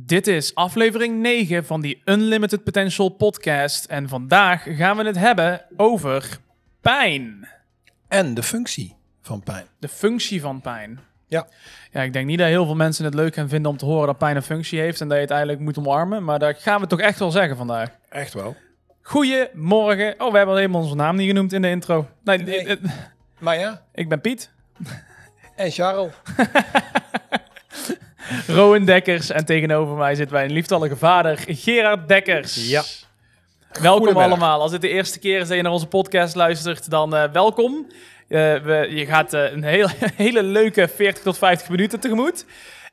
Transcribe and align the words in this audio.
Dit 0.00 0.26
is 0.26 0.54
aflevering 0.54 1.20
9 1.20 1.64
van 1.64 1.80
die 1.80 2.02
Unlimited 2.04 2.64
Potential 2.64 3.08
podcast. 3.08 3.84
En 3.84 4.08
vandaag 4.08 4.62
gaan 4.68 4.96
we 4.96 5.04
het 5.04 5.18
hebben 5.18 5.62
over 5.76 6.38
pijn. 6.80 7.48
En 8.08 8.34
de 8.34 8.42
functie 8.42 8.96
van 9.22 9.42
pijn. 9.42 9.66
De 9.78 9.88
functie 9.88 10.40
van 10.40 10.60
pijn. 10.60 11.00
Ja. 11.26 11.46
Ja, 11.90 12.02
ik 12.02 12.12
denk 12.12 12.26
niet 12.26 12.38
dat 12.38 12.46
heel 12.46 12.64
veel 12.64 12.74
mensen 12.74 13.04
het 13.04 13.14
leuk 13.14 13.34
gaan 13.34 13.48
vinden 13.48 13.70
om 13.70 13.76
te 13.76 13.84
horen 13.84 14.06
dat 14.06 14.18
pijn 14.18 14.36
een 14.36 14.42
functie 14.42 14.80
heeft 14.80 15.00
en 15.00 15.06
dat 15.08 15.16
je 15.16 15.22
het 15.22 15.30
eigenlijk 15.32 15.60
moet 15.62 15.78
omarmen. 15.78 16.24
Maar 16.24 16.38
dat 16.38 16.58
gaan 16.58 16.80
we 16.80 16.86
toch 16.86 17.00
echt 17.00 17.18
wel 17.18 17.30
zeggen 17.30 17.56
vandaag. 17.56 17.88
Echt 18.08 18.34
wel. 18.34 18.56
Goedemorgen. 19.02 20.14
Oh, 20.18 20.30
we 20.30 20.36
hebben 20.36 20.54
al 20.54 20.60
helemaal 20.60 20.80
onze 20.82 20.94
naam 20.94 21.16
niet 21.16 21.28
genoemd 21.28 21.52
in 21.52 21.62
de 21.62 21.68
intro. 21.70 22.08
Nee, 22.24 22.38
Nee. 22.38 22.66
eh, 22.66 22.76
Maar 23.38 23.58
ja, 23.58 23.82
ik 23.94 24.08
ben 24.08 24.20
Piet. 24.20 24.50
en 25.56 25.70
Charles. 25.70 26.12
Rowan 28.46 28.84
Dekkers. 28.84 29.30
En 29.30 29.44
tegenover 29.44 29.96
mij 29.96 30.14
zit 30.14 30.30
mijn 30.30 30.50
lieftallige 30.50 30.96
vader 30.96 31.38
Gerard 31.46 32.08
Dekkers. 32.08 32.68
Ja. 32.68 32.82
Welkom 33.80 34.16
allemaal. 34.16 34.60
Als 34.60 34.70
dit 34.70 34.80
de 34.80 34.88
eerste 34.88 35.18
keer 35.18 35.40
is 35.40 35.48
dat 35.48 35.56
je 35.56 35.62
naar 35.62 35.72
onze 35.72 35.86
podcast 35.86 36.34
luistert, 36.34 36.90
dan 36.90 37.16
eh, 37.16 37.32
welkom. 37.32 37.86
Eh, 38.28 38.38
we, 38.38 38.86
je 38.90 39.06
gaat 39.06 39.32
eh, 39.32 39.52
een 39.52 39.64
heel, 39.64 39.88
hele 40.16 40.42
leuke 40.42 40.88
40 40.88 41.22
tot 41.22 41.38
50 41.38 41.68
minuten 41.68 42.00
tegemoet. 42.00 42.46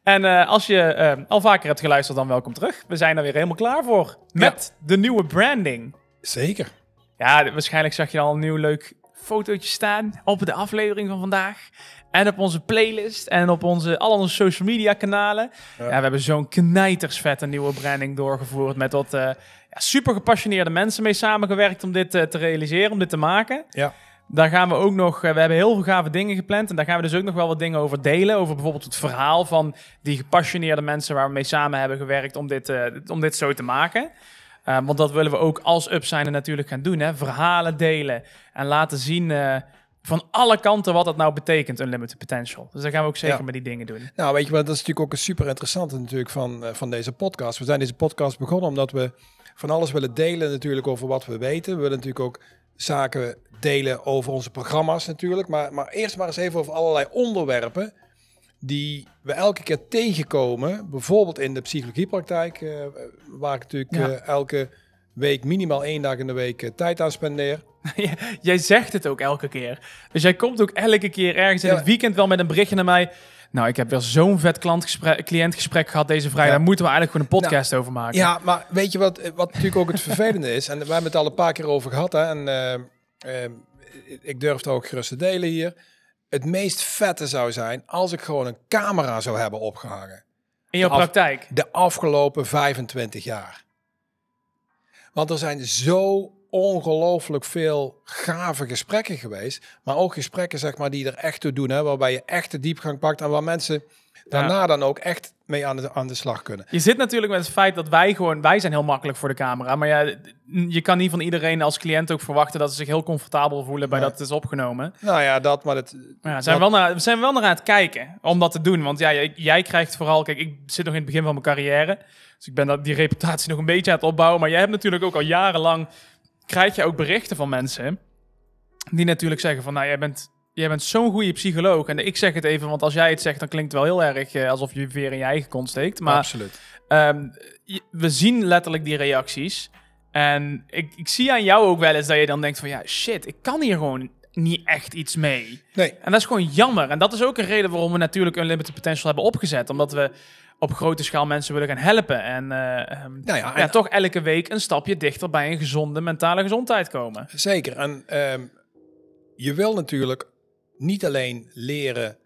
En 0.03 0.47
als 0.47 0.67
je 0.67 1.25
al 1.27 1.41
vaker 1.41 1.67
hebt 1.67 1.79
geluisterd, 1.79 2.17
dan 2.17 2.27
welkom 2.27 2.53
terug. 2.53 2.83
We 2.87 2.95
zijn 2.95 3.17
er 3.17 3.23
weer 3.23 3.33
helemaal 3.33 3.55
klaar 3.55 3.83
voor. 3.83 4.17
Met 4.31 4.73
de 4.85 4.97
nieuwe 4.97 5.25
branding. 5.25 5.95
Zeker. 6.21 6.67
Ja, 7.17 7.51
waarschijnlijk 7.51 7.93
zag 7.93 8.11
je 8.11 8.19
al 8.19 8.33
een 8.33 8.39
nieuw 8.39 8.55
leuk 8.55 8.93
fotootje 9.13 9.69
staan 9.69 10.21
op 10.23 10.45
de 10.45 10.53
aflevering 10.53 11.09
van 11.09 11.19
vandaag. 11.19 11.69
En 12.15 12.27
op 12.27 12.39
onze 12.39 12.59
playlist 12.59 13.27
en 13.27 13.49
op 13.49 13.63
onze, 13.63 13.99
al 13.99 14.11
onze 14.11 14.35
social 14.35 14.67
media 14.67 14.93
kanalen. 14.93 15.51
Ja, 15.77 15.83
Ja. 15.83 15.95
we 15.95 16.01
hebben 16.01 16.19
zo'n 16.19 16.47
knijtersvette 16.47 17.45
nieuwe 17.45 17.73
branding 17.73 18.15
doorgevoerd. 18.15 18.75
Met 18.75 18.91
wat 18.91 19.13
eh, 19.13 19.21
ja, 19.21 19.79
super 19.79 20.13
gepassioneerde 20.13 20.69
mensen 20.69 21.03
mee 21.03 21.13
samengewerkt 21.13 21.83
om 21.83 21.91
dit 21.91 22.15
eh, 22.15 22.21
te 22.21 22.37
realiseren, 22.37 22.91
om 22.91 22.99
dit 22.99 23.09
te 23.09 23.17
maken. 23.17 23.63
Ja. 23.69 23.93
Daar 24.27 24.49
gaan 24.49 24.69
we 24.69 24.75
ook 24.75 24.93
nog, 24.93 25.23
eh, 25.23 25.33
we 25.33 25.39
hebben 25.39 25.57
heel 25.57 25.73
veel 25.73 25.83
gave 25.83 26.09
dingen 26.09 26.35
gepland. 26.35 26.69
En 26.69 26.75
daar 26.75 26.85
gaan 26.85 26.95
we 26.95 27.01
dus 27.01 27.13
ook 27.13 27.23
nog 27.23 27.35
wel 27.35 27.47
wat 27.47 27.59
dingen 27.59 27.79
over 27.79 28.01
delen. 28.01 28.35
Over 28.35 28.53
bijvoorbeeld 28.53 28.83
het 28.83 28.95
verhaal 28.95 29.45
van 29.45 29.75
die 30.01 30.17
gepassioneerde 30.17 30.81
mensen 30.81 31.15
waar 31.15 31.27
we 31.27 31.33
mee 31.33 31.43
samen 31.43 31.79
hebben 31.79 31.97
gewerkt 31.97 32.35
om 32.35 32.47
dit, 32.47 32.73
om 33.07 33.19
dit 33.19 33.35
zo 33.35 33.53
te 33.53 33.63
maken. 33.63 34.09
Uh, 34.65 34.77
want 34.83 34.97
dat 34.97 35.11
willen 35.11 35.31
we 35.31 35.37
ook 35.37 35.59
als 35.63 35.91
Upsigner 35.91 36.31
natuurlijk 36.31 36.67
gaan 36.67 36.81
doen. 36.81 36.99
Hè? 36.99 37.15
Verhalen 37.15 37.77
delen 37.77 38.23
en 38.53 38.65
laten 38.65 38.97
zien 38.97 39.31
van 40.05 40.23
alle 40.31 40.59
kanten 40.59 40.93
wat 40.93 41.05
dat 41.05 41.17
nou 41.17 41.33
betekent, 41.33 41.79
Unlimited 41.79 42.17
Potential. 42.17 42.69
Dus 42.71 42.81
dat 42.81 42.91
gaan 42.91 43.01
we 43.01 43.07
ook 43.07 43.17
zeker 43.17 43.37
Ja. 43.37 43.43
met 43.43 43.53
die 43.53 43.63
dingen 43.63 43.85
doen. 43.85 44.09
Nou, 44.15 44.33
weet 44.33 44.45
je 44.45 44.51
wat, 44.51 44.65
dat 44.65 44.75
is 44.75 44.79
natuurlijk 44.81 45.05
ook 45.05 45.11
een 45.11 45.17
super 45.23 45.47
interessante 45.47 45.97
natuurlijk 45.99 46.29
van, 46.29 46.65
eh, 46.65 46.73
van 46.73 46.89
deze 46.89 47.11
podcast. 47.11 47.59
We 47.59 47.65
zijn 47.65 47.79
deze 47.79 47.93
podcast 47.93 48.39
begonnen 48.39 48.69
omdat 48.69 48.91
we 48.91 49.11
van 49.55 49.69
alles 49.69 49.91
willen 49.91 50.13
delen 50.13 50.51
natuurlijk 50.51 50.87
over 50.87 51.07
wat 51.07 51.25
we 51.25 51.37
weten. 51.37 51.75
We 51.75 51.81
willen 51.81 51.97
natuurlijk 51.97 52.25
ook 52.25 52.39
zaken 52.75 53.37
delen 53.59 54.05
over 54.05 54.31
onze 54.31 54.49
programma's 54.49 55.05
natuurlijk. 55.07 55.47
Maar, 55.47 55.73
maar 55.73 55.87
eerst 55.87 56.17
maar 56.17 56.27
eens 56.27 56.37
even 56.37 56.59
over 56.59 56.73
allerlei 56.73 57.05
onderwerpen 57.11 57.93
die 58.59 59.07
we 59.21 59.33
elke 59.33 59.63
keer 59.63 59.87
tegenkomen. 59.87 60.89
Bijvoorbeeld 60.89 61.39
in 61.39 61.53
de 61.53 61.61
psychologiepraktijk, 61.61 62.61
eh, 62.61 62.69
waar 63.29 63.55
ik 63.55 63.61
natuurlijk 63.61 63.95
Ja. 63.95 64.09
eh, 64.09 64.27
elke 64.27 64.69
week 65.13 65.43
minimaal 65.43 65.83
één 65.83 66.01
dag 66.01 66.17
in 66.17 66.27
de 66.27 66.33
week 66.33 66.71
tijd 66.75 67.01
aan 67.01 67.11
spendeer. 67.11 67.63
jij 68.41 68.57
zegt 68.57 68.93
het 68.93 69.07
ook 69.07 69.21
elke 69.21 69.47
keer. 69.47 69.79
Dus 70.11 70.21
jij 70.21 70.33
komt 70.33 70.61
ook 70.61 70.69
elke 70.69 71.09
keer 71.09 71.35
ergens 71.35 71.63
in 71.63 71.69
Ja. 71.69 71.75
het 71.75 71.85
weekend 71.85 72.15
wel 72.15 72.27
met 72.27 72.39
een 72.39 72.47
berichtje 72.47 72.75
naar 72.75 72.85
mij. 72.85 73.11
Nou, 73.51 73.67
ik 73.67 73.75
heb 73.77 73.89
weer 73.89 74.01
zo'n 74.01 74.39
vet 74.39 74.57
klantgesprek, 74.57 75.25
cliëntgesprek 75.25 75.89
gehad 75.89 76.07
deze 76.07 76.29
vrijdag. 76.29 76.51
Ja. 76.51 76.57
Daar 76.57 76.65
moeten 76.65 76.85
we 76.85 76.91
eigenlijk 76.91 77.27
gewoon 77.27 77.41
een 77.41 77.47
podcast 77.49 77.73
over 77.73 77.91
maken. 77.91 78.17
Ja, 78.17 78.39
maar 78.43 78.65
weet 78.69 78.91
je 78.91 78.97
wat, 78.97 79.21
wat 79.35 79.47
natuurlijk 79.47 79.75
ook 79.75 79.91
het 79.91 80.01
vervelende 80.01 80.53
is? 80.53 80.67
En 80.67 80.77
we 80.79 80.85
hebben 80.85 81.03
het 81.03 81.15
al 81.15 81.25
een 81.25 81.33
paar 81.33 81.53
keer 81.53 81.67
over 81.67 81.91
gehad. 81.91 82.11
Hè, 82.11 82.23
en 82.25 82.47
eh, 82.47 82.73
eh, 83.43 83.51
ik 84.21 84.39
durf 84.39 84.55
het 84.57 84.67
ook 84.67 84.87
gerust 84.87 85.09
te 85.09 85.15
delen 85.15 85.49
hier. 85.49 85.73
Het 86.29 86.45
meest 86.45 86.81
vette 86.81 87.27
zou 87.27 87.51
zijn 87.51 87.83
als 87.85 88.11
ik 88.11 88.21
gewoon 88.21 88.47
een 88.47 88.57
camera 88.67 89.21
zou 89.21 89.39
hebben 89.39 89.59
opgehangen. 89.59 90.23
In 90.69 90.79
jouw 90.79 90.89
Af- 90.89 90.97
praktijk. 90.97 91.47
De 91.49 91.71
afgelopen 91.71 92.45
25 92.45 93.23
jaar. 93.23 93.63
Want 95.13 95.29
er 95.29 95.37
zijn 95.37 95.65
zo 95.65 96.31
ongelooflijk 96.55 97.43
veel 97.43 98.01
gave 98.03 98.67
gesprekken 98.67 99.17
geweest. 99.17 99.65
Maar 99.83 99.95
ook 99.95 100.13
gesprekken 100.13 100.59
zeg 100.59 100.77
maar, 100.77 100.89
die 100.89 101.07
er 101.07 101.15
echt 101.15 101.41
toe 101.41 101.53
doen. 101.53 101.69
Hè, 101.69 101.83
waarbij 101.83 102.11
je 102.11 102.21
echt 102.25 102.51
de 102.51 102.59
diepgang 102.59 102.99
pakt. 102.99 103.21
En 103.21 103.29
waar 103.29 103.43
mensen 103.43 103.83
daarna 104.29 104.67
dan 104.67 104.83
ook 104.83 104.99
echt 104.99 105.33
mee 105.45 105.67
aan 105.67 105.75
de, 105.75 105.93
aan 105.93 106.07
de 106.07 106.13
slag 106.13 106.41
kunnen. 106.41 106.65
Je 106.69 106.79
zit 106.79 106.97
natuurlijk 106.97 107.31
met 107.31 107.41
het 107.41 107.51
feit 107.51 107.75
dat 107.75 107.89
wij 107.89 108.13
gewoon, 108.13 108.41
wij 108.41 108.59
zijn 108.59 108.71
heel 108.71 108.83
makkelijk 108.83 109.17
voor 109.17 109.29
de 109.29 109.35
camera. 109.35 109.75
Maar 109.75 109.87
ja, 109.87 110.15
je 110.67 110.81
kan 110.81 110.97
niet 110.97 111.11
van 111.11 111.19
iedereen 111.19 111.61
als 111.61 111.77
cliënt 111.77 112.11
ook 112.11 112.21
verwachten 112.21 112.59
dat 112.59 112.69
ze 112.69 112.75
zich 112.75 112.87
heel 112.87 113.03
comfortabel 113.03 113.63
voelen 113.63 113.89
bij 113.89 113.99
Nee. 113.99 114.09
dat 114.09 114.19
het 114.19 114.27
is 114.27 114.35
opgenomen. 114.35 114.93
Nou 114.99 115.21
ja, 115.21 115.39
dat, 115.39 115.63
maar 115.63 115.75
het, 115.75 115.95
ja, 116.21 116.41
zijn 116.41 116.55
we, 116.55 116.61
wel 116.61 116.69
naar, 116.69 116.93
we 116.93 116.99
zijn 116.99 117.19
wel 117.19 117.31
naar 117.31 117.43
aan 117.43 117.49
het 117.49 117.63
kijken 117.63 118.17
om 118.21 118.39
dat 118.39 118.51
te 118.51 118.61
doen. 118.61 118.83
Want 118.83 118.99
ja, 118.99 119.13
jij, 119.13 119.33
jij 119.35 119.61
krijgt 119.61 119.95
vooral, 119.95 120.23
kijk, 120.23 120.37
ik 120.37 120.57
zit 120.65 120.85
nog 120.85 120.93
in 120.93 120.99
het 120.99 121.09
begin 121.09 121.23
van 121.23 121.31
mijn 121.31 121.45
carrière. 121.45 121.97
Dus 122.37 122.47
ik 122.47 122.53
ben 122.53 122.67
dat, 122.67 122.83
die 122.83 122.93
reputatie 122.93 123.49
nog 123.49 123.59
een 123.59 123.65
beetje 123.65 123.91
aan 123.91 123.97
het 123.97 124.05
opbouwen. 124.07 124.39
Maar 124.39 124.49
jij 124.49 124.59
hebt 124.59 124.71
natuurlijk 124.71 125.03
ook 125.03 125.15
al 125.15 125.21
jarenlang, 125.21 125.87
krijg 126.45 126.75
je 126.75 126.83
ook 126.83 126.95
berichten 126.95 127.35
van 127.35 127.49
mensen. 127.49 127.99
Die 128.91 129.05
natuurlijk 129.05 129.41
zeggen 129.41 129.63
van, 129.63 129.73
nou, 129.73 129.85
jij 129.85 129.97
bent, 129.97 130.29
jij 130.53 130.67
bent 130.67 130.83
zo'n 130.83 131.11
goede 131.11 131.31
psycholoog. 131.31 131.87
En 131.87 131.99
ik 131.99 132.17
zeg 132.17 132.33
het 132.33 132.43
even, 132.43 132.69
want 132.69 132.81
als 132.81 132.93
jij 132.93 133.09
het 133.09 133.21
zegt, 133.21 133.39
dan 133.39 133.47
klinkt 133.47 133.71
het 133.71 133.81
wel 133.81 133.91
heel 133.91 134.15
erg 134.15 134.33
eh, 134.33 134.49
alsof 134.49 134.73
je 134.73 134.87
weer 134.87 135.11
in 135.11 135.17
je 135.17 135.23
eigen 135.23 135.49
kont 135.49 135.69
steekt. 135.69 135.99
Maar 135.99 136.15
Absoluut. 136.15 136.59
Ehm, 136.87 137.27
we 137.91 138.09
zien 138.09 138.45
letterlijk 138.45 138.83
die 138.83 138.97
reacties. 138.97 139.69
En 140.11 140.63
ik, 140.67 140.93
ik 140.95 141.07
zie 141.07 141.31
aan 141.31 141.43
jou 141.43 141.65
ook 141.65 141.79
wel 141.79 141.95
eens 141.95 142.07
dat 142.07 142.17
je 142.17 142.25
dan 142.25 142.41
denkt 142.41 142.59
van... 142.59 142.69
Ja, 142.69 142.81
shit, 142.85 143.27
ik 143.27 143.35
kan 143.41 143.61
hier 143.61 143.77
gewoon 143.77 144.09
niet 144.31 144.67
echt 144.67 144.93
iets 144.93 145.15
mee. 145.15 145.61
Nee, 145.73 145.91
En 145.91 146.11
dat 146.11 146.19
is 146.19 146.25
gewoon 146.25 146.43
jammer. 146.43 146.89
En 146.89 146.99
dat 146.99 147.13
is 147.13 147.23
ook 147.23 147.37
een 147.37 147.45
reden 147.45 147.71
waarom 147.71 147.91
we 147.91 147.97
natuurlijk 147.97 148.35
Unlimited 148.35 148.73
Potential 148.73 149.05
hebben 149.05 149.23
opgezet. 149.23 149.69
Omdat 149.69 149.91
we 149.91 150.11
op 150.59 150.73
grote 150.73 151.03
schaal 151.03 151.25
mensen 151.25 151.53
willen 151.53 151.67
gaan 151.69 151.77
helpen. 151.77 152.23
En, 152.23 152.51
eh, 152.51 152.91
ehm, 152.91 153.11
nou 153.11 153.23
ja, 153.25 153.35
ja, 153.35 153.55
en- 153.55 153.71
toch 153.71 153.87
elke 153.89 154.21
week 154.21 154.49
een 154.49 154.61
stapje 154.61 154.97
dichter 154.97 155.29
bij 155.29 155.51
een 155.51 155.57
gezonde 155.57 156.01
mentale 156.01 156.41
gezondheid 156.41 156.89
komen. 156.89 157.27
zeker. 157.31 157.77
En 157.77 158.03
ehm, 158.07 158.41
je 159.35 159.53
wil 159.53 159.73
natuurlijk 159.73 160.27
niet 160.77 161.05
alleen 161.05 161.49
leren 161.53 162.17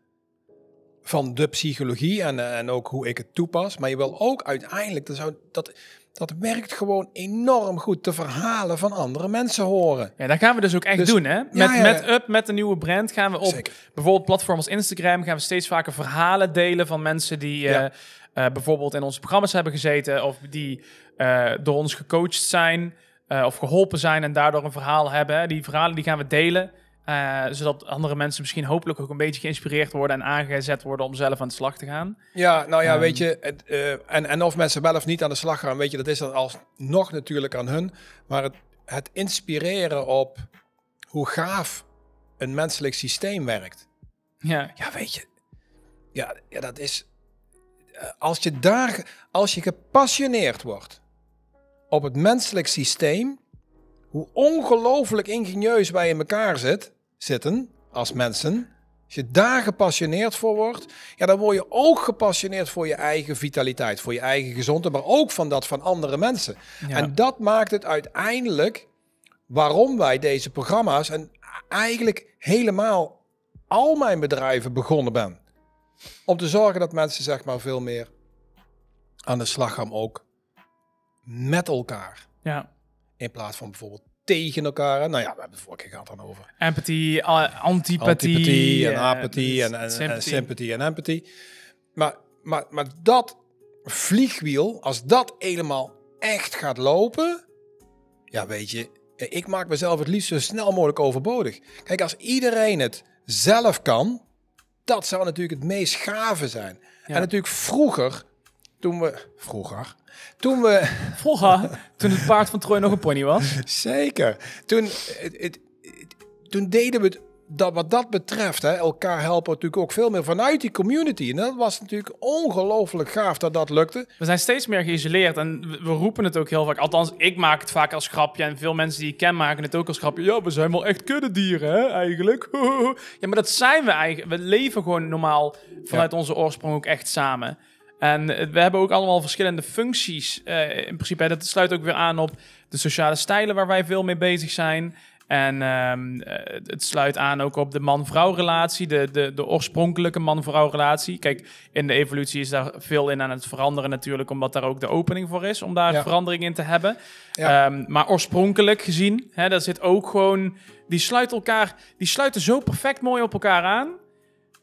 van 1.02 1.34
de 1.34 1.48
psychologie 1.48 2.24
en, 2.24 2.40
eh, 2.40 2.58
en 2.58 2.70
ook 2.70 2.88
hoe 2.88 3.08
ik 3.08 3.18
het 3.18 3.36
toepas, 3.36 3.78
maar 3.78 3.90
je 3.90 3.98
wil 3.98 4.20
ook 4.20 4.44
uiteindelijk, 4.44 5.06
dat, 5.06 5.16
zou, 5.16 5.34
dat, 5.52 5.72
dat 6.14 6.34
werkt 6.40 6.74
gewoon 6.74 7.10
enorm 7.14 7.80
goed, 7.80 8.04
de 8.04 8.14
verhalen 8.14 8.78
van 8.78 8.92
andere 8.92 9.28
mensen 9.28 9.64
horen. 9.66 10.14
Ja, 10.18 10.28
dat 10.28 10.38
gaan 10.38 10.56
we 10.56 10.62
dus 10.62 10.76
ook 10.76 10.84
echt 10.86 10.98
Dus- 10.98 11.08
doen, 11.10 11.24
hè? 11.24 11.38
Met, 11.38 11.48
ja, 11.54 11.76
ja. 11.76 11.82
met 11.82 12.08
Up, 12.08 12.28
met 12.28 12.46
de 12.46 12.54
nieuwe 12.54 12.78
brand, 12.78 13.12
gaan 13.12 13.32
we 13.32 13.38
op 13.40 13.54
Zeker. 13.54 13.74
bijvoorbeeld 13.94 14.26
platforms 14.26 14.66
als 14.66 14.76
Instagram... 14.76 15.24
gaan 15.24 15.36
we 15.36 15.42
steeds 15.42 15.68
vaker 15.68 15.94
verhalen 15.94 16.54
delen 16.54 16.88
van 16.88 17.02
mensen 17.02 17.40
die 17.40 17.60
Ja. 17.60 17.84
eh, 17.86 17.92
bijvoorbeeld 18.34 18.94
in 18.94 19.04
onze 19.04 19.20
programma's 19.20 19.54
hebben 19.54 19.74
gezeten... 19.74 20.24
of 20.24 20.38
die 20.50 20.84
eh, 21.18 21.52
door 21.62 21.76
ons 21.76 21.94
gecoacht 21.94 22.42
zijn 22.42 22.94
eh, 23.28 23.44
of 23.46 23.58
geholpen 23.58 24.00
zijn 24.00 24.24
en 24.24 24.34
daardoor 24.34 24.64
een 24.64 24.72
verhaal 24.72 25.12
hebben. 25.12 25.48
Die 25.48 25.64
verhalen 25.64 25.96
die 25.96 26.04
gaan 26.04 26.18
we 26.18 26.28
delen, 26.28 26.72
eh, 27.06 27.46
zodat 27.52 27.86
andere 27.86 28.16
mensen 28.16 28.42
misschien 28.42 28.66
hopelijk 28.66 29.00
ook 29.00 29.10
een 29.10 29.18
beetje 29.18 29.42
geïnspireerd 29.42 29.92
worden... 29.92 30.22
en 30.22 30.28
aangezet 30.28 30.84
worden 30.84 31.06
om 31.06 31.14
zelf 31.14 31.42
aan 31.42 31.48
de 31.48 31.54
slag 31.54 31.78
te 31.78 31.86
gaan. 31.86 32.18
Ja, 32.34 32.66
nou 32.68 32.84
ja, 32.84 32.92
Ehm. 32.92 33.00
weet 33.00 33.18
je, 33.18 33.38
het, 33.42 33.64
eh, 33.64 33.92
en, 33.92 34.26
en 34.26 34.42
of 34.42 34.56
mensen 34.56 34.82
wel 34.82 34.96
of 34.96 35.06
niet 35.06 35.24
aan 35.24 35.30
de 35.30 35.36
slag 35.36 35.60
gaan, 35.60 35.78
weet 35.78 35.92
je, 35.92 35.98
dat 35.98 36.08
is 36.08 36.20
dan 36.20 36.34
alsnog 36.34 37.12
natuurlijk 37.12 37.56
aan 37.56 37.68
hun. 37.68 37.92
Maar 38.28 38.44
het, 38.44 38.56
het 38.86 39.10
inspireren 39.14 40.08
op 40.08 40.38
hoe 41.08 41.28
gaaf 41.28 41.86
een 42.38 42.54
menselijk 42.54 42.94
systeem 42.94 43.46
werkt. 43.46 43.88
Ja, 44.38 44.72
Ja, 44.76 44.92
weet 44.94 45.14
je, 45.14 45.26
ja, 46.12 46.36
ja 46.50 46.60
dat 46.60 46.80
is, 46.80 47.06
eh, 47.06 47.09
als 48.18 48.40
je 48.40 48.60
daar, 48.60 49.28
als 49.32 49.56
je 49.56 49.62
gepassioneerd 49.62 50.62
wordt 50.62 51.02
op 51.90 52.04
het 52.04 52.16
menselijk 52.16 52.68
systeem, 52.68 53.40
hoe 54.10 54.28
ongelooflijk 54.34 55.28
ingenieus 55.28 55.90
wij 55.90 56.10
in 56.10 56.18
elkaar 56.18 56.58
zit, 56.58 56.92
zitten 57.18 57.70
als 57.92 58.14
mensen. 58.14 58.70
Als 59.06 59.16
je 59.16 59.32
daar 59.32 59.62
gepassioneerd 59.62 60.36
voor 60.36 60.56
wordt, 60.56 60.86
ja, 61.16 61.26
dan 61.26 61.38
word 61.38 61.56
je 61.56 61.66
ook 61.70 62.00
gepassioneerd 62.00 62.70
voor 62.70 62.88
je 62.88 62.94
eigen 62.94 63.36
vitaliteit, 63.36 64.02
voor 64.02 64.14
je 64.14 64.20
eigen 64.20 64.54
gezondheid, 64.54 64.94
maar 64.94 65.06
ook 65.06 65.32
van 65.32 65.50
dat 65.50 65.68
van 65.68 65.82
andere 65.82 66.18
mensen. 66.18 66.56
ja. 66.88 66.96
En 66.96 67.16
dat 67.16 67.40
maakt 67.40 67.72
het 67.72 67.86
uiteindelijk 67.86 68.88
waarom 69.46 69.98
wij 69.98 70.20
deze 70.20 70.50
programma's 70.50 71.10
en 71.10 71.32
eigenlijk 71.68 72.26
helemaal 72.38 73.26
al 73.68 73.96
mijn 73.96 74.20
bedrijven 74.20 74.74
begonnen 74.74 75.14
ben. 75.14 75.40
Om 76.26 76.38
te 76.38 76.48
zorgen 76.48 76.80
dat 76.80 76.92
mensen 76.92 77.24
zeg 77.24 77.44
maar 77.44 77.60
veel 77.60 77.80
meer 77.82 78.08
aan 79.24 79.38
de 79.38 79.46
slag 79.46 79.74
gaan 79.74 79.92
ook 79.94 80.26
met 81.24 81.68
elkaar. 81.68 82.28
ja. 82.44 82.78
In 83.18 83.32
plaats 83.32 83.58
van 83.58 83.70
bijvoorbeeld 83.70 84.04
tegen 84.24 84.66
elkaar. 84.66 85.10
Nou 85.10 85.24
ja, 85.24 85.34
we 85.34 85.40
hebben 85.40 85.58
het 85.58 85.60
vorige 85.60 85.82
keer 85.82 85.92
gehad 85.92 86.08
dan 86.08 86.22
over 86.22 86.54
Empathie, 86.60 87.26
a- 87.26 87.46
antipathie. 87.48 88.36
antipathie 88.36 88.88
en 88.88 88.94
eh, 88.94 89.02
apathie 89.02 89.64
en, 89.64 89.74
en, 89.74 90.22
sympathie 90.22 90.74
en 90.74 90.82
empathie. 90.82 91.30
Maar, 91.94 92.16
maar, 92.44 92.66
maar 92.70 92.86
dat 93.02 93.38
vliegwiel, 93.84 94.82
als 94.82 95.04
dat 95.04 95.36
helemaal 95.40 95.92
echt 96.20 96.56
gaat 96.56 96.78
lopen, 96.78 97.46
ja 98.26 98.48
weet 98.48 98.70
je, 98.70 98.90
ik 99.16 99.48
maak 99.48 99.68
mezelf 99.68 100.00
het 100.00 100.08
liefst 100.08 100.28
zo 100.28 100.40
snel 100.40 100.72
mogelijk 100.72 101.00
overbodig. 101.00 101.60
Kijk, 101.84 102.02
als 102.02 102.16
iedereen 102.16 102.80
het 102.80 103.04
zelf 103.26 103.82
kan, 103.82 104.22
dat 104.90 105.08
zou 105.08 105.24
natuurlijk 105.26 105.60
het 105.60 105.70
meest 105.70 105.96
gave 105.96 106.48
zijn. 106.48 106.78
Ja. 107.08 107.14
En 107.16 107.20
natuurlijk 107.22 107.52
vroeger, 107.52 108.24
toen 108.80 109.00
we, 109.00 109.26
vroeger, 109.38 109.96
toen 110.38 110.62
we, 110.62 110.90
Vroeger, 111.22 111.80
toen 111.96 112.12
het 112.12 112.26
paard 112.26 112.50
van 112.50 112.60
Troy 112.60 112.78
nog 112.80 112.92
een 112.92 113.00
pony 113.00 113.24
was. 113.24 113.44
zeker, 113.66 114.38
toen, 114.66 114.84
het, 114.84 115.20
het- 115.22 115.38
het- 115.42 115.60
toen 116.50 116.70
deden 116.70 117.02
we 117.02 117.08
het, 117.08 117.20
dat, 117.52 117.74
wat 117.74 117.92
dat 117.92 118.10
betreft, 118.10 118.62
hè, 118.62 118.74
elkaar 118.74 119.22
helpen 119.22 119.54
natuurlijk 119.54 119.82
ook 119.82 119.92
veel 119.92 120.10
meer 120.10 120.24
vanuit 120.24 120.62
die 120.62 120.72
community. 120.72 121.30
En 121.30 121.36
dat 121.36 121.56
was 121.56 121.82
natuurlijk 121.82 122.14
ongelooflijk 122.20 123.10
gaaf 123.10 123.38
dat 123.38 123.54
dat 123.54 123.70
lukte. 123.70 124.08
We 124.18 124.26
zijn 124.26 124.40
steeds 124.40 124.68
meer 124.68 124.84
geïsoleerd 124.84 125.38
en 125.38 125.62
we, 125.84 125.90
roepen 125.92 126.24
het 126.24 126.38
ook 126.38 126.50
heel 126.50 126.66
vaak. 126.66 126.78
Althans, 126.78 127.12
ik 127.18 127.36
maak 127.36 127.62
het 127.62 127.72
vaak 127.72 127.94
als 127.94 128.08
grapje 128.08 128.44
en 128.44 128.58
veel 128.58 128.74
mensen 128.74 129.02
die 129.02 129.12
ik 129.12 129.18
ken 129.18 129.36
maken 129.36 129.64
het 129.64 129.76
ook 129.76 129.88
als 129.88 129.98
grapje. 129.98 130.24
Ja, 130.24 130.42
we 130.42 130.50
zijn 130.50 130.72
wel 130.72 130.86
echt 130.86 131.04
kuddedieren, 131.04 131.72
hè, 131.72 131.88
eigenlijk. 131.88 132.50
ja, 133.20 133.28
maar 133.28 133.36
dat 133.36 133.50
zijn 133.50 133.86
we 133.86 133.92
eigenlijk. 133.92 134.38
We 134.38 134.48
leven 134.48 134.84
gewoon 134.84 135.10
normaal 135.10 135.56
vanuit 135.84 136.14
onze 136.14 136.36
oorsprong 136.36 136.74
ook 136.76 136.86
echt 136.86 137.08
samen. 137.08 137.58
En 138.00 138.38
eh, 138.38 138.48
we 138.48 138.60
hebben 138.60 138.80
ook 138.80 138.92
allemaal 138.92 139.22
verschillende 139.22 139.62
functies. 139.62 140.42
eh, 140.44 140.78
in 140.78 140.96
principe, 140.96 141.24
hè, 141.24 141.30
dat 141.30 141.46
sluit 141.46 141.74
ook 141.74 141.84
weer 141.84 141.94
aan 141.94 142.20
op 142.20 142.32
de 142.70 142.78
sociale 142.78 143.16
stijlen 143.16 143.56
waar 143.56 143.68
wij 143.68 143.86
veel 143.86 144.04
mee 144.04 144.18
bezig 144.18 144.50
zijn. 144.50 144.96
En 145.30 145.62
ehm, 145.62 146.20
eh, 146.20 146.60
het 146.66 146.84
sluit 146.84 147.18
aan 147.18 147.42
ook 147.42 147.56
op 147.56 147.72
de 147.72 147.80
man-vrouw 147.80 148.32
relatie, 148.34 148.88
de, 148.88 149.08
de, 149.12 149.34
de 149.34 149.46
oorspronkelijke 149.46 150.20
man-vrouw 150.20 150.70
relatie. 150.70 151.20
Kijk, 151.20 151.48
in 151.72 151.88
de 151.88 151.94
evolutie 151.94 152.40
is 152.42 152.50
daar 152.50 152.72
veel 152.78 153.10
in 153.10 153.22
aan 153.22 153.30
het 153.30 153.46
veranderen 153.46 153.90
natuurlijk, 153.90 154.30
omdat 154.30 154.54
daar 154.54 154.64
ook 154.64 154.80
de 154.80 154.88
opening 154.88 155.30
voor 155.30 155.46
is 155.46 155.62
om 155.62 155.74
daar 155.74 155.94
Ja. 155.94 156.02
verandering 156.02 156.44
in 156.44 156.54
te 156.54 156.62
hebben. 156.62 156.98
Ja. 157.32 157.66
Ehm, 157.66 157.84
maar 157.88 158.08
oorspronkelijk 158.10 158.82
gezien, 158.82 159.32
hè, 159.34 159.50
daar 159.50 159.62
zit 159.62 159.82
ook 159.82 160.08
gewoon, 160.08 160.58
die 160.88 161.00
sluiten 161.00 161.38
elkaar, 161.38 161.76
die 161.98 162.08
sluiten 162.08 162.42
zo 162.42 162.60
perfect 162.60 163.02
mooi 163.02 163.22
op 163.24 163.34
elkaar 163.34 163.64
aan. 163.64 163.90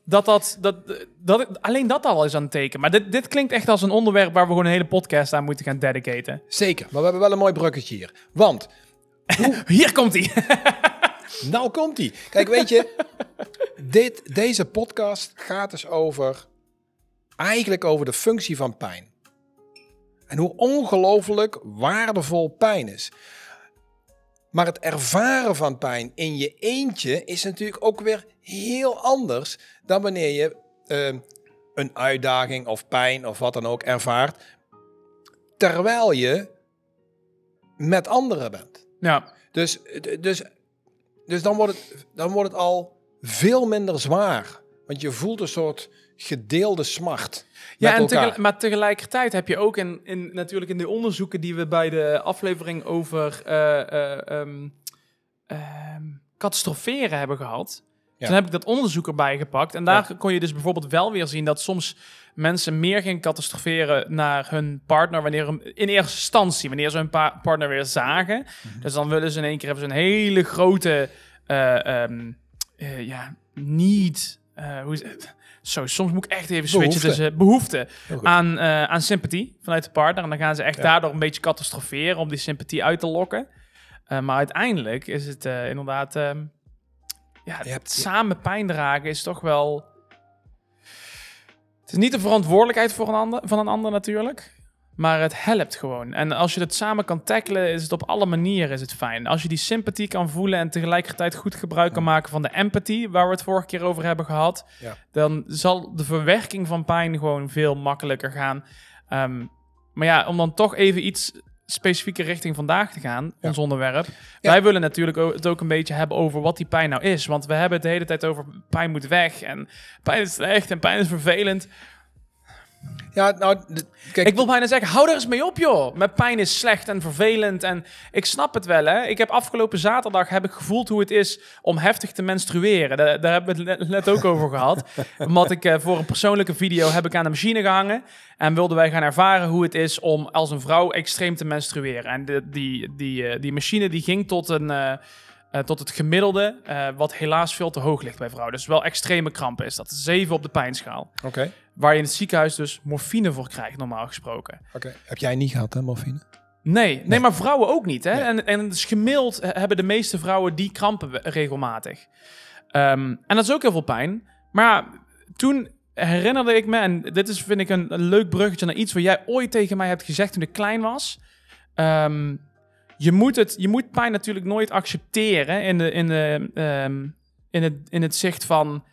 Dat 0.05 0.25
dat, 0.25 0.59
dat, 0.61 0.77
dat, 1.19 1.63
alleen 1.63 1.87
dat 1.87 2.07
al 2.07 2.25
is 2.25 2.35
aan 2.35 2.43
het 2.43 2.51
teken. 2.51 2.81
Maar 2.81 2.91
dit, 2.91 3.13
dit 3.13 3.29
klinkt 3.29 3.53
echt 3.53 3.69
als 3.69 3.83
een 3.83 3.91
onderwerp 3.91 4.33
waar 4.33 4.43
we 4.43 4.49
gewoon 4.49 4.65
een 4.65 4.71
hele 4.71 4.85
podcast 4.85 5.33
aan 5.33 5.45
moeten 5.45 5.65
gaan 5.65 5.79
dedicaten. 5.79 6.43
Zeker, 6.49 6.87
maar 6.91 6.99
we 7.03 7.03
hebben 7.09 7.21
wel 7.21 7.33
een 7.33 7.39
mooi 7.39 7.53
bruggetje 7.53 7.97
hier. 7.97 8.13
Want, 8.33 8.69
Hier 9.67 9.93
komt 9.93 10.13
hij. 10.13 10.31
nou 11.53 11.71
komt 11.71 11.99
ie. 11.99 12.13
Kijk, 12.31 12.49
weet 12.49 12.69
je, 12.69 13.05
dit, 13.77 14.35
deze 14.35 14.65
podcast 14.65 15.33
gaat 15.35 15.71
dus 15.71 15.87
over, 15.87 16.47
eigenlijk 17.37 17.85
over 17.85 18.05
de 18.05 18.13
functie 18.13 18.57
van 18.57 18.77
pijn. 18.77 19.15
En 20.27 20.39
hoe 20.39 20.57
ongelooflijk 20.57 21.59
waardevol 21.63 22.49
pijn 22.49 22.89
is. 22.89 23.13
Maar 24.51 24.67
het 24.67 24.79
ervaren 24.79 25.57
van 25.57 25.79
pijn 25.79 26.13
in 26.15 26.37
je 26.37 26.55
eentje 26.55 27.25
is 27.25 27.43
natuurlijk 27.43 27.85
ook 27.85 28.01
weer 28.01 28.27
heel 28.41 29.01
anders 29.01 29.59
dan 29.85 30.03
wanneer 30.03 30.31
je 30.31 30.57
eh, 30.87 31.21
een 31.75 31.91
uitdaging 31.97 32.67
of 32.67 32.89
pijn 32.89 33.27
of 33.27 33.39
wat 33.39 33.53
dan 33.53 33.67
ook 33.67 33.83
ervaart, 33.83 34.43
terwijl 35.57 36.13
je 36.13 36.49
met 37.77 38.09
anderen 38.09 38.51
bent. 38.51 38.86
Ja, 39.07 39.33
Dus, 39.51 39.79
dus, 40.21 40.43
dus 41.27 41.43
dan, 41.43 41.57
wordt 41.57 41.73
het, 41.73 42.07
dan 42.15 42.31
wordt 42.31 42.51
het 42.51 42.61
al 42.61 42.97
veel 43.21 43.67
minder 43.67 44.01
zwaar. 44.01 44.61
Want 44.87 45.01
je 45.01 45.11
voelt 45.11 45.41
een 45.41 45.49
soort 45.49 45.91
gedeelde 46.17 46.83
smart. 46.83 47.47
Ja, 47.79 47.99
met 47.99 48.13
en 48.13 48.41
maar 48.41 48.59
tegelijkertijd 48.59 49.33
heb 49.33 49.49
je 49.49 49.57
ook 49.57 49.77
in, 49.77 50.01
in, 50.05 50.31
natuurlijk 50.33 50.71
in 50.71 50.79
de 50.79 50.89
onderzoeken 50.89 51.41
die 51.41 51.55
we 51.55 51.67
bij 51.67 51.91
de 51.91 52.21
aflevering 52.23 52.85
over 52.85 53.43
ehm, 53.45 54.69
catastroferen 56.39 57.19
hebben 57.19 57.37
gehad. 57.37 57.83
Ja. 58.19 58.27
Toen 58.27 58.35
heb 58.35 58.45
ik 58.45 58.53
dat 58.53 58.65
onderzoek 58.65 59.07
erbij 59.07 59.39
gepakt. 59.39 59.75
En 59.75 59.85
daar 59.85 60.17
kon 60.17 60.33
je 60.33 60.41
dus 60.41 60.53
bijvoorbeeld 60.53 60.87
wel 60.87 61.13
weer 61.13 61.27
zien 61.27 61.45
dat 61.45 61.61
soms 61.61 61.97
mensen 62.37 62.81
meer 62.81 63.03
gingen 63.03 63.21
catastroferen 63.21 64.15
naar 64.15 64.51
hun 64.51 64.83
partner 64.87 65.23
wanneer 65.23 65.47
hem- 65.47 65.61
in 65.63 65.89
eerste 65.89 66.13
instantie, 66.13 66.69
wanneer 66.69 66.91
ze 66.91 66.97
hun 66.97 67.11
pa- 67.11 67.39
partner 67.43 67.69
weer 67.69 67.85
zagen. 67.85 68.47
Mhm. 68.63 68.81
Dus 68.81 68.93
dan 68.93 69.09
willen 69.09 69.31
ze 69.31 69.39
in 69.39 69.45
één 69.45 69.59
keer 69.59 69.69
hebben 69.69 69.89
ze 69.89 69.95
een 69.95 70.03
hele 70.03 70.43
grote 70.43 71.09
eh, 71.47 72.03
ehm, 72.03 72.33
eh, 72.77 73.07
ja, 73.07 73.35
niet. 73.55 74.41
eh, 74.55 74.83
hoe 74.83 74.93
is 74.93 75.03
het? 75.03 75.35
Zo, 75.63 75.87
soms 75.87 76.13
moet 76.13 76.25
ik 76.25 76.31
echt 76.31 76.51
even 76.51 76.69
switchen 76.69 76.89
Behoefte. 76.91 77.07
tussen 77.09 77.37
behoefte 77.37 77.89
aan, 78.23 78.61
aan 78.61 79.01
sympathie 79.03 79.57
vanuit 79.63 79.85
de 79.85 79.91
partner. 79.91 80.25
En 80.25 80.31
dan 80.31 80.39
gaan 80.39 80.55
ze 80.57 80.63
echt 80.63 80.77
Ja. 80.77 80.83
daardoor 80.83 81.11
een 81.13 81.19
beetje 81.19 81.41
catastroferen 81.41 82.17
om 82.17 82.29
die 82.29 82.39
sympathie 82.39 82.85
uit 82.85 83.01
te 83.01 83.07
lokken. 83.07 83.49
Maar 84.09 84.37
uiteindelijk 84.37 85.07
is 85.07 85.27
het 85.27 85.45
inderdaad... 85.45 86.17
ehm, 86.17 86.45
ja, 87.45 87.59
het 87.63 87.91
samen 87.91 88.41
pijn 88.41 88.67
dragen 88.67 89.09
is 89.09 89.23
toch 89.23 89.41
wel... 89.41 89.85
Het 91.87 91.95
is 91.95 92.01
niet 92.01 92.13
de 92.13 92.21
verantwoordelijkheid 92.21 92.93
voor 92.93 93.09
een 93.09 93.15
ander, 93.15 93.41
van 93.45 93.59
een 93.59 93.69
ander 93.69 93.91
natuurlijk. 93.91 94.55
Maar 94.97 95.21
het 95.21 95.45
helpt 95.45 95.77
gewoon. 95.77 96.13
En 96.13 96.33
als 96.33 96.55
je 96.55 96.61
het 96.61 96.75
samen 96.75 97.05
kan 97.05 97.23
tackelen, 97.23 97.73
is 97.73 97.83
het 97.83 97.93
op 97.93 98.03
alle 98.03 98.27
manieren 98.27 98.71
is 98.71 98.81
het 98.81 98.95
fijn. 98.95 99.27
Als 99.27 99.43
je 99.43 99.49
die 99.49 99.59
sympathie 99.59 100.09
kan 100.09 100.31
voelen 100.31 100.59
en 100.59 100.71
tegelijkertijd 100.71 101.35
goed 101.35 101.55
gebruik 101.55 101.93
kan 101.93 102.03
maken 102.03 102.31
van 102.31 102.43
de 102.43 102.51
empathie, 102.55 103.11
waar 103.11 103.25
we 103.27 103.31
het 103.33 103.43
vorige 103.43 103.67
keer 103.67 103.83
over 103.83 104.05
hebben 104.05 104.25
gehad, 104.27 104.67
Ja. 104.81 104.97
dan 105.13 105.45
zal 105.47 105.95
de 105.97 106.05
verwerking 106.05 106.67
van 106.67 106.85
pijn 106.85 107.19
gewoon 107.19 107.49
veel 107.51 107.75
makkelijker 107.75 108.31
gaan. 108.31 108.65
Ehm, 109.09 109.45
maar 109.95 110.07
ja, 110.07 110.27
om 110.27 110.37
dan 110.37 110.55
toch 110.55 110.75
even 110.77 111.07
iets 111.07 111.33
specifieker 111.67 112.25
richting 112.25 112.55
vandaag 112.55 112.93
te 112.93 113.01
gaan, 113.01 113.25
Ja. 113.41 113.49
ons 113.49 113.59
onderwerp. 113.59 114.07
Ja. 114.41 114.51
Wij 114.51 114.63
willen 114.63 114.81
natuurlijk 114.81 115.17
het 115.17 115.47
ook 115.47 115.61
een 115.61 115.69
beetje 115.69 115.95
hebben 115.95 116.17
over 116.17 116.41
wat 116.41 116.57
die 116.57 116.67
pijn 116.67 116.91
nou 116.91 117.03
is. 117.03 117.27
Want 117.27 117.47
we 117.47 117.55
hebben 117.55 117.73
het 117.73 117.83
de 117.83 117.89
hele 117.89 118.05
tijd 118.05 118.25
over 118.25 118.45
pijn 118.71 118.91
moet 118.91 119.07
weg 119.07 119.43
en 119.43 119.69
pijn 120.03 120.23
is 120.23 120.35
slecht 120.35 120.71
en 120.71 120.79
pijn 120.79 120.99
is 120.99 121.09
vervelend. 121.09 121.69
Ja, 123.15 123.31
nou, 123.39 123.59
kijk, 124.13 124.27
Ik 124.27 124.35
wil 124.35 124.47
bijna 124.47 124.67
zeggen, 124.67 124.89
hou 124.89 125.09
er 125.09 125.15
eens 125.15 125.27
mee 125.27 125.45
op, 125.45 125.59
joh. 125.59 125.95
Met 125.95 126.15
pijn 126.15 126.39
is 126.39 126.59
slecht 126.59 126.89
en 126.89 127.01
vervelend. 127.01 127.63
En 127.63 127.85
ik 128.13 128.25
snap 128.25 128.55
het 128.55 128.67
wel, 128.67 128.85
hè. 128.85 129.05
Ik 129.07 129.19
heb 129.19 129.31
afgelopen 129.31 129.79
zaterdag 129.79 130.29
heb 130.29 130.45
ik 130.45 130.51
gevoeld 130.51 130.89
hoe 130.89 131.01
het 131.01 131.11
is 131.11 131.41
om 131.63 131.79
heftig 131.79 132.13
te 132.13 132.23
menstrueren. 132.23 132.97
Daar, 132.97 133.21
daar 133.21 133.33
hebben 133.33 133.57
we 133.65 133.71
het 133.71 133.89
net- 133.89 134.09
ook 134.09 134.25
over 134.25 134.49
gehad. 134.49 134.85
Omdat 135.19 135.51
ik 135.51 135.65
eh, 135.65 135.75
voor 135.79 135.99
een 135.99 136.05
persoonlijke 136.05 136.55
video 136.55 136.89
heb 136.89 137.07
ik 137.07 137.15
aan 137.15 137.25
de 137.25 137.29
machine 137.31 137.61
gehangen. 137.61 138.03
En 138.37 138.55
wilden 138.55 138.77
wij 138.77 138.91
gaan 138.91 139.03
ervaren 139.03 139.49
hoe 139.49 139.63
het 139.63 139.75
is 139.75 140.01
om 140.01 140.27
als 140.27 140.51
een 140.51 140.61
vrouw 140.61 140.91
extreem 140.91 141.37
te 141.37 141.45
menstrueren. 141.45 142.11
En 142.13 142.25
de, 142.25 142.43
die, 142.51 142.95
die, 142.97 143.29
eh, 143.29 143.41
die 143.41 143.53
machine 143.53 143.89
die 143.89 144.03
ging 144.03 144.29
tot 144.29 144.49
een... 144.49 144.71
eh, 144.71 144.93
tot 145.65 145.79
het 145.79 145.91
gemiddelde, 145.91 146.55
wat 146.97 147.15
helaas 147.15 147.55
veel 147.55 147.71
te 147.71 147.81
hoog 147.81 148.03
ligt 148.03 148.19
bij 148.19 148.29
vrouwen. 148.29 148.53
Dus 148.53 148.67
wel 148.67 148.85
extreme 148.85 149.31
krampen 149.31 149.67
is 149.67 149.75
dat. 149.77 149.91
7 149.91 150.35
op 150.35 150.43
de 150.43 150.49
pijnschaal. 150.49 151.11
Oké, 151.25 151.53
Waar 151.77 151.93
je 151.93 151.99
in 151.99 152.05
het 152.05 152.13
ziekenhuis 152.13 152.55
dus 152.55 152.81
morfine 152.83 153.33
voor 153.33 153.49
krijgt, 153.49 153.79
normaal 153.79 154.07
gesproken. 154.07 154.61
oké. 154.73 154.95
Heb 155.05 155.19
jij 155.19 155.35
niet 155.35 155.51
gehad, 155.51 155.75
hè, 155.75 155.83
morfine? 155.83 156.19
Nee, 156.63 157.03
nee, 157.05 157.21
maar 157.21 157.35
vrouwen 157.35 157.69
ook 157.69 157.87
niet. 157.87 158.05
Hè? 158.05 158.15
Nee. 158.15 158.23
En, 158.23 158.47
en 158.47 158.69
dus 158.69 158.85
gemiddeld 158.85 159.39
hebben 159.43 159.77
de 159.77 159.83
meeste 159.83 160.19
vrouwen 160.19 160.55
die 160.55 160.73
krampen 160.73 161.11
regelmatig. 161.23 162.07
Ehm, 162.69 163.01
en 163.27 163.37
dat 163.37 163.45
is 163.45 163.53
ook 163.53 163.63
heel 163.63 163.71
veel 163.71 163.81
pijn. 163.81 164.29
Maar 164.53 164.85
toen 165.37 165.69
herinnerde 165.95 166.55
ik 166.55 166.67
me, 166.67 166.79
en 166.79 167.03
dit 167.03 167.29
is 167.29 167.43
vind 167.43 167.61
ik 167.61 167.69
een, 167.69 167.93
een 167.93 168.03
leuk 168.03 168.29
bruggetje 168.29 168.67
naar 168.67 168.75
iets 168.75 168.93
wat 168.93 169.03
jij 169.03 169.23
ooit 169.27 169.51
tegen 169.51 169.77
mij 169.77 169.89
hebt 169.89 170.03
gezegd 170.03 170.33
toen 170.33 170.43
ik 170.43 170.53
klein 170.53 170.81
was. 170.81 171.19
Ehm, 171.75 172.37
je, 172.97 173.13
moet 173.13 173.37
het, 173.37 173.55
je 173.59 173.69
moet 173.69 173.91
pijn 173.91 174.13
natuurlijk 174.13 174.47
nooit 174.47 174.71
accepteren 174.71 175.63
in, 175.63 175.79
de, 175.79 175.91
in, 175.91 176.07
de, 176.07 176.51
ehm, 176.55 177.07
in, 177.51 177.63
het, 177.63 177.75
in 177.89 178.03
het 178.03 178.15
zicht 178.15 178.45
van 178.45 178.85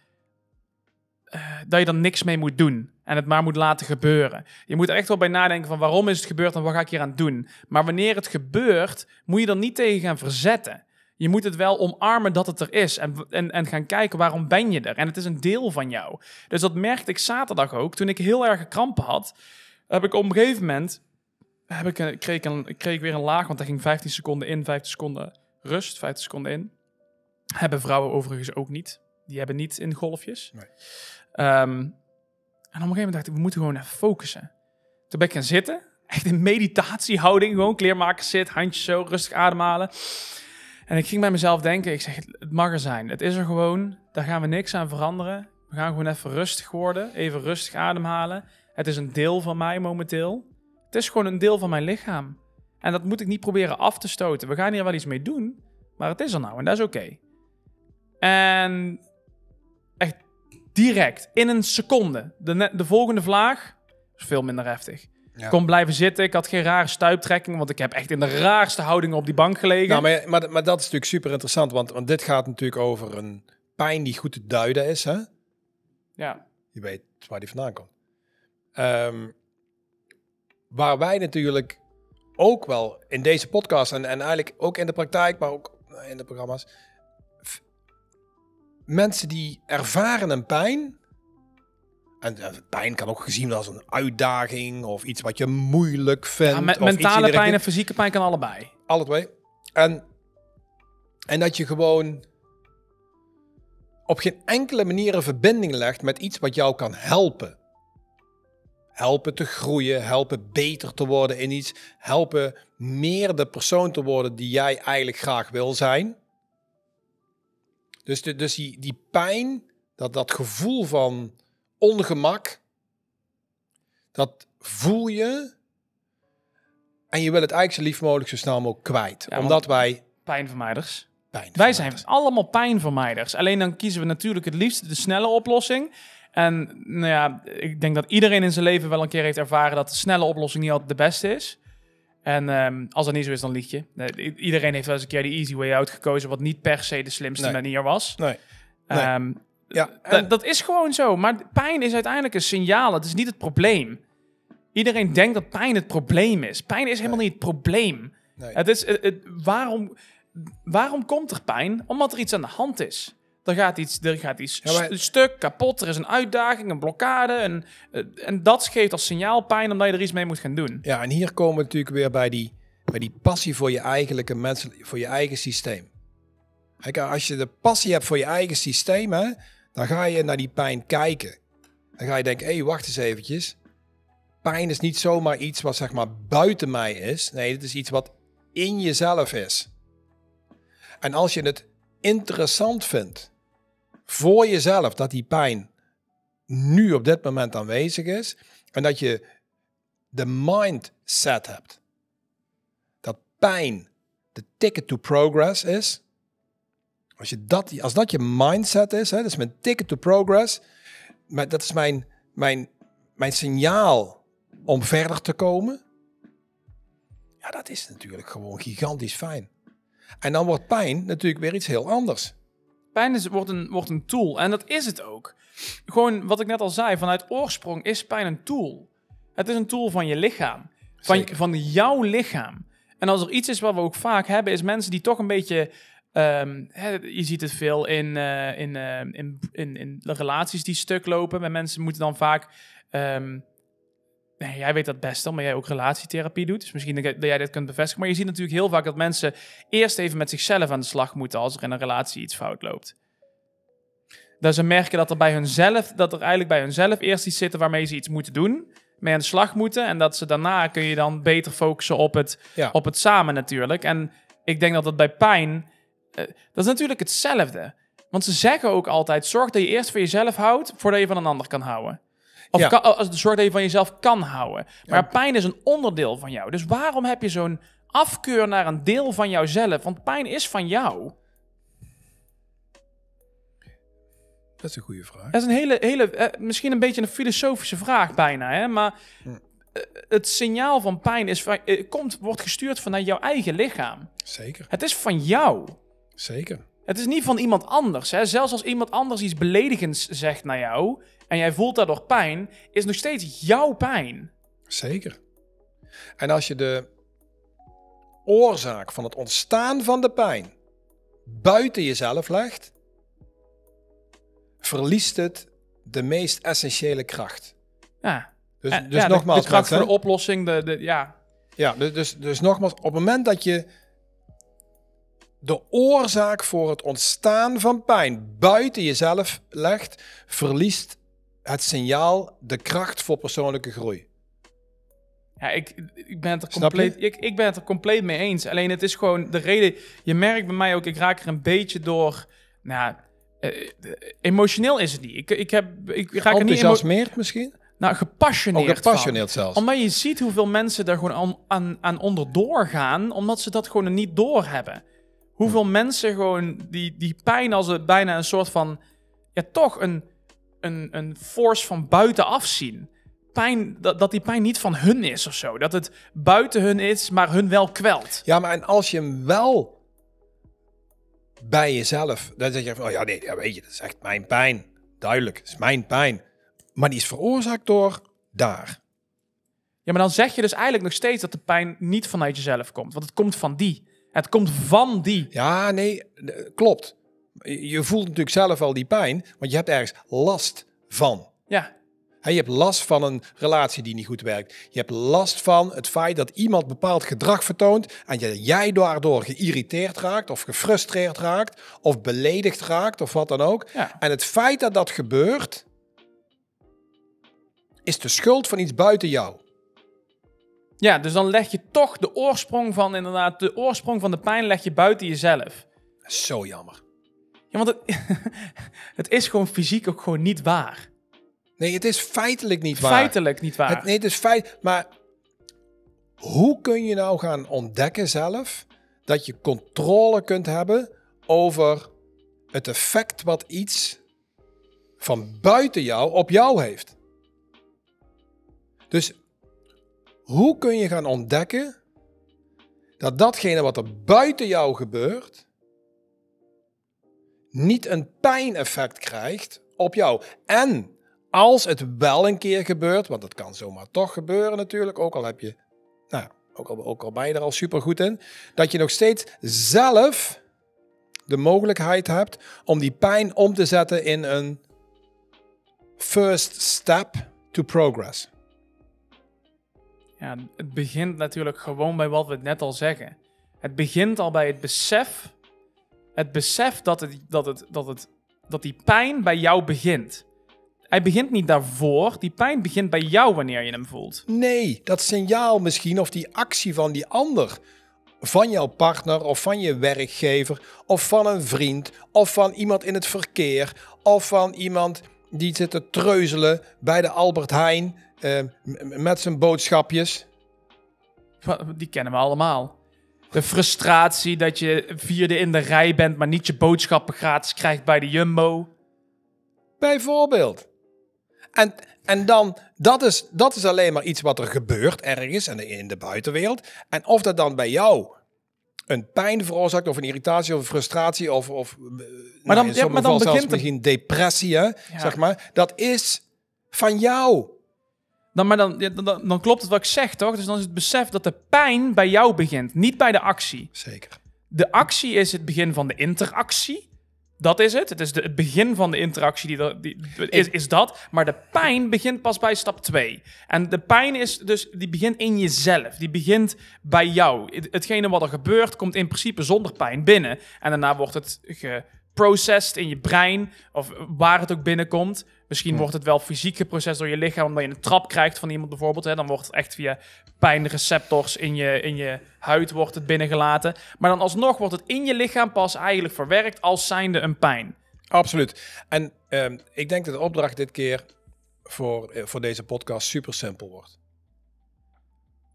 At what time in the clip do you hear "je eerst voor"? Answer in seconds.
269.62-270.00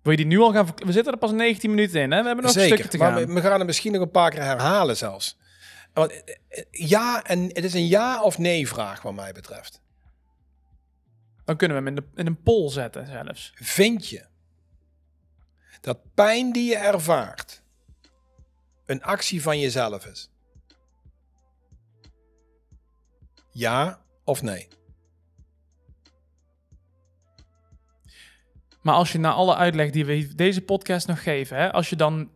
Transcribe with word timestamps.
Wil 0.03 0.13
je 0.13 0.19
die 0.19 0.27
nu 0.27 0.39
al 0.39 0.53
gaan... 0.53 0.67
We 0.77 0.93
zitten 0.93 1.13
er 1.13 1.19
pas 1.19 1.33
19 1.33 1.71
minuten 1.71 2.01
in, 2.01 2.11
hè? 2.11 2.21
We 2.21 2.27
hebben 2.27 2.45
nog 2.45 2.55
een 2.55 2.67
stukje 2.67 2.89
te 2.89 2.97
maar 2.97 3.13
gaan. 3.13 3.27
we, 3.27 3.33
we 3.33 3.41
gaan 3.41 3.59
het 3.59 3.67
misschien 3.67 3.93
nog 3.93 4.03
een 4.03 4.11
paar 4.11 4.31
keer 4.31 4.43
herhalen 4.43 4.97
zelfs. 4.97 5.37
Eh, 6.07 6.35
eh, 6.49 6.65
ja, 6.71 7.25
en 7.25 7.43
het 7.43 7.65
is 7.65 7.75
een 7.75 7.87
ja 7.87 8.23
of 8.23 8.39
nee 8.39 8.69
vraag 8.69 9.03
wat 9.03 9.15
mij 9.15 9.33
betreft. 9.33 9.81
Dan 11.45 11.57
kunnen 11.57 11.77
we 11.77 11.83
hem 11.83 11.97
in, 11.97 12.03
de, 12.05 12.21
in 12.21 12.27
een 12.27 12.43
poll 12.43 12.71
zetten 12.71 13.07
zelfs. 13.07 13.53
Vind 13.55 14.09
je 14.09 14.27
dat 15.81 16.15
pijn 16.15 16.53
die 16.53 16.69
je 16.69 16.77
ervaart 16.77 17.63
een 18.87 19.03
actie 19.03 19.43
van 19.43 19.59
jezelf 19.59 20.07
is? 20.07 20.31
Ja 23.51 24.03
of 24.25 24.43
nee? 24.43 24.69
Maar 28.83 28.95
als 28.95 29.13
je 29.13 29.19
na 29.19 29.33
alle 29.33 29.57
uitleg 29.57 29.91
die 29.91 30.05
we 30.05 30.35
deze 30.35 30.63
podcast 30.63 31.07
nog 31.07 31.23
geven, 31.23 31.57
hè, 31.57 31.73
als 31.73 31.91
je 31.91 31.97
dan... 31.97 32.31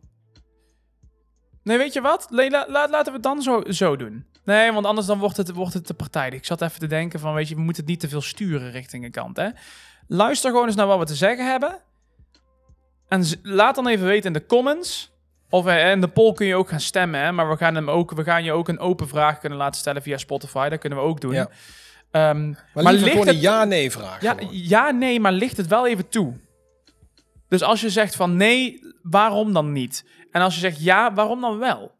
Nee, 1.63 1.77
weet 1.77 1.93
je 1.93 2.01
wat? 2.01 2.27
La- 2.29 2.47
la- 2.49 2.87
laten 2.89 3.05
we 3.05 3.11
het 3.11 3.23
dan 3.23 3.41
zo, 3.41 3.63
zo 3.69 3.95
doen. 3.95 4.25
Nee, 4.45 4.71
want 4.71 4.85
anders 4.85 5.07
dan 5.07 5.19
wordt 5.19 5.37
het, 5.37 5.51
wordt 5.51 5.73
het 5.73 5.85
te 5.85 5.93
partijdig. 5.93 6.39
Ik 6.39 6.45
zat 6.45 6.61
even 6.61 6.79
te 6.79 6.87
denken 6.87 7.19
van, 7.19 7.33
weet 7.33 7.47
je, 7.47 7.55
we 7.55 7.61
moeten 7.61 7.81
het 7.81 7.91
niet 7.91 7.99
te 7.99 8.09
veel 8.09 8.21
sturen 8.21 8.71
richting 8.71 9.03
een 9.03 9.11
kant, 9.11 9.37
hè. 9.37 9.49
Luister 10.07 10.51
gewoon 10.51 10.65
eens 10.67 10.75
naar 10.75 10.87
wat 10.87 10.99
we 10.99 11.05
te 11.05 11.15
zeggen 11.15 11.45
hebben. 11.49 11.79
En 13.07 13.23
laat 13.43 13.75
dan 13.75 13.87
even 13.87 14.05
weten 14.05 14.25
in 14.27 14.33
de 14.33 14.45
comments. 14.45 15.11
Of 15.49 15.67
in 15.67 16.01
de 16.01 16.07
poll 16.07 16.33
kun 16.33 16.45
je 16.47 16.55
ook 16.55 16.69
gaan 16.69 16.79
stemmen, 16.79 17.19
hè. 17.19 17.31
Maar 17.31 17.49
we 17.49 17.57
gaan, 17.57 17.75
hem 17.75 17.89
ook, 17.89 18.11
we 18.11 18.23
gaan 18.23 18.43
je 18.43 18.51
ook 18.51 18.67
een 18.67 18.79
open 18.79 19.07
vraag 19.07 19.39
kunnen 19.39 19.57
laten 19.57 19.79
stellen 19.79 20.01
via 20.01 20.17
Spotify. 20.17 20.69
Dat 20.69 20.79
kunnen 20.79 20.99
we 20.99 21.05
ook 21.05 21.21
doen. 21.21 21.33
Ja. 21.33 21.49
Ehm, 22.11 22.47
Maar, 22.49 22.83
maar 22.83 22.93
ligt 22.93 23.17
het- 23.19 23.27
een 23.27 23.39
ja-nee 23.39 23.91
vraag. 23.91 24.21
ja, 24.21 24.35
ja, 24.51 24.91
nee, 24.91 25.19
maar 25.19 25.31
ligt 25.31 25.57
het 25.57 25.67
wel 25.67 25.87
even 25.87 26.09
toe. 26.09 26.33
Dus 27.47 27.61
als 27.61 27.81
je 27.81 27.89
zegt 27.89 28.15
van 28.15 28.35
nee, 28.35 28.79
waarom 29.01 29.53
dan 29.53 29.71
niet? 29.71 30.05
En 30.33 30.41
als 30.41 30.53
je 30.53 30.59
zegt 30.59 30.83
ja, 30.83 31.13
waarom 31.13 31.41
dan 31.41 31.57
wel? 31.59 31.91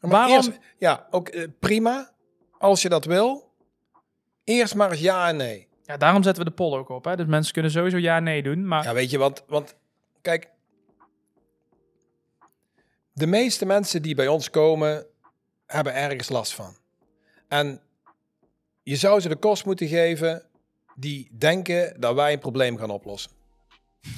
Maar 0.00 0.10
waarom- 0.10 0.36
eerst- 0.36 0.58
ja, 0.78 1.06
ook 1.10 1.28
eh, 1.28 1.48
prima. 1.58 2.10
Als 2.58 2.82
je 2.82 2.88
dat 2.88 3.04
wil. 3.04 3.52
Eerst 4.44 4.74
maar 4.74 4.90
eens 4.90 5.00
ja 5.00 5.28
en 5.28 5.36
nee. 5.36 5.68
Ja, 5.82 5.96
daarom 5.96 6.22
zetten 6.22 6.42
we 6.44 6.48
de 6.48 6.54
poll 6.56 6.78
ook 6.78 6.88
op. 6.88 7.04
Hè? 7.04 7.16
Dus 7.16 7.26
mensen 7.26 7.52
kunnen 7.52 7.70
sowieso 7.70 7.96
ja, 7.96 8.20
nee 8.20 8.42
doen. 8.42 8.66
Maar 8.66 8.84
Ja, 8.84 8.92
weet 8.94 9.10
je, 9.10 9.18
want, 9.18 9.44
want 9.46 9.76
kijk, 10.22 10.48
de 13.12 13.26
meeste 13.26 13.66
mensen 13.66 14.02
die 14.02 14.14
bij 14.14 14.28
ons 14.28 14.50
komen, 14.50 15.06
hebben 15.66 15.94
ergens 15.94 16.28
last 16.28 16.54
van. 16.54 16.76
En 17.48 17.80
je 18.82 18.96
zou 18.96 19.20
ze 19.20 19.28
de 19.28 19.36
kost 19.36 19.64
moeten 19.64 19.88
geven 19.88 20.42
die 20.94 21.28
denken 21.38 22.00
dat 22.00 22.14
wij 22.14 22.32
een 22.32 22.38
probleem 22.38 22.76
gaan 22.78 22.90
oplossen. 22.90 23.30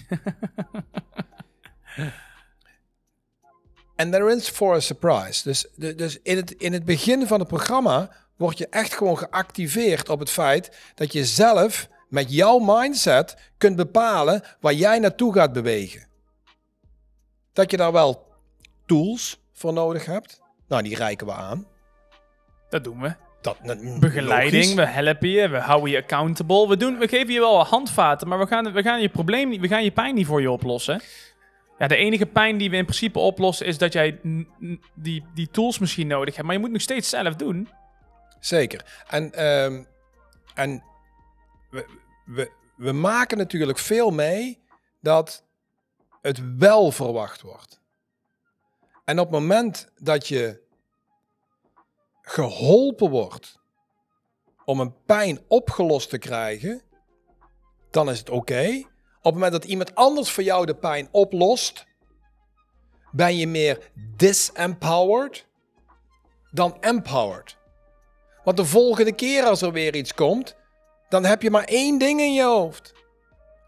En 3.96 4.10
there 4.10 4.34
is 4.34 4.48
for 4.48 4.74
a 4.74 4.80
surprise. 4.80 5.42
Dus, 5.42 5.66
dus 5.76 6.18
in, 6.22 6.36
het, 6.36 6.50
in 6.50 6.72
het 6.72 6.84
begin 6.84 7.26
van 7.26 7.38
het 7.38 7.48
programma 7.48 8.10
word 8.36 8.58
je 8.58 8.68
echt 8.68 8.94
gewoon 8.94 9.18
geactiveerd 9.18 10.08
op 10.08 10.18
het 10.18 10.30
feit 10.30 10.92
dat 10.94 11.12
je 11.12 11.24
zelf 11.24 11.88
met 12.08 12.32
jouw 12.32 12.58
mindset 12.58 13.36
kunt 13.58 13.76
bepalen 13.76 14.42
waar 14.60 14.72
jij 14.72 14.98
naartoe 14.98 15.32
gaat 15.32 15.52
bewegen. 15.52 16.06
Dat 17.52 17.70
je 17.70 17.76
daar 17.76 17.92
wel 17.92 18.26
tools 18.86 19.40
voor 19.52 19.72
nodig 19.72 20.04
hebt. 20.04 20.40
Nou, 20.68 20.82
die 20.82 20.96
reiken 20.96 21.26
we 21.26 21.32
aan. 21.32 21.66
dat 22.68 22.84
doen 22.84 23.00
we. 23.00 23.14
Dat, 23.40 23.56
Begeleiding, 24.00 24.64
logisch. 24.64 24.74
we 24.74 24.86
helpen 24.86 25.28
je, 25.28 25.48
we 25.48 25.58
houden 25.58 25.90
je 25.90 25.96
accountable. 25.96 26.68
We, 26.68 26.76
doen, 26.76 26.98
we 26.98 27.08
geven 27.08 27.32
je 27.32 27.40
wel 27.40 27.64
handvaten, 27.64 28.28
maar 28.28 28.38
we 28.38 28.46
gaan, 28.46 28.72
we 28.72 28.82
gaan 28.82 29.00
je 29.00 29.08
probleem 29.08 29.48
niet, 29.48 29.60
we 29.60 29.68
gaan 29.68 29.84
je 29.84 29.90
pijn 29.90 30.14
niet 30.14 30.26
voor 30.26 30.40
je 30.40 30.50
oplossen. 30.50 31.00
Ja, 31.78 31.86
de 31.86 31.96
enige 31.96 32.26
pijn 32.26 32.58
die 32.58 32.70
we 32.70 32.76
in 32.76 32.84
principe 32.84 33.18
oplossen 33.18 33.66
is 33.66 33.78
dat 33.78 33.92
jij 33.92 34.20
die, 34.94 35.24
die 35.34 35.50
tools 35.50 35.78
misschien 35.78 36.06
nodig 36.06 36.34
hebt, 36.34 36.46
maar 36.46 36.56
je 36.56 36.62
moet 36.62 36.70
nog 36.70 36.80
steeds 36.80 37.08
zelf 37.08 37.34
doen. 37.34 37.68
Zeker. 38.40 39.02
En, 39.08 39.32
ehm, 39.32 39.82
en 40.54 40.82
we, 42.24 42.50
we, 42.76 42.92
maken 42.92 43.38
natuurlijk 43.38 43.78
veel 43.78 44.10
mee 44.10 44.62
dat 45.00 45.44
het 46.20 46.56
wel 46.58 46.90
verwacht 46.90 47.40
wordt. 47.40 47.80
En 49.04 49.18
op 49.18 49.30
het 49.30 49.40
moment 49.40 49.88
dat 49.98 50.28
je 50.28 50.60
geholpen 52.22 53.10
wordt 53.10 53.60
om 54.64 54.80
een 54.80 54.94
pijn 55.04 55.40
opgelost 55.48 56.08
te 56.08 56.18
krijgen, 56.18 56.82
dan 57.90 58.10
is 58.10 58.18
het 58.18 58.30
oké. 58.30 58.82
Het 59.22 59.34
moment 59.34 59.52
dat 59.52 59.64
iemand 59.64 59.94
anders 59.94 60.30
voor 60.30 60.42
jou 60.42 60.66
de 60.66 60.74
pijn 60.74 61.08
oplost, 61.10 61.86
ben 63.10 63.36
je 63.36 63.46
meer 63.46 63.90
disempowered 64.16 65.46
dan 66.50 66.76
empowered. 66.80 67.56
Want 68.44 68.56
de 68.56 68.64
volgende 68.64 69.12
keer 69.12 69.44
als 69.44 69.62
er 69.62 69.72
weer 69.72 69.94
iets 69.94 70.14
komt, 70.14 70.56
dan 71.08 71.24
heb 71.24 71.42
je 71.42 71.50
maar 71.50 71.64
één 71.64 71.98
ding 71.98 72.20
in 72.20 72.32
je 72.32 72.44
hoofd. 72.44 72.92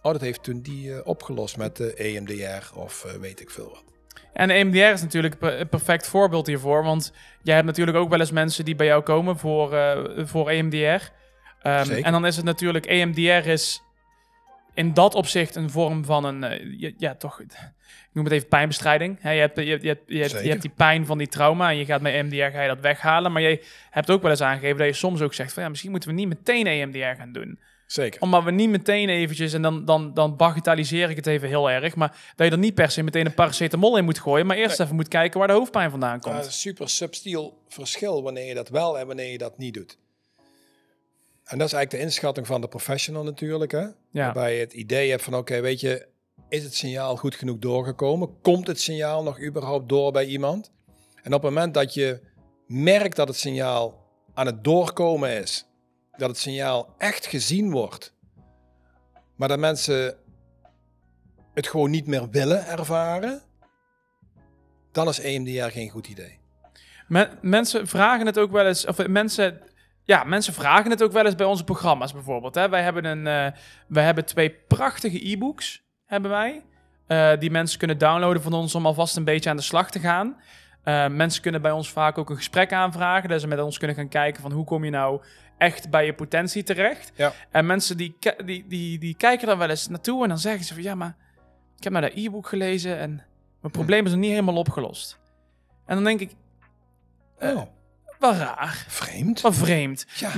Oh, 0.03 0.13
dat 0.13 0.21
heeft 0.21 0.43
toen 0.43 0.61
die 0.61 0.95
eh, 0.95 1.07
opgelost 1.07 1.57
met 1.57 1.77
de 1.77 1.95
EMDR 1.95 2.79
of 2.79 3.05
eh, 3.05 3.13
weet 3.13 3.41
ik 3.41 3.51
veel 3.51 3.69
wat. 3.69 3.85
En 4.33 4.51
EMDR 4.51 4.79
is 4.79 5.03
natuurlijk 5.03 5.37
een 5.41 5.69
perfect 5.69 6.07
voorbeeld 6.07 6.47
hiervoor. 6.47 6.85
Want 6.85 7.13
jij 7.43 7.55
hebt 7.55 7.67
natuurlijk 7.67 7.97
ook 7.97 8.09
wel 8.09 8.21
eens 8.21 8.31
mensen 8.31 8.65
die 8.65 8.75
bij 8.75 8.87
jou 8.87 9.03
komen 9.03 9.39
voor, 9.39 9.75
eh, 9.75 10.27
voor 10.27 10.51
EMDR. 10.51 10.77
Ehm, 11.63 11.85
Zeker. 11.85 12.05
en 12.05 12.13
dan 12.13 12.27
is 12.27 12.37
het 12.37 12.45
natuurlijk, 12.45 12.87
EMDR 12.87 13.49
is 13.49 13.83
in 14.75 14.95
dat 14.95 15.15
opzicht 15.15 15.55
een 15.55 15.71
vorm 15.71 16.05
van 16.05 16.25
een, 16.25 16.45
eh, 16.45 16.95
ja, 16.99 17.15
toch, 17.15 17.41
ik 17.41 17.51
noem 18.13 18.25
het 18.25 18.33
even 18.33 18.49
pijnbestrijding. 18.49 19.17
Hè, 19.21 19.31
je, 19.31 19.41
hebt, 19.41 19.57
je, 19.57 19.71
hebt, 19.71 19.83
je, 19.83 19.89
hebt, 19.89 20.03
je, 20.07 20.19
hebt, 20.19 20.45
je 20.45 20.59
die 20.59 20.73
pijn 20.77 21.07
van 21.07 21.19
die 21.19 21.29
trauma 21.29 21.71
en 21.71 21.77
je 21.77 21.85
gaat 21.85 22.01
met 22.01 22.15
EMDR 22.15 22.37
ga 22.37 22.63
je 22.63 22.69
dat 22.69 22.81
weghalen. 22.81 23.33
Maar 23.33 23.43
jij 23.43 23.63
hebt 23.91 24.11
ook 24.11 24.23
wel 24.23 24.31
eens 24.31 24.43
aangegeven 24.43 24.79
dat 24.79 24.87
je 24.87 24.93
soms 24.93 25.21
ook 25.21 25.35
zegt 25.35 25.53
van 25.53 25.63
ja, 25.63 25.69
misschien 25.69 25.91
moeten 25.91 26.09
we 26.09 26.15
niet 26.15 26.29
meteen 26.29 26.67
EMDR 26.67 27.21
gaan 27.21 27.33
doen 27.33 27.59
Zeker. 27.87 28.21
omdat 28.21 28.45
we 28.45 28.51
niet 28.51 28.71
meteen 28.71 29.09
eventjes, 29.09 29.53
en 29.53 29.63
dan, 29.63 29.85
dan, 29.85 30.15
dan 30.15 30.37
bagatelliseer 30.37 31.11
ik 31.11 31.17
het 31.17 31.27
even 31.27 31.49
heel 31.49 31.71
erg, 31.71 31.95
maar 31.95 32.33
dat 32.37 32.47
je 32.47 32.53
er 32.53 32.59
niet 32.59 32.75
per 32.75 32.91
se 32.91 33.03
meteen 33.03 33.27
een 33.27 33.35
paracetamol 33.35 33.97
in 33.97 34.05
moet 34.05 34.19
gooien, 34.19 34.47
maar 34.47 34.57
eerst 34.57 34.81
even 34.81 34.95
moet 34.95 35.09
kijken 35.09 35.39
waar 35.39 35.49
de 35.49 35.55
hoofdpijn 35.55 35.91
vandaan 35.91 36.21
komt. 36.21 36.35
Dat 36.35 36.45
is 36.45 36.47
een 36.47 36.53
super 36.53 36.89
subtiel 36.89 37.59
verschil 37.69 38.23
wanneer 38.23 38.47
je 38.47 38.55
dat 38.55 38.69
wel 38.69 38.99
en 38.99 39.07
wanneer 39.07 39.31
je 39.31 39.39
dat 39.39 39.59
niet 39.59 39.75
doet. 39.75 39.99
En 41.45 41.59
dat 41.59 41.67
is 41.67 41.73
eigenlijk 41.73 41.91
de 41.91 42.11
inschatting 42.11 42.47
van 42.47 42.61
de 42.61 42.69
professional 42.69 43.25
natuurlijk. 43.25 43.73
Hè? 43.73 43.81
Ja. 43.81 43.95
Waarbij 44.11 44.55
je 44.55 44.61
het 44.61 44.73
idee 44.73 45.11
hebt 45.11 45.23
van 45.23 45.35
oké, 45.35 45.61
weet 45.61 45.81
je, 45.81 46.07
is 46.49 46.63
het 46.63 46.75
signaal 46.75 47.17
goed 47.17 47.35
genoeg 47.35 47.59
doorgekomen? 47.59 48.41
Komt 48.41 48.67
het 48.67 48.81
signaal 48.81 49.23
nog 49.23 49.41
überhaupt 49.41 49.89
door 49.89 50.13
bij 50.13 50.27
iemand? 50.27 50.73
En 51.23 51.35
op 51.35 51.43
het 51.43 51.53
moment 51.53 51.75
dat 51.75 51.95
je 51.95 52.21
merkt 52.67 53.17
dat 53.17 53.29
het 53.29 53.37
signaal 53.37 54.03
aan 54.35 54.47
het 54.47 54.65
doorkomen 54.65 55.31
is, 55.43 55.67
dat 56.17 56.29
het 56.29 56.39
signaal 56.39 56.95
echt 56.99 57.27
gezien 57.27 57.71
wordt, 57.71 58.15
maar 59.37 59.49
dat 59.49 59.59
mensen 59.59 60.17
het 61.55 61.67
gewoon 61.67 61.91
niet 61.91 62.07
meer 62.07 62.31
willen 62.31 62.67
ervaren, 62.67 63.43
dan 64.93 65.09
is 65.09 65.21
EMDR 65.21 65.71
geen 65.71 65.91
goed 65.91 66.09
idee. 66.09 66.39
Men- 67.09 67.39
mensen 67.41 67.87
vragen 67.87 68.27
het 68.27 68.39
ook 68.39 68.51
wel 68.51 68.67
eens, 68.67 68.87
of 68.87 69.07
mensen, 69.07 69.61
ja, 70.05 70.25
mensen 70.25 70.55
vragen 70.55 70.91
het 70.91 71.03
ook 71.03 71.13
wel 71.13 71.25
eens 71.25 71.35
bij 71.35 71.47
onze 71.47 71.65
programma's 71.65 72.13
bijvoorbeeld. 72.13 72.55
Hè. 72.55 72.69
Wij 72.69 72.83
hebben 72.83 73.05
een, 73.05 73.27
eh, 73.27 73.59
wij 73.89 74.05
hebben 74.05 74.25
twee 74.25 74.51
prachtige 74.51 75.31
e-books, 75.31 75.83
hebben 76.05 76.31
wij, 76.31 76.65
eh, 77.07 77.39
die 77.39 77.51
mensen 77.51 77.79
kunnen 77.79 77.99
downloaden 77.99 78.43
van 78.43 78.53
ons 78.53 78.75
om 78.75 78.87
alvast 78.87 79.17
een 79.17 79.25
beetje 79.25 79.51
aan 79.51 79.57
de 79.57 79.63
slag 79.63 79.91
te 79.91 79.99
gaan. 79.99 80.37
Eh, 80.83 81.09
mensen 81.09 81.43
kunnen 81.43 81.63
bij 81.63 81.71
ons 81.71 81.91
vaak 81.91 82.19
ook 82.19 82.31
een 82.31 82.37
gesprek 82.37 82.73
aanvragen, 82.73 83.29
dat 83.29 83.41
ze 83.41 83.47
met 83.47 83.61
ons 83.61 83.79
kunnen 83.79 83.97
gaan 83.97 84.09
kijken 84.09 84.43
van 84.43 84.53
hoe 84.53 84.65
kom 84.65 84.85
je 84.85 84.91
nou 84.91 85.23
echt 85.59 85.91
bij 85.91 86.07
je 86.07 86.15
potentie 86.15 86.63
terecht. 86.63 87.13
Ja. 87.15 87.33
En 87.51 87.67
mensen 87.67 87.97
die, 87.97 88.17
die, 88.45 88.67
die, 88.67 88.99
die 88.99 89.17
kijken 89.17 89.47
dan 89.47 89.59
wel 89.59 89.71
eens 89.71 89.89
naartoe 89.89 90.23
en 90.23 90.29
dan 90.29 90.39
zeggen 90.39 90.65
ze 90.65 90.75
van 90.75 90.83
ja, 90.83 90.95
maar 90.95 91.17
ik 91.77 91.85
heb 91.85 91.93
naar 91.93 92.03
dat 92.03 92.13
e-book 92.15 92.49
gelezen 92.49 92.99
en 92.99 93.23
mijn 93.61 93.73
probleem 93.73 94.05
is 94.05 94.11
nog 94.11 94.21
niet 94.21 94.31
helemaal 94.31 94.57
opgelost. 94.57 95.21
En 95.87 95.95
dan 95.95 96.05
denk 96.05 96.21
ik, 96.21 96.31
Oh, 97.41 97.63
wel 98.19 98.33
raar, 98.35 98.85
vreemd. 98.89 99.41
wel 99.41 99.53
vreemd. 99.53 100.07
Ja, 100.15 100.31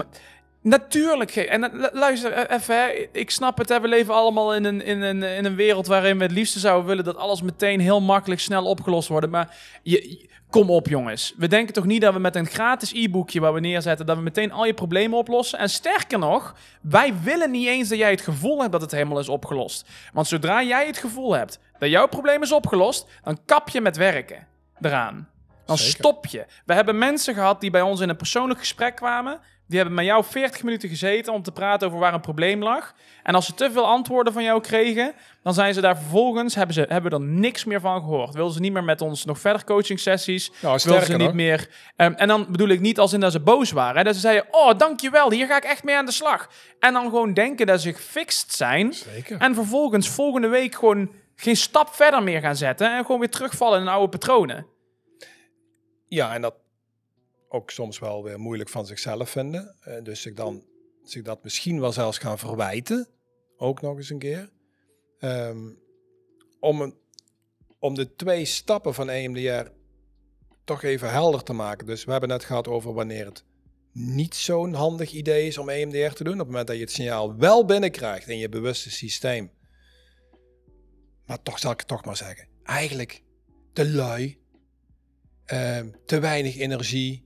Natuurlijk, 0.63 1.37
en 1.37 1.65
eh, 1.65 1.73
lu- 1.81 1.89
luister 1.99 2.33
eh, 2.33 2.57
even, 2.57 2.77
hè. 2.77 3.09
ik 3.13 3.31
snap 3.31 3.59
het, 3.59 3.69
hè. 3.69 3.81
we 3.81 3.89
leven 3.89 4.15
allemaal 4.15 4.55
in 4.55 4.65
een, 4.65 4.83
in, 4.83 5.01
een, 5.03 5.23
in 5.23 5.45
een 5.45 5.55
wereld 5.55 5.87
waarin 5.87 6.17
we 6.19 6.23
het 6.23 6.33
liefste 6.33 6.59
zouden 6.59 6.87
willen 6.87 7.05
dat 7.05 7.17
alles 7.17 7.43
meteen 7.43 7.81
heel 7.81 8.01
makkelijk 8.01 8.41
snel 8.41 8.65
opgelost 8.65 9.09
wordt. 9.09 9.31
Maar 9.31 9.57
je, 9.83 10.09
je- 10.11 10.29
kom 10.51 10.71
op 10.71 10.89
jongens, 10.89 11.35
we 11.37 11.49
denken 11.49 11.75
toch 11.75 11.85
niet 11.85 12.01
dat 12.01 12.13
we 12.15 12.19
met 12.21 12.37
een 12.37 12.47
gratis 12.47 12.93
e-boekje 12.93 13.41
waar 13.41 13.53
we 13.53 13.61
neerzetten, 13.61 14.07
dat 14.07 14.17
we 14.17 14.23
meteen 14.23 14.53
al 14.53 14.65
je 14.67 14.75
problemen 14.75 15.19
oplossen. 15.19 15.59
En 15.59 15.69
sterker 15.71 16.19
nog, 16.19 16.55
wij 16.83 17.15
willen 17.23 17.51
niet 17.51 17.67
eens 17.67 17.89
dat 17.89 17.99
jij 17.99 18.11
het 18.11 18.21
gevoel 18.21 18.61
hebt 18.61 18.73
dat 18.73 18.81
het 18.81 18.91
helemaal 18.91 19.19
is 19.19 19.29
opgelost. 19.29 19.89
Want 20.13 20.27
zodra 20.27 20.63
jij 20.63 20.87
het 20.87 20.99
gevoel 20.99 21.33
hebt 21.33 21.59
dat 21.79 21.91
jouw 21.91 22.07
probleem 22.09 22.43
is 22.43 22.53
opgelost, 22.53 23.07
dan 23.23 23.39
kap 23.45 23.69
je 23.69 23.81
met 23.81 23.97
werken 23.97 24.47
eraan. 24.81 25.29
Dan 25.67 25.79
Zeker. 25.79 25.95
stop 25.95 26.27
je. 26.27 26.47
We 26.67 26.75
hebben 26.75 26.99
mensen 26.99 27.35
gehad 27.35 27.61
die 27.61 27.71
bij 27.71 27.81
ons 27.83 28.01
in 28.01 28.09
een 28.09 28.17
persoonlijk 28.17 28.59
gesprek 28.59 28.97
kwamen. 28.97 29.41
Die 29.69 29.77
hebben 29.79 29.95
met 29.97 30.05
jou 30.05 30.25
40 30.25 30.63
minuten 30.63 30.89
gezeten 30.89 31.33
om 31.33 31.43
te 31.43 31.53
praten 31.53 31.87
over 31.87 31.99
waar 31.99 32.15
een 32.15 32.21
probleem 32.21 32.63
lag. 32.63 32.95
En 33.23 33.35
als 33.35 33.47
ze 33.47 33.55
te 33.55 33.71
veel 33.73 33.87
antwoorden 33.87 34.33
van 34.33 34.43
jou 34.43 34.61
kregen, 34.61 35.15
dan 35.43 35.55
zijn 35.55 35.75
ze 35.75 35.81
daar 35.81 35.97
vervolgens, 35.97 36.55
hebben 36.55 36.75
ze 36.75 36.87
hebben 36.89 37.13
er 37.13 37.21
niks 37.21 37.65
meer 37.65 37.81
van 37.81 38.01
gehoord. 38.01 38.35
Wilden 38.35 38.55
ze 38.55 38.61
niet 38.61 38.73
meer 38.73 38.85
met 38.85 39.01
ons 39.01 39.25
nog 39.25 39.39
verder 39.39 39.65
coaching 39.65 40.01
sessies. 40.01 40.51
nou, 40.61 40.81
Wilden 40.83 41.07
ze 41.07 41.17
niet 41.17 41.33
meer. 41.33 41.69
ehm, 41.97 42.13
en 42.13 42.29
dan 42.29 42.47
bedoel 42.51 42.69
ik 42.69 42.81
niet 42.81 42.99
als 42.99 43.13
in 43.13 43.21
dat 43.21 43.33
ze 43.33 43.41
boos 43.41 43.71
waren. 43.71 43.97
Hè, 43.97 44.03
dat 44.05 44.15
ze 44.15 44.21
zeiden: 44.21 44.45
Oh, 44.51 44.79
dankjewel, 44.79 45.31
hier 45.31 45.47
ga 45.47 45.57
ik 45.57 45.65
echt 45.65 45.85
mee 45.85 45.97
aan 45.97 46.07
de 46.07 46.13
slag. 46.13 46.49
En 46.81 46.93
dan 46.93 47.05
gewoon 47.05 47.35
denken 47.35 47.67
dat 47.67 47.81
ze 47.81 47.93
gefixt 47.93 48.53
zijn. 48.53 48.93
Zeker. 48.93 49.41
En 49.41 49.55
vervolgens 49.55 50.09
volgende 50.09 50.49
week 50.49 50.75
gewoon 50.75 51.11
geen 51.37 51.57
stap 51.57 51.95
verder 51.95 52.23
meer 52.23 52.41
gaan 52.41 52.57
zetten. 52.57 52.97
En 52.97 53.05
gewoon 53.05 53.21
weer 53.21 53.31
terugvallen 53.31 53.81
in 53.81 53.89
oude 53.89 54.09
patronen. 54.09 54.67
Ja, 56.17 56.35
en 56.35 56.41
dat 56.41 56.55
ook 57.49 57.71
soms 57.71 57.99
wel 57.99 58.23
weer 58.23 58.41
moeilijk 58.41 58.71
van 58.71 58.87
zichzelf 58.87 59.31
vinden. 59.31 59.77
Eh, 59.81 60.03
dus 60.03 60.21
zich 60.21 60.35
dan 60.35 60.65
zich 61.03 61.23
dat 61.23 61.43
misschien 61.45 61.81
wel 61.81 61.93
zelfs 61.93 62.19
gaan 62.19 62.39
verwijten. 62.39 63.09
Ook 63.57 63.81
nog 63.81 63.97
eens 63.97 64.11
een 64.11 64.19
keer. 64.19 64.51
Ehm, 65.19 65.71
om, 66.61 66.95
om 67.79 67.95
de 67.95 68.15
twee 68.15 68.45
stappen 68.45 68.95
van 68.95 69.09
EMDR 69.09 69.71
toch 70.65 70.83
even 70.83 71.11
helder 71.11 71.43
te 71.43 71.53
maken. 71.53 71.87
Dus 71.87 72.05
we 72.05 72.11
hebben 72.11 72.29
net 72.29 72.45
gehad 72.45 72.69
over 72.69 72.93
wanneer 72.93 73.27
het 73.27 73.45
niet 73.93 74.35
zo'n 74.35 74.75
handig 74.75 75.13
idee 75.13 75.47
is 75.47 75.59
om 75.59 75.69
EMDR 75.69 76.15
te 76.15 76.25
doen. 76.25 76.33
Op 76.33 76.39
het 76.39 76.49
moment 76.49 76.67
dat 76.67 76.77
je 76.77 76.83
het 76.83 76.93
signaal 76.93 77.37
wel 77.37 77.65
binnenkrijgt 77.65 78.29
in 78.29 78.39
je 78.39 78.49
bewuste 78.49 78.91
systeem. 78.91 79.51
Maar 81.27 81.43
toch 81.43 81.59
zal 81.59 81.73
ik 81.73 81.79
het 81.79 81.89
toch 81.89 82.05
maar 82.05 82.17
zeggen. 82.17 82.49
Eigenlijk 82.63 83.23
te 83.73 83.89
lui 83.89 84.45
ehm, 85.47 85.91
te 86.05 86.19
weinig 86.19 86.57
energie 86.57 87.25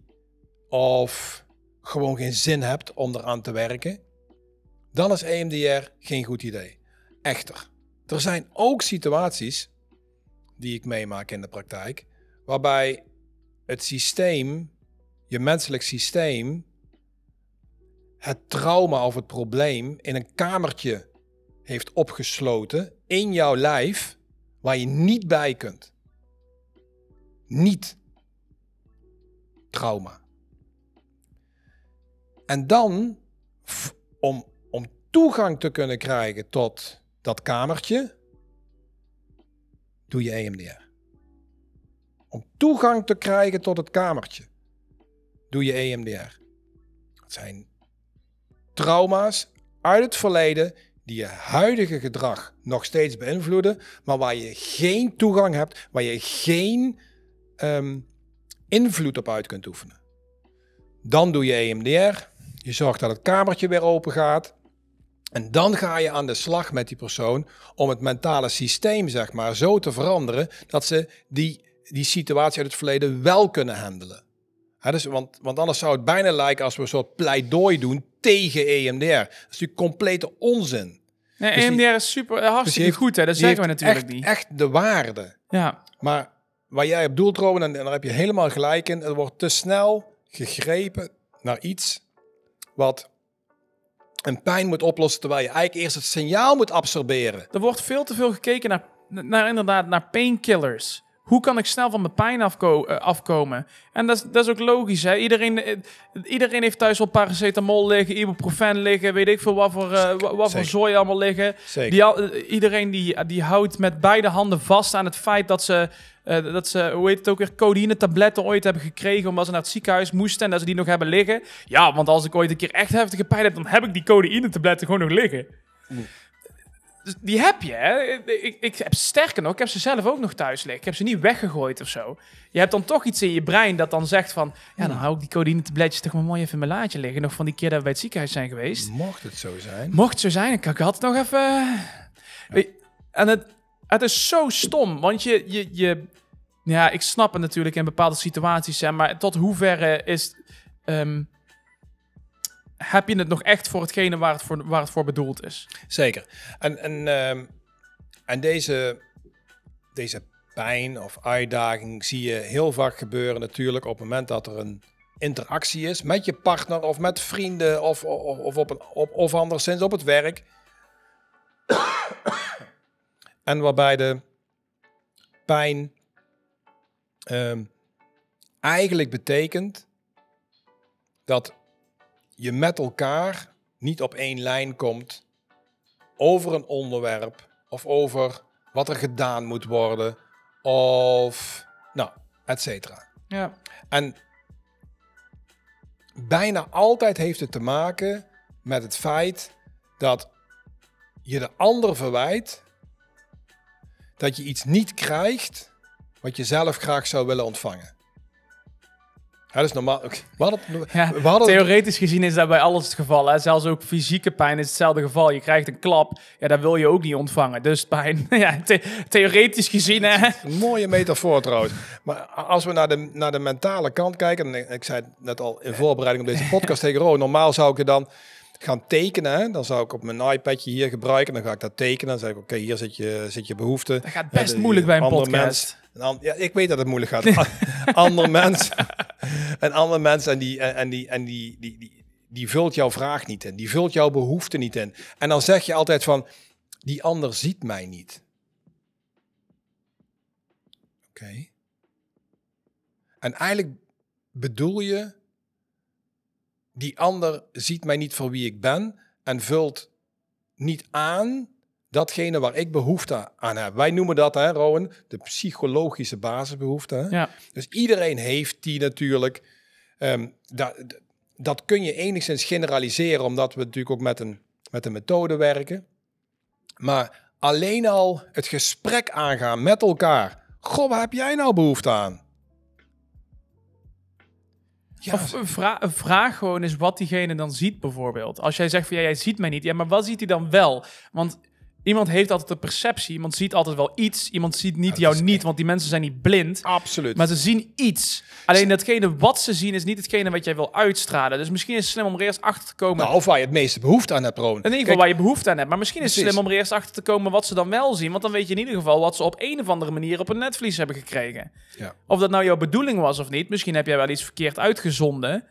of 0.68 1.44
gewoon 1.82 2.16
geen 2.16 2.32
zin 2.32 2.62
hebt 2.62 2.94
om 2.94 3.14
eraan 3.14 3.42
te 3.42 3.50
werken, 3.50 4.00
dan 4.92 5.12
is 5.12 5.22
EMDR 5.22 5.90
geen 5.98 6.24
goed 6.24 6.42
idee. 6.42 6.78
Echter, 7.22 7.70
er 8.06 8.20
zijn 8.20 8.48
ook 8.52 8.82
situaties 8.82 9.70
die 10.56 10.74
ik 10.74 10.84
meemaak 10.84 11.30
in 11.30 11.40
de 11.40 11.48
praktijk, 11.48 12.06
waarbij 12.44 13.04
het 13.66 13.82
systeem, 13.82 14.70
je 15.26 15.38
menselijk 15.38 15.82
systeem, 15.82 16.66
het 18.18 18.50
trauma 18.50 19.06
of 19.06 19.14
het 19.14 19.26
probleem 19.26 19.96
in 20.00 20.14
een 20.14 20.34
kamertje 20.34 21.08
heeft 21.62 21.92
opgesloten 21.92 22.92
in 23.06 23.32
jouw 23.32 23.56
lijf 23.56 24.18
waar 24.60 24.76
je 24.76 24.86
niet 24.86 25.28
bij 25.28 25.54
kunt. 25.54 25.92
Niet 27.46 27.98
trauma. 29.70 30.20
En 32.46 32.66
dan, 32.66 33.18
om, 34.20 34.44
om 34.70 34.86
toegang 35.10 35.60
te 35.60 35.70
kunnen 35.70 35.98
krijgen 35.98 36.48
tot 36.48 37.00
dat 37.20 37.42
kamertje, 37.42 38.16
doe 40.08 40.22
je 40.22 40.32
EMDR. 40.32 40.88
Om 42.28 42.44
toegang 42.56 43.06
te 43.06 43.14
krijgen 43.14 43.60
tot 43.60 43.76
het 43.76 43.90
kamertje, 43.90 44.44
doe 45.50 45.64
je 45.64 45.72
EMDR. 45.72 46.38
Het 47.14 47.32
zijn 47.32 47.66
trauma's 48.74 49.52
uit 49.80 50.04
het 50.04 50.16
verleden 50.16 50.74
die 51.04 51.16
je 51.16 51.26
huidige 51.26 52.00
gedrag 52.00 52.54
nog 52.62 52.84
steeds 52.84 53.16
beïnvloeden, 53.16 53.78
maar 54.04 54.18
waar 54.18 54.34
je 54.34 54.54
geen 54.54 55.16
toegang 55.16 55.54
hebt, 55.54 55.88
waar 55.90 56.02
je 56.02 56.20
geen 56.20 56.98
ehm, 57.56 57.98
invloed 58.70 59.18
op 59.18 59.28
uit 59.28 59.46
kunt 59.46 59.66
oefenen. 59.66 59.98
Dan 61.02 61.32
doe 61.32 61.44
je 61.44 61.52
E 61.52 61.70
EMDR. 61.70 62.18
Je 62.54 62.72
zorgt 62.72 63.00
dat 63.00 63.10
het 63.10 63.22
kamertje 63.22 63.68
weer 63.68 63.82
open 63.82 64.12
gaat. 64.12 64.54
En 65.32 65.50
dan 65.50 65.76
ga 65.76 65.96
je 65.96 66.10
aan 66.10 66.26
de 66.26 66.34
slag 66.34 66.72
met 66.72 66.88
die 66.88 66.96
persoon 66.96 67.46
om 67.74 67.88
het 67.88 68.00
mentale 68.00 68.48
systeem, 68.48 69.08
zeg 69.08 69.32
maar, 69.32 69.56
zo 69.56 69.78
te 69.78 69.92
veranderen 69.92 70.48
dat 70.66 70.84
ze 70.84 71.08
die, 71.28 71.64
die 71.82 72.04
situatie 72.04 72.58
uit 72.58 72.66
het 72.66 72.76
verleden 72.76 73.22
wel 73.22 73.50
kunnen 73.50 73.74
handelen. 73.80 74.22
Hè, 74.78 74.90
dus, 74.90 75.04
want, 75.04 75.38
want 75.42 75.58
anders 75.58 75.78
zou 75.78 75.92
het 75.92 76.04
bijna 76.04 76.32
lijken 76.32 76.64
als 76.64 76.76
we 76.76 76.82
een 76.82 76.88
soort 76.88 77.14
pleidooi 77.16 77.78
doen 77.78 78.04
tegen 78.20 78.66
EMDR. 78.66 79.06
Dat 79.06 79.28
is 79.30 79.44
natuurlijk 79.50 79.74
complete 79.78 80.38
onzin. 80.38 81.00
Nee, 81.38 81.54
Dus 81.54 81.62
die- 81.64 81.70
EMDR 81.72 81.94
is 81.94 82.10
super, 82.10 82.36
eh, 82.36 82.42
Dus 82.42 82.50
hartstikke 82.50 82.82
heeft- 82.82 82.96
goed, 82.96 83.16
hè? 83.16 83.26
Dat 83.26 83.36
zeggen 83.36 83.60
we 83.60 83.66
natuurlijk 83.66 84.00
echt, 84.00 84.08
niet. 84.12 84.24
echt 84.24 84.46
de 84.58 84.68
waarde. 84.68 85.36
Ja, 85.48 85.82
Maar 86.00 86.30
waar 86.70 86.86
jij 86.86 87.06
op 87.06 87.16
doelt, 87.16 87.38
en, 87.38 87.62
en 87.62 87.72
daar 87.72 87.92
heb 87.92 88.04
je 88.04 88.10
helemaal 88.10 88.50
gelijk 88.50 88.88
in, 88.88 89.02
er 89.02 89.14
wordt 89.14 89.38
te 89.38 89.48
snel 89.48 90.16
gegrepen 90.24 91.10
naar 91.42 91.60
iets 91.60 92.00
wat 92.74 93.10
een 94.22 94.42
pijn 94.42 94.66
moet 94.66 94.82
oplossen, 94.82 95.20
terwijl 95.20 95.42
je 95.42 95.48
eigenlijk 95.48 95.84
eerst 95.84 95.94
het 95.94 96.04
signaal 96.04 96.56
moet 96.56 96.70
absorberen. 96.70 97.46
er 97.50 97.60
wordt 97.60 97.82
veel 97.82 98.04
te 98.04 98.14
veel 98.14 98.32
gekeken 98.32 98.70
naar, 98.70 98.84
naar 99.08 99.48
inderdaad, 99.48 99.86
naar 99.86 100.08
painkillers. 100.10 101.02
Hoe 101.30 101.40
kan 101.40 101.58
ik 101.58 101.66
snel 101.66 101.90
van 101.90 102.00
mijn 102.00 102.14
pijn 102.14 102.42
afko 102.42 102.84
eh, 102.84 102.96
afkomen? 102.96 103.66
En 103.92 104.06
dat 104.06 104.16
is, 104.16 104.22
dat 104.32 104.44
is 104.44 104.50
ook 104.50 104.58
logisch. 104.58 105.02
Hè? 105.02 105.16
Iedereen, 105.16 105.64
eh, 105.64 105.76
iedereen 106.24 106.62
heeft 106.62 106.78
thuis 106.78 106.98
wel 106.98 107.06
paracetamol 107.06 107.86
liggen, 107.86 108.18
ibuprofen 108.18 108.78
liggen, 108.82 109.14
weet 109.14 109.28
ik 109.28 109.40
veel 109.40 109.54
wat 109.54 109.72
voor, 109.72 109.92
eh, 109.92 110.14
wa- 110.18 110.34
wat 110.34 110.50
voor 110.50 110.64
zooi 110.64 110.94
allemaal 110.94 111.18
liggen. 111.18 111.54
Zeker. 111.64 111.90
Die, 112.30 112.46
iedereen 112.46 112.90
die, 112.90 113.24
die 113.24 113.42
houdt 113.42 113.78
met 113.78 114.00
beide 114.00 114.28
handen 114.28 114.60
vast 114.60 114.94
aan 114.94 115.04
het 115.04 115.16
feit 115.16 115.48
dat 115.48 115.62
ze, 115.62 115.88
dat 116.24 116.68
ze 116.68 116.90
hoe 116.94 117.08
heet 117.08 117.18
het 117.18 117.28
ook 117.28 117.38
weer, 117.38 117.54
codeïne-tabletten 117.54 118.42
ooit 118.44 118.64
hebben 118.64 118.82
gekregen 118.82 119.28
omdat 119.28 119.44
ze 119.44 119.50
naar 119.50 119.60
het 119.60 119.70
ziekenhuis 119.70 120.10
moesten 120.12 120.44
en 120.44 120.50
dat 120.50 120.60
ze 120.60 120.66
die 120.66 120.74
nog 120.74 120.86
hebben 120.86 121.08
liggen. 121.08 121.42
Ja, 121.64 121.94
want 121.94 122.08
als 122.08 122.24
ik 122.24 122.34
ooit 122.34 122.50
een 122.50 122.56
keer 122.56 122.70
echt 122.70 122.90
heftige 122.92 123.24
pijn 123.24 123.44
heb, 123.44 123.54
dan 123.54 123.66
heb 123.66 123.84
ik 123.84 123.92
die 123.92 124.02
codeïne-tabletten 124.02 124.86
gewoon 124.86 125.00
nog 125.08 125.18
liggen. 125.18 125.46
Dus 127.10 127.18
die 127.20 127.40
heb 127.40 127.62
je, 127.62 127.72
hè? 127.72 128.00
Ik, 128.42 128.56
ik 128.60 128.76
heb 128.76 128.94
sterker 128.94 129.42
nog, 129.42 129.52
ik 129.52 129.58
heb 129.58 129.68
ze 129.68 129.78
zelf 129.78 130.06
ook 130.06 130.20
nog 130.20 130.34
thuis 130.34 130.62
liggen. 130.62 130.78
Ik 130.78 130.84
heb 130.84 130.94
ze 130.94 131.02
niet 131.02 131.20
weggegooid 131.20 131.80
of 131.80 131.88
zo. 131.88 132.18
Je 132.50 132.58
hebt 132.58 132.70
dan 132.70 132.84
toch 132.84 133.04
iets 133.04 133.22
in 133.22 133.32
je 133.32 133.42
brein 133.42 133.76
dat 133.76 133.90
dan 133.90 134.06
zegt 134.06 134.32
van... 134.32 134.54
Ja, 134.76 134.86
dan 134.86 134.96
hou 134.96 135.14
ik 135.14 135.20
die 135.20 135.28
codeïne-tabletjes 135.28 136.00
toch 136.00 136.12
maar 136.12 136.22
mooi 136.22 136.40
even 136.40 136.52
in 136.52 136.58
mijn 136.58 136.70
laadje 136.70 136.98
liggen. 136.98 137.22
Nog 137.22 137.32
van 137.32 137.44
die 137.44 137.54
keer 137.54 137.68
dat 137.68 137.78
we 137.78 137.84
bij 137.84 137.92
het 137.92 138.00
ziekenhuis 138.00 138.32
zijn 138.32 138.48
geweest. 138.48 138.90
Mocht 138.90 139.22
het 139.22 139.34
zo 139.34 139.58
zijn. 139.58 139.90
Mocht 139.94 140.10
het 140.10 140.20
zo 140.20 140.28
zijn, 140.28 140.52
ik 140.52 140.80
altijd 140.80 141.02
nog 141.02 141.16
even... 141.16 141.78
En 143.10 143.28
het, 143.28 143.46
het 143.86 144.02
is 144.02 144.28
zo 144.28 144.48
stom, 144.48 145.00
want 145.00 145.22
je, 145.22 145.44
je, 145.46 145.68
je... 145.72 146.04
Ja, 146.64 146.90
ik 146.90 147.00
snap 147.00 147.32
het 147.32 147.42
natuurlijk 147.42 147.76
in 147.76 147.84
bepaalde 147.84 148.16
situaties, 148.16 148.80
hè, 148.80 148.92
maar 148.92 149.18
tot 149.18 149.34
hoeverre 149.34 150.02
is... 150.04 150.34
ehm, 150.84 151.22
heb 152.84 153.08
je 153.08 153.18
het 153.18 153.28
nog 153.28 153.42
echt 153.42 153.68
voor 153.68 153.80
hetgene 153.80 154.18
waar 154.18 154.32
het 154.32 154.42
voor, 154.42 154.66
waar 154.66 154.80
het 154.80 154.90
voor 154.90 155.04
bedoeld 155.04 155.44
is? 155.44 155.68
Zeker. 155.88 156.26
En, 156.58 156.78
en, 156.78 157.08
ehm, 157.08 157.44
en 158.24 158.40
deze, 158.40 159.02
deze 159.94 160.22
pijn 160.54 161.00
of 161.00 161.18
uitdaging 161.22 162.04
zie 162.04 162.22
je 162.22 162.34
heel 162.34 162.72
vaak 162.72 162.98
gebeuren 162.98 163.40
natuurlijk 163.40 163.84
op 163.84 163.98
het 163.98 164.08
moment 164.08 164.28
dat 164.28 164.46
er 164.46 164.58
een 164.58 164.82
interactie 165.18 165.88
is 165.88 166.02
met 166.02 166.24
je 166.24 166.32
partner 166.32 166.82
of 166.82 166.98
met 166.98 167.20
vrienden 167.20 167.82
of, 167.82 168.04
of, 168.04 168.38
of, 168.38 168.56
op 168.56 168.70
een, 168.70 168.82
op, 168.82 169.12
of 169.12 169.34
anderszins 169.34 169.82
op 169.82 169.90
het 169.90 170.02
werk. 170.02 170.44
en 173.50 173.58
waarbij 173.58 173.96
de 173.96 174.20
pijn 175.44 175.92
ehm, 177.22 177.64
eigenlijk 178.60 179.10
betekent 179.10 179.86
dat 181.24 181.58
je 182.40 182.52
met 182.52 182.78
elkaar 182.78 183.52
niet 183.78 184.02
op 184.02 184.14
één 184.14 184.40
lijn 184.40 184.76
komt 184.76 185.26
over 186.16 186.54
een 186.54 186.66
onderwerp 186.66 187.48
of 187.68 187.86
over 187.86 188.40
wat 188.72 188.88
er 188.88 188.96
gedaan 188.96 189.44
moet 189.44 189.64
worden 189.64 190.16
of 190.62 191.64
nou, 191.92 192.10
et 192.44 192.60
cetera. 192.60 193.06
Ja. 193.26 193.52
En 193.88 194.16
bijna 196.14 196.66
altijd 196.70 197.16
heeft 197.16 197.40
het 197.40 197.52
te 197.52 197.60
maken 197.60 198.26
met 198.62 198.82
het 198.82 198.96
feit 198.96 199.54
dat 199.98 200.28
je 201.22 201.38
de 201.38 201.50
ander 201.56 201.96
verwijt 201.96 202.62
dat 204.16 204.36
je 204.36 204.42
iets 204.42 204.64
niet 204.64 204.94
krijgt 204.94 205.72
wat 206.20 206.36
je 206.36 206.44
zelf 206.44 206.76
graag 206.76 207.06
zou 207.06 207.26
willen 207.26 207.44
ontvangen. 207.44 207.98
Ja, 209.52 209.60
dat 209.60 209.64
is 209.64 209.72
normaal. 209.72 210.00
We 210.00 210.08
hadden, 210.38 210.60
het- 210.66 210.92
Ja, 210.92 211.12
we 211.12 211.28
hadden 211.28 211.48
het- 211.48 211.56
Theoretisch 211.58 211.98
gezien 211.98 212.22
is 212.22 212.34
dat 212.34 212.48
bij 212.48 212.60
alles 212.60 212.84
het 212.84 212.94
geval. 212.94 213.26
Hè? 213.28 213.38
Zelfs 213.38 213.64
ook 213.66 213.82
fysieke 213.82 214.30
pijn 214.30 214.58
is 214.58 214.66
hetzelfde 214.66 215.02
geval. 215.02 215.30
Je 215.30 215.40
krijgt 215.40 215.68
een 215.68 215.78
klap, 215.78 216.18
ja, 216.38 216.48
dat 216.48 216.60
wil 216.60 216.76
je 216.76 216.86
ook 216.88 217.02
niet 217.02 217.14
ontvangen. 217.14 217.62
Dus 217.62 217.84
pijn, 217.86 218.26
ja, 218.30 218.60
the- 218.64 218.80
theoretisch 219.08 219.68
gezien, 219.68 220.02
hè? 220.02 220.28
Een 220.44 220.58
mooie 220.58 220.88
metafoor 220.88 221.40
trouwens. 221.42 221.72
Maar 222.02 222.16
als 222.26 222.64
we 222.64 222.72
naar 222.72 222.88
de, 222.88 223.10
naar 223.12 223.32
de 223.32 223.38
mentale 223.38 223.90
kant 223.90 224.16
kijken, 224.16 224.54
en 224.54 224.70
ik 224.72 224.84
zei 224.84 225.00
het 225.00 225.08
net 225.18 225.40
al 225.40 225.60
in 225.62 225.74
voorbereiding 225.74 226.28
op 226.28 226.34
deze 226.36 226.48
podcast 226.48 226.80
tegen 226.80 227.00
Ro, 227.00 227.16
normaal 227.16 227.52
zou 227.52 227.70
ik 227.70 227.76
het 227.76 227.86
dan 227.86 228.08
gaan 228.58 228.82
tekenen. 228.86 229.32
Hè? 229.40 229.50
Dan 229.50 229.64
zou 229.64 229.82
ik 229.84 229.92
op 229.92 230.02
mijn 230.02 230.20
iPadje 230.20 230.70
hier 230.70 230.88
gebruiken, 230.88 231.34
dan 231.34 231.42
ga 231.42 231.52
ik 231.52 231.60
dat 231.60 231.76
tekenen. 231.76 232.08
Dan 232.18 232.18
zeg 232.18 232.30
ik, 232.30 232.36
oké, 232.42 232.56
hier 232.56 232.76
zit 232.76 232.96
je, 232.96 233.26
zit 233.28 233.46
je 233.46 233.54
behoefte. 233.54 234.00
Dat 234.02 234.10
gaat 234.10 234.30
best 234.30 234.48
Ja, 234.48 234.54
de- 234.54 234.60
moeilijk 234.60 234.86
bij 234.86 234.96
een 234.96 235.02
ander 235.02 235.18
podcast. 235.22 235.44
Mens, 235.44 235.76
een 235.94 236.02
an- 236.02 236.18
ja, 236.20 236.34
ik 236.34 236.52
weet 236.54 236.68
dat 236.68 236.78
het 236.78 236.86
moeilijk 236.86 237.12
gaat. 237.12 237.46
Ander 237.94 238.30
mens, 238.30 238.68
een 239.60 239.72
ander 239.72 240.00
mens 240.00 240.26
en 240.26 240.38
die, 240.38 240.60
en, 240.60 240.74
en 240.74 240.88
die, 240.88 241.08
en 241.08 241.24
die, 241.24 241.56
die, 241.58 241.78
die, 241.78 242.04
die 242.28 242.48
vult 242.48 242.74
jouw 242.74 242.90
vraag 242.90 243.26
niet 243.26 243.44
in. 243.44 243.56
Die 243.56 243.70
vult 243.70 243.92
jouw 243.92 244.10
behoefte 244.10 244.58
niet 244.58 244.76
in. 244.76 244.94
En 245.18 245.28
dan 245.28 245.42
zeg 245.42 245.66
je 245.66 245.74
altijd 245.74 246.04
van, 246.04 246.26
die 246.78 247.02
ander 247.02 247.34
ziet 247.34 247.62
mij 247.62 247.86
niet. 247.86 248.22
Oké. 251.08 251.46
En 253.18 253.34
eigenlijk 253.34 253.76
bedoel 254.30 254.80
je, 254.80 255.14
die 256.72 256.98
ander 256.98 257.42
ziet 257.52 257.84
mij 257.84 257.96
niet 257.96 258.14
voor 258.14 258.30
wie 258.30 258.46
ik 258.46 258.60
ben 258.60 258.98
en 259.22 259.40
vult 259.40 259.90
niet 260.54 260.84
aan 260.90 261.48
datgene 261.90 262.40
waar 262.40 262.54
ik 262.54 262.72
behoefte 262.72 263.28
aan 263.36 263.56
heb. 263.56 263.74
Wij 263.74 263.90
noemen 263.90 264.16
dat, 264.16 264.34
hè, 264.34 264.50
Rowan, 264.50 264.92
de 265.08 265.16
psychologische 265.18 266.16
basisbehoefte. 266.16 266.94
Hè? 266.94 267.08
Ja. 267.08 267.28
Dus 267.52 267.66
iedereen 267.68 268.18
heeft 268.18 268.62
die 268.62 268.80
natuurlijk. 268.80 269.42
Ehm, 269.98 270.28
dat, 270.46 270.74
dat 271.36 271.64
kun 271.64 271.82
je 271.82 271.94
enigszins 271.94 272.44
generaliseren, 272.44 273.24
omdat 273.24 273.54
we 273.54 273.60
natuurlijk 273.60 273.90
ook 273.90 274.00
met 274.00 274.20
een, 274.20 274.40
met 274.70 274.86
een 274.86 274.92
methode 274.92 275.36
werken. 275.36 275.86
Maar 276.76 277.30
alleen 277.38 277.86
al 277.86 278.22
het 278.32 278.46
gesprek 278.46 279.10
aangaan 279.10 279.62
met 279.62 279.82
elkaar. 279.82 280.42
Goh, 280.60 280.88
waar 280.90 281.00
heb 281.00 281.12
jij 281.12 281.34
nou 281.34 281.54
behoefte 281.54 281.90
aan? 281.90 282.20
Ja, 285.02 285.12
Of 285.12 285.34
vra- 285.42 285.80
vraag 285.82 286.38
gewoon 286.38 286.62
is 286.62 286.76
wat 286.76 286.98
diegene 286.98 287.34
dan 287.34 287.52
ziet, 287.52 287.80
bijvoorbeeld. 287.80 288.40
Als 288.40 288.56
jij 288.56 288.68
zegt 288.68 288.88
van 288.88 288.96
ja, 288.96 289.02
jij 289.02 289.14
ziet 289.14 289.38
mij 289.38 289.48
niet, 289.48 289.62
ja, 289.62 289.72
maar 289.72 289.88
wat 289.88 290.04
ziet 290.04 290.18
hij 290.18 290.26
dan 290.26 290.50
wel? 290.50 290.84
Want 291.12 291.38
iemand 291.82 292.08
heeft 292.08 292.30
altijd 292.30 292.50
een 292.50 292.58
perceptie, 292.58 293.14
iemand 293.14 293.34
ziet 293.34 293.54
altijd 293.54 293.76
wel 293.76 293.92
iets, 293.94 294.30
iemand 294.30 294.56
ziet 294.56 294.76
niet 294.76 294.98
jou 294.98 295.22
niet, 295.22 295.34
echt- 295.34 295.42
want 295.44 295.56
die 295.56 295.66
mensen 295.66 295.88
zijn 295.88 296.00
niet 296.00 296.22
blind. 296.22 296.60
absoluut. 296.62 297.16
Maar 297.16 297.26
ze 297.26 297.36
zien 297.36 297.72
iets. 297.76 298.22
Alleen 298.44 298.68
datgene 298.68 299.16
wat 299.16 299.40
ze 299.40 299.54
zien 299.54 299.74
is 299.74 299.84
niet 299.84 299.96
hetgene 299.98 300.30
wat 300.30 300.44
jij 300.44 300.54
wil 300.56 300.74
uitstralen. 300.74 301.38
Dus 301.38 301.50
misschien 301.50 301.76
is 301.76 301.82
het 301.82 301.92
slim 301.92 302.04
om 302.06 302.14
er 302.14 302.20
eerst 302.20 302.40
achter 302.40 302.68
te 302.68 302.74
komen. 302.74 303.04
nou, 303.04 303.14
of 303.16 303.24
waar 303.24 303.38
je 303.38 303.44
het 303.44 303.52
meeste 303.52 303.80
behoefte 303.80 304.14
aan 304.14 304.22
hebt, 304.24 304.38
Rowan. 304.38 304.56
in 304.56 304.64
ieder 304.64 304.78
geval 304.80 304.96
waar 304.96 305.08
je 305.08 305.14
behoefte 305.16 305.50
aan 305.50 305.56
hebt. 305.56 305.68
Maar 305.68 305.78
misschien 305.78 306.02
is 306.02 306.14
het 306.16 306.24
slim 306.24 306.38
om 306.38 306.46
er 306.46 306.52
eerst 306.56 306.72
achter 306.72 306.92
te 306.92 307.02
komen 307.02 307.32
wat 307.32 307.46
ze 307.46 307.54
dan 307.54 307.68
wel 307.68 307.94
zien. 307.94 308.10
Want 308.10 308.22
dan 308.22 308.32
weet 308.32 308.46
je 308.46 308.52
in 308.54 308.58
ieder 308.60 308.74
geval 308.74 309.00
wat 309.00 309.16
ze 309.16 309.22
op 309.22 309.34
een 309.38 309.60
of 309.60 309.68
andere 309.68 309.90
manier 309.90 310.20
op 310.20 310.28
een 310.28 310.38
netvlies 310.38 310.76
hebben 310.76 310.96
gekregen. 310.96 311.50
Ja. 311.78 311.94
Of 312.06 312.20
dat 312.20 312.30
nou 312.30 312.44
jouw 312.44 312.56
bedoeling 312.56 312.98
was 312.98 313.18
of 313.18 313.30
niet. 313.30 313.48
Misschien 313.48 313.74
heb 313.74 313.86
jij 313.86 313.96
wel 313.96 314.08
iets 314.08 314.24
verkeerd 314.24 314.58
uitgezonden. 314.58 315.44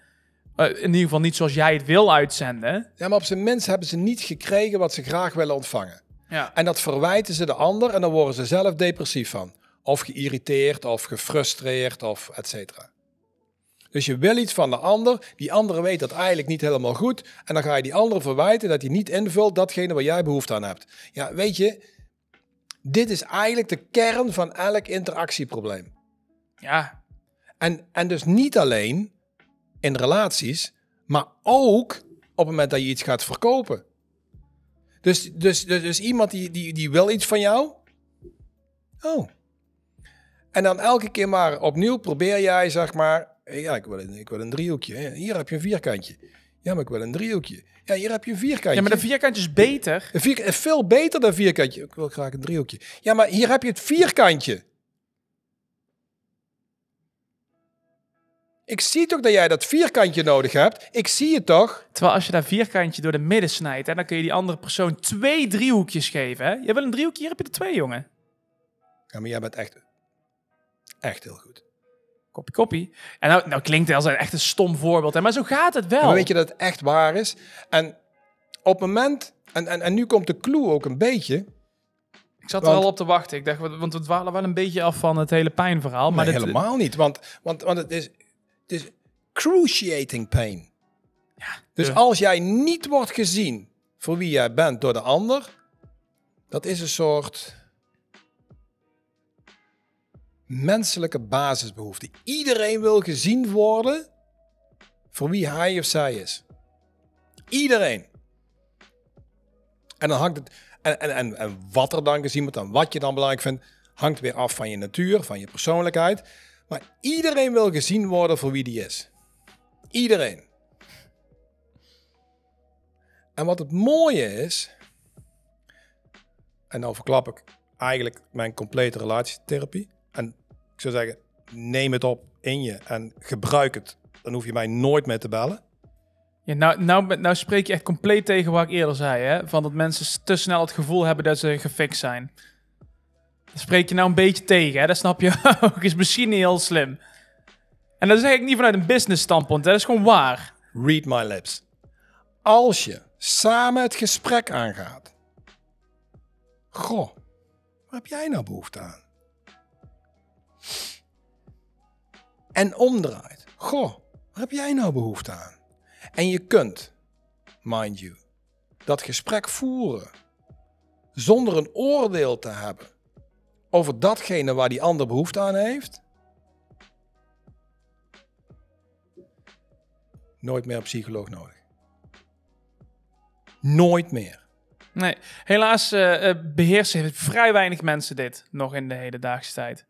Eh, 0.55 0.65
in 0.69 0.85
ieder 0.85 1.01
geval 1.01 1.19
niet 1.19 1.35
zoals 1.35 1.53
jij 1.53 1.73
het 1.73 1.85
wil 1.85 2.13
uitzenden. 2.13 2.87
Ja, 2.95 3.07
maar 3.07 3.17
op 3.17 3.23
zijn 3.23 3.43
minst 3.43 3.65
hebben 3.65 3.87
ze 3.87 3.97
niet 3.97 4.21
gekregen 4.21 4.79
wat 4.79 4.93
ze 4.93 5.03
graag 5.03 5.33
willen 5.33 5.55
ontvangen. 5.55 6.01
Ja. 6.29 6.53
En 6.53 6.65
dat 6.65 6.79
verwijten 6.79 7.33
ze 7.33 7.45
de 7.45 7.53
ander 7.53 7.89
en 7.89 8.01
dan 8.01 8.11
worden 8.11 8.33
ze 8.33 8.45
zelf 8.45 8.75
depressief 8.75 9.29
van. 9.29 9.53
Of 9.83 9.99
geïrriteerd, 9.99 10.85
of 10.85 11.03
gefrustreerd, 11.03 12.03
of 12.03 12.29
et 12.33 12.47
cetera. 12.47 12.89
Dus 13.89 14.05
je 14.05 14.17
wil 14.17 14.37
iets 14.37 14.53
van 14.53 14.69
de 14.69 14.77
ander, 14.77 15.33
die 15.35 15.53
andere 15.53 15.81
weet 15.81 15.99
dat 15.99 16.11
eigenlijk 16.11 16.47
niet 16.47 16.61
helemaal 16.61 16.93
goed. 16.93 17.23
En 17.45 17.53
dan 17.53 17.63
ga 17.63 17.75
je 17.75 17.83
die 17.83 17.93
andere 17.93 18.21
verwijten 18.21 18.69
dat 18.69 18.81
hij 18.81 18.91
niet 18.91 19.09
invult 19.09 19.55
datgene 19.55 19.93
waar 19.93 20.03
jij 20.03 20.23
behoefte 20.23 20.53
aan 20.53 20.63
hebt. 20.63 20.85
Ja, 21.11 21.33
weet 21.33 21.57
je, 21.57 21.85
dit 22.81 23.09
is 23.09 23.21
eigenlijk 23.21 23.69
de 23.69 23.85
kern 23.91 24.33
van 24.33 24.53
elk 24.53 24.87
interactieprobleem. 24.87 25.93
Ja. 26.57 27.03
En, 27.57 27.87
en 27.91 28.07
dus 28.07 28.23
niet 28.23 28.57
alleen 28.57 29.11
in 29.79 29.95
relaties, 29.95 30.73
maar 31.05 31.25
ook 31.43 32.01
op 32.11 32.45
het 32.45 32.47
moment 32.47 32.69
dat 32.69 32.79
je 32.79 32.85
iets 32.85 33.03
gaat 33.03 33.23
verkopen. 33.23 33.83
Dus, 35.01 35.31
dus, 35.33 35.65
dus, 35.65 35.81
dus 35.81 35.99
iemand 35.99 36.31
die, 36.31 36.51
die, 36.51 36.73
die 36.73 36.91
wil 36.91 37.09
iets 37.09 37.25
van 37.25 37.39
jou. 37.39 37.71
Oh. 39.01 39.27
En 40.51 40.63
dan 40.63 40.79
elke 40.79 41.09
keer 41.09 41.29
maar 41.29 41.62
opnieuw 41.62 41.97
probeer 41.97 42.41
jij, 42.41 42.69
zeg 42.69 42.93
maar, 42.93 43.27
ja, 43.45 43.75
ik 43.75 43.85
wil 43.85 43.99
een, 43.99 44.13
ik 44.13 44.29
wil 44.29 44.39
een 44.39 44.49
driehoekje. 44.49 45.09
Hier 45.09 45.35
heb 45.35 45.49
je 45.49 45.55
een 45.55 45.62
vierkantje. 45.62 46.15
Ja, 46.62 46.73
maar 46.73 46.83
ik 46.83 46.89
wil 46.89 47.01
een 47.01 47.12
driehoekje. 47.12 47.63
Ja, 47.85 47.95
hier 47.95 48.12
heb 48.12 48.23
je 48.23 48.31
een 48.31 48.38
vierkantje. 48.38 48.73
ja, 48.73 48.81
maar 48.81 48.91
de 48.91 48.97
vierkantje 48.97 49.41
is 49.41 49.53
beter. 49.53 50.09
Een 50.13 50.21
vier, 50.21 50.53
veel 50.53 50.88
beter 50.88 51.19
dan 51.19 51.33
vierkantje. 51.33 51.83
Ik 51.83 51.95
wil 51.95 52.07
graag 52.07 52.33
een 52.33 52.41
driehoekje. 52.41 52.79
Ja, 53.01 53.13
maar 53.13 53.27
hier 53.27 53.49
heb 53.49 53.62
je 53.62 53.69
het 53.69 53.79
vierkantje. 53.79 54.63
Ik 58.69 58.82
zie 58.82 59.05
toch 59.08 59.19
dat 59.19 59.32
jij 59.32 59.47
dat 59.47 59.65
vierkantje 59.65 60.23
nodig 60.23 60.51
hebt. 60.51 60.88
Ik 60.91 61.08
zie 61.08 61.36
het 61.36 61.45
toch? 61.45 61.86
Terwijl 61.91 62.15
als 62.15 62.25
je 62.25 62.32
dat 62.32 62.45
vierkantje 62.45 63.01
door 63.01 63.12
de 63.12 63.17
midden 63.17 63.49
snijdt, 63.49 63.88
hè, 63.88 63.95
dan 63.95 64.05
kun 64.05 64.17
je 64.17 64.21
die 64.21 64.34
andere 64.34 64.58
persoon 64.58 64.95
twee 64.95 65.47
driehoekjes 65.47 66.10
geven. 66.10 66.45
Hè? 66.45 66.51
Je 66.51 66.73
wil 66.73 66.84
een 66.84 66.91
driehoekje, 66.91 67.19
hier 67.21 67.29
heb 67.29 67.39
je 67.39 67.45
er 67.45 67.51
twee, 67.51 67.75
jongen. 67.75 68.08
Ja, 69.08 69.19
maar 69.19 69.29
jij 69.29 69.39
bent 69.39 69.55
echt, 69.55 69.75
echt 70.99 71.23
heel 71.23 71.36
goed. 71.36 71.63
Koppie, 72.32 72.53
koppie. 72.53 72.93
En 73.19 73.29
nou, 73.29 73.47
nou 73.49 73.62
klinkt 73.62 73.88
het 73.88 73.95
als 73.95 74.05
een 74.05 74.15
echt 74.15 74.34
een 74.34 74.39
stom 74.39 74.75
voorbeeld, 74.75 75.13
hè? 75.13 75.21
maar 75.21 75.32
zo 75.32 75.43
gaat 75.43 75.73
het 75.73 75.88
wel. 75.88 76.03
Maar 76.03 76.13
weet 76.13 76.27
je 76.27 76.34
dat 76.34 76.49
het 76.49 76.58
echt 76.58 76.82
waar 76.82 77.15
is? 77.15 77.36
En 77.69 77.97
op 78.63 78.79
het 78.79 78.79
moment, 78.79 79.34
en, 79.53 79.67
en, 79.67 79.82
en 79.82 79.93
nu 79.93 80.05
komt 80.05 80.27
de 80.27 80.38
clue 80.38 80.67
ook 80.67 80.86
een 80.86 80.97
beetje. 80.97 81.36
ik 82.39 82.49
zat 82.49 82.63
want- 82.63 82.75
er 82.77 82.82
al 82.84 82.89
op 82.89 82.95
te 82.95 83.05
wachten. 83.05 83.38
Ik 83.38 83.45
dacht, 83.45 83.60
want 83.60 83.93
we 83.93 83.99
dwalen 83.99 84.34
wel 84.34 84.43
een 84.43 84.53
beetje 84.53 84.84
af 84.84 84.95
van 84.95 85.17
het 85.17 85.29
hele 85.29 85.49
pijnverhaal. 85.49 86.12
Maar 86.12 86.25
dit- 86.25 86.34
helemaal 86.34 86.75
niet, 86.75 86.95
want, 86.95 87.19
want, 87.43 87.62
want 87.62 87.77
het, 87.77 87.91
is, 87.91 88.10
het 88.69 88.82
is 88.82 88.89
cruciating 89.34 90.29
pain. 90.29 90.69
Dus 91.73 91.88
Ja. 91.88 91.93
als 91.93 92.17
jij 92.17 92.39
niet 92.39 92.88
wordt 92.88 93.12
gezien 93.12 93.69
voor 93.97 94.17
wie 94.17 94.29
jij 94.29 94.53
bent 94.53 94.82
door 94.82 94.93
de 94.93 95.01
ander, 95.01 95.58
dat 96.49 96.65
is 96.65 96.82
een 96.82 96.88
soort 96.88 97.55
menselijke 100.45 101.19
basisbehoefte. 101.19 102.10
Iedereen 102.23 102.82
wil 102.82 102.99
gezien 102.99 103.51
worden 103.51 104.08
voor 105.10 105.29
wie 105.29 105.47
hij 105.47 105.79
of 105.79 105.86
zij 105.86 106.13
is. 106.15 106.43
Iedereen. 107.49 108.05
En 109.97 110.10
dan 110.10 110.19
hangt 110.19 110.38
het. 110.38 110.51
En, 110.82 110.99
en, 110.99 111.15
en, 111.15 111.38
en 111.38 111.60
wat 111.71 111.93
er 111.93 112.03
dan 112.03 112.21
gezien 112.21 112.41
wordt 112.41 112.58
en 112.58 112.71
wat 112.71 112.93
je 112.93 112.99
dan 112.99 113.13
belangrijk 113.13 113.43
vindt, 113.43 113.65
hangt 113.93 114.19
weer 114.19 114.34
af 114.34 114.55
van 114.55 114.69
je 114.69 114.77
natuur, 114.77 115.23
van 115.23 115.39
je 115.39 115.47
persoonlijkheid. 115.47 116.23
Maar 116.69 116.82
iedereen 116.99 117.53
wil 117.53 117.71
gezien 117.71 118.08
worden 118.08 118.38
voor 118.38 118.51
wie 118.51 118.63
die 118.63 118.86
is. 118.86 119.10
Iedereen. 119.89 120.43
En 123.34 123.45
wat 123.45 123.60
het 123.60 123.71
mooie 123.71 124.34
is, 124.34 124.75
en 126.67 126.79
nou 126.79 126.95
verklap 126.95 127.27
ik 127.27 127.43
eigenlijk 127.77 128.21
mijn 128.32 128.53
complete 128.53 128.97
relatietherapie. 128.97 129.89
En 130.12 130.36
ik 130.75 130.82
zou 130.82 130.93
zeggen, 130.93 131.17
neem 131.51 131.91
het 131.91 132.03
op 132.03 132.23
in 132.41 132.62
je 132.62 132.79
en 132.86 133.13
gebruik 133.19 133.73
het. 133.73 133.97
Dan 134.21 134.34
hoef 134.34 134.45
je 134.45 134.53
mij 134.53 134.67
nooit 134.67 135.05
meer 135.05 135.19
te 135.19 135.29
bellen. 135.29 135.62
Ja, 136.43 136.53
nou, 136.53 136.84
nou, 136.84 137.17
nou 137.17 137.36
spreek 137.36 137.67
je 137.67 137.73
echt 137.73 137.84
compleet 137.84 138.25
tegen 138.25 138.51
wat 138.51 138.63
ik 138.63 138.69
eerder 138.69 138.95
zei, 138.95 139.23
hè? 139.23 139.47
Van 139.47 139.63
dat 139.63 139.73
mensen 139.73 140.23
te 140.23 140.36
snel 140.36 140.62
het 140.62 140.71
gevoel 140.71 141.03
hebben 141.03 141.23
dat 141.23 141.38
ze 141.38 141.60
gefixt 141.60 141.99
zijn. 141.99 142.32
Spreek 143.53 143.89
je 143.89 143.95
nou 143.95 144.09
een 144.09 144.15
beetje 144.15 144.43
tegen, 144.43 144.79
hè? 144.79 144.88
Dat 144.88 144.97
snap 144.97 145.21
je 145.21 145.33
ook. 145.62 145.83
Is 145.83 145.95
misschien 145.95 146.29
niet 146.29 146.38
heel 146.38 146.59
slim. 146.59 146.99
En 147.99 148.07
dat 148.07 148.19
zeg 148.19 148.33
ik 148.33 148.41
niet 148.41 148.55
vanuit 148.55 148.73
een 148.73 148.85
business 148.85 149.21
standpunt, 149.21 149.65
hè? 149.65 149.71
Dat 149.71 149.79
is 149.79 149.85
gewoon 149.85 150.03
waar. 150.03 150.53
Read 150.73 151.05
my 151.05 151.23
lips. 151.23 151.63
Als 152.41 152.85
je 152.85 153.01
samen 153.17 153.81
het 153.81 153.95
gesprek 153.95 154.51
aangaat. 154.51 155.13
Goh, 156.69 157.15
waar 157.89 157.99
heb 157.99 158.07
jij 158.07 158.27
nou 158.27 158.43
behoefte 158.43 158.79
aan? 158.79 159.01
En 162.51 162.75
omdraait. 162.75 163.45
Goh, 163.55 163.93
waar 164.12 164.39
heb 164.39 164.51
jij 164.51 164.73
nou 164.73 164.93
behoefte 164.93 165.31
aan? 165.31 165.55
En 166.12 166.29
je 166.29 166.39
kunt, 166.39 166.93
mind 167.62 167.99
you, 167.99 168.17
dat 168.85 169.01
gesprek 169.01 169.49
voeren 169.49 170.09
zonder 171.13 171.57
een 171.57 171.69
oordeel 171.73 172.39
te 172.39 172.49
hebben 172.49 172.88
over 173.69 173.99
datgene 173.99 174.53
waar 174.53 174.69
die 174.69 174.82
ander 174.82 175.08
behoefte 175.08 175.39
aan 175.39 175.55
heeft. 175.55 176.01
Nooit 180.39 180.65
meer 180.65 180.77
een 180.77 180.84
psycholoog 180.84 181.29
nodig. 181.29 181.58
Nooit 183.62 184.12
meer. 184.12 184.39
Nee, 184.91 185.17
helaas 185.43 185.91
eh, 185.91 186.29
eh, 186.29 186.38
beheersen 186.43 187.13
vrij 187.13 187.53
weinig 187.53 187.82
mensen 187.82 188.15
dit 188.15 188.45
nog 188.51 188.75
in 188.75 188.89
de 188.89 188.95
hedendaagse 188.95 189.53
tijd. 189.53 189.86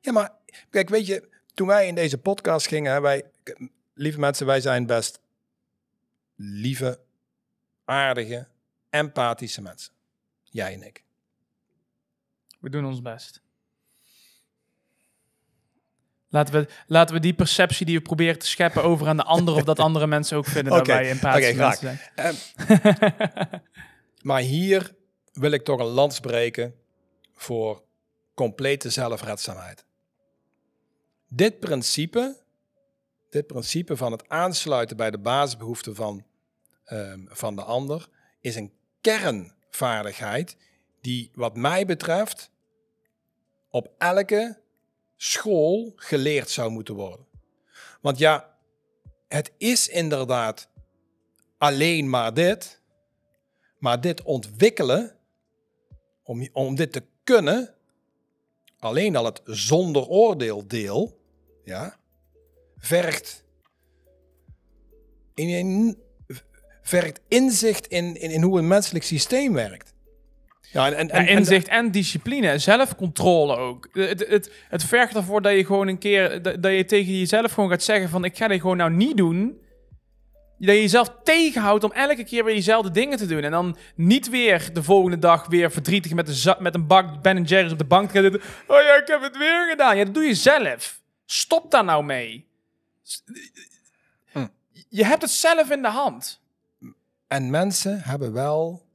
Ja, 0.00 0.12
maar 0.12 0.30
kijk, 0.70 0.88
weet 0.88 1.06
je, 1.06 1.28
toen 1.54 1.66
wij 1.66 1.86
in 1.86 1.94
deze 1.94 2.18
podcast 2.18 2.66
gingen, 2.66 2.92
hè, 2.92 3.00
wij, 3.00 3.24
lieve 3.94 4.18
mensen, 4.18 4.46
wij 4.46 4.60
zijn 4.60 4.86
best 4.86 5.20
lieve, 6.34 7.00
aardige, 7.84 8.48
empathische 8.90 9.62
mensen. 9.62 9.92
Jij 10.42 10.72
en 10.72 10.82
ik. 10.82 11.04
We 12.58 12.70
doen 12.70 12.86
ons 12.86 13.02
best. 13.02 13.42
Laten 16.30 16.54
we, 16.54 16.68
laten 16.86 17.14
we 17.14 17.20
die 17.20 17.34
perceptie 17.34 17.86
die 17.86 17.96
we 17.96 18.02
proberen 18.02 18.38
te 18.38 18.46
scheppen 18.46 18.82
over 18.82 19.08
aan 19.08 19.16
de 19.16 19.24
ander... 19.24 19.54
of 19.54 19.64
dat 19.64 19.78
andere 19.78 20.06
mensen 20.06 20.36
ook 20.36 20.46
vinden 20.46 20.72
Oké, 20.78 20.82
dat 20.82 20.86
wij 20.86 21.10
empathische 21.10 21.54
mensen 21.54 21.98
zijn. 22.14 23.62
Maar 24.22 24.40
hier 24.40 24.94
wil 25.32 25.50
ik 25.50 25.64
toch 25.64 25.80
een 25.80 25.86
lans 25.86 26.20
breken 26.20 26.74
voor 27.34 27.82
complete 28.34 28.90
zelfredzaamheid. 28.90 29.84
Dit 31.28 31.60
principe, 31.60 32.36
dit 33.30 33.46
principe 33.46 33.96
van 33.96 34.12
het 34.12 34.28
aansluiten 34.28 34.96
bij 34.96 35.10
de 35.10 35.18
basisbehoeften 35.18 35.94
van, 35.94 36.24
ehm, 36.84 37.20
van 37.26 37.56
de 37.56 37.62
ander, 37.62 38.08
is 38.40 38.56
een 38.56 38.72
kernvaardigheid 39.00 40.56
die 41.08 41.30
wat 41.34 41.56
mij 41.56 41.86
betreft 41.86 42.50
op 43.70 43.94
elke 43.98 44.60
school 45.16 45.92
geleerd 45.96 46.50
zou 46.50 46.70
moeten 46.70 46.94
worden. 46.94 47.26
Want 48.00 48.18
ja, 48.18 48.58
het 49.28 49.52
is 49.58 49.88
inderdaad 49.88 50.68
alleen 51.58 52.10
maar 52.10 52.34
dit, 52.34 52.80
maar 53.78 54.00
dit 54.00 54.22
ontwikkelen, 54.22 55.16
om, 56.22 56.48
om 56.52 56.74
dit 56.74 56.92
te 56.92 57.02
kunnen, 57.24 57.74
alleen 58.78 59.16
al 59.16 59.24
het 59.24 59.40
zonder 59.44 60.06
oordeel 60.06 60.66
deel, 60.66 61.20
ja, 61.64 61.98
vergt, 62.76 63.44
in, 65.34 65.98
vergt 66.82 67.20
inzicht 67.28 67.86
in, 67.86 68.16
in, 68.16 68.30
in 68.30 68.42
hoe 68.42 68.58
een 68.58 68.68
menselijk 68.68 69.04
systeem 69.04 69.52
werkt. 69.52 69.96
Ja, 70.72 70.92
en, 70.92 71.10
en, 71.10 71.26
inzicht 71.26 71.68
en 71.68 71.90
discipline, 71.90 72.58
zelfcontrole 72.58 73.56
ook. 73.56 73.88
Het, 73.92 74.26
het, 74.28 74.52
het 74.68 74.84
vergt 74.84 75.14
ervoor 75.14 75.42
dat 75.42 75.52
je 75.52 75.64
gewoon 75.64 75.88
een 75.88 75.98
keer, 75.98 76.42
dat, 76.42 76.62
dat 76.62 76.72
je 76.72 76.84
tegen 76.84 77.18
jezelf 77.18 77.52
gewoon 77.52 77.70
gaat 77.70 77.82
zeggen 77.82 78.08
van 78.08 78.24
ik 78.24 78.36
ga 78.36 78.48
dit 78.48 78.60
gewoon 78.60 78.76
nou 78.76 78.90
niet 78.90 79.16
doen. 79.16 79.66
Dat 80.58 80.74
je 80.74 80.80
jezelf 80.80 81.12
tegenhoudt 81.24 81.84
om 81.84 81.92
elke 81.92 82.24
keer 82.24 82.44
weer 82.44 82.54
diezelfde 82.54 82.90
dingen 82.90 83.18
te 83.18 83.26
doen. 83.26 83.42
En 83.42 83.50
dan 83.50 83.76
niet 83.94 84.28
weer 84.28 84.70
de 84.72 84.82
volgende 84.82 85.18
dag 85.18 85.46
weer 85.46 85.70
verdrietig 85.70 86.14
met, 86.14 86.56
met 86.58 86.74
een 86.74 86.86
bak 86.86 87.22
Ben 87.22 87.42
Jerry's 87.42 87.72
op 87.72 87.78
de 87.78 87.84
bank 87.84 88.10
te 88.10 88.14
gaan 88.14 88.22
zitten. 88.22 88.50
Oh 88.66 88.82
ja, 88.82 88.94
ik 88.94 89.06
heb 89.06 89.22
het 89.22 89.36
weer 89.36 89.66
gedaan. 89.70 89.96
Ja, 89.96 90.04
dat 90.04 90.14
doe 90.14 90.24
je 90.24 90.34
zelf. 90.34 91.00
Stop 91.26 91.70
daar 91.70 91.84
nou 91.84 92.04
mee. 92.04 92.46
Hm. 94.32 94.46
Je 94.88 95.04
hebt 95.04 95.22
het 95.22 95.30
zelf 95.30 95.70
in 95.70 95.82
de 95.82 95.88
hand. 95.88 96.40
En 97.28 97.50
mensen 97.50 98.00
hebben 98.00 98.32
wel. 98.32 98.87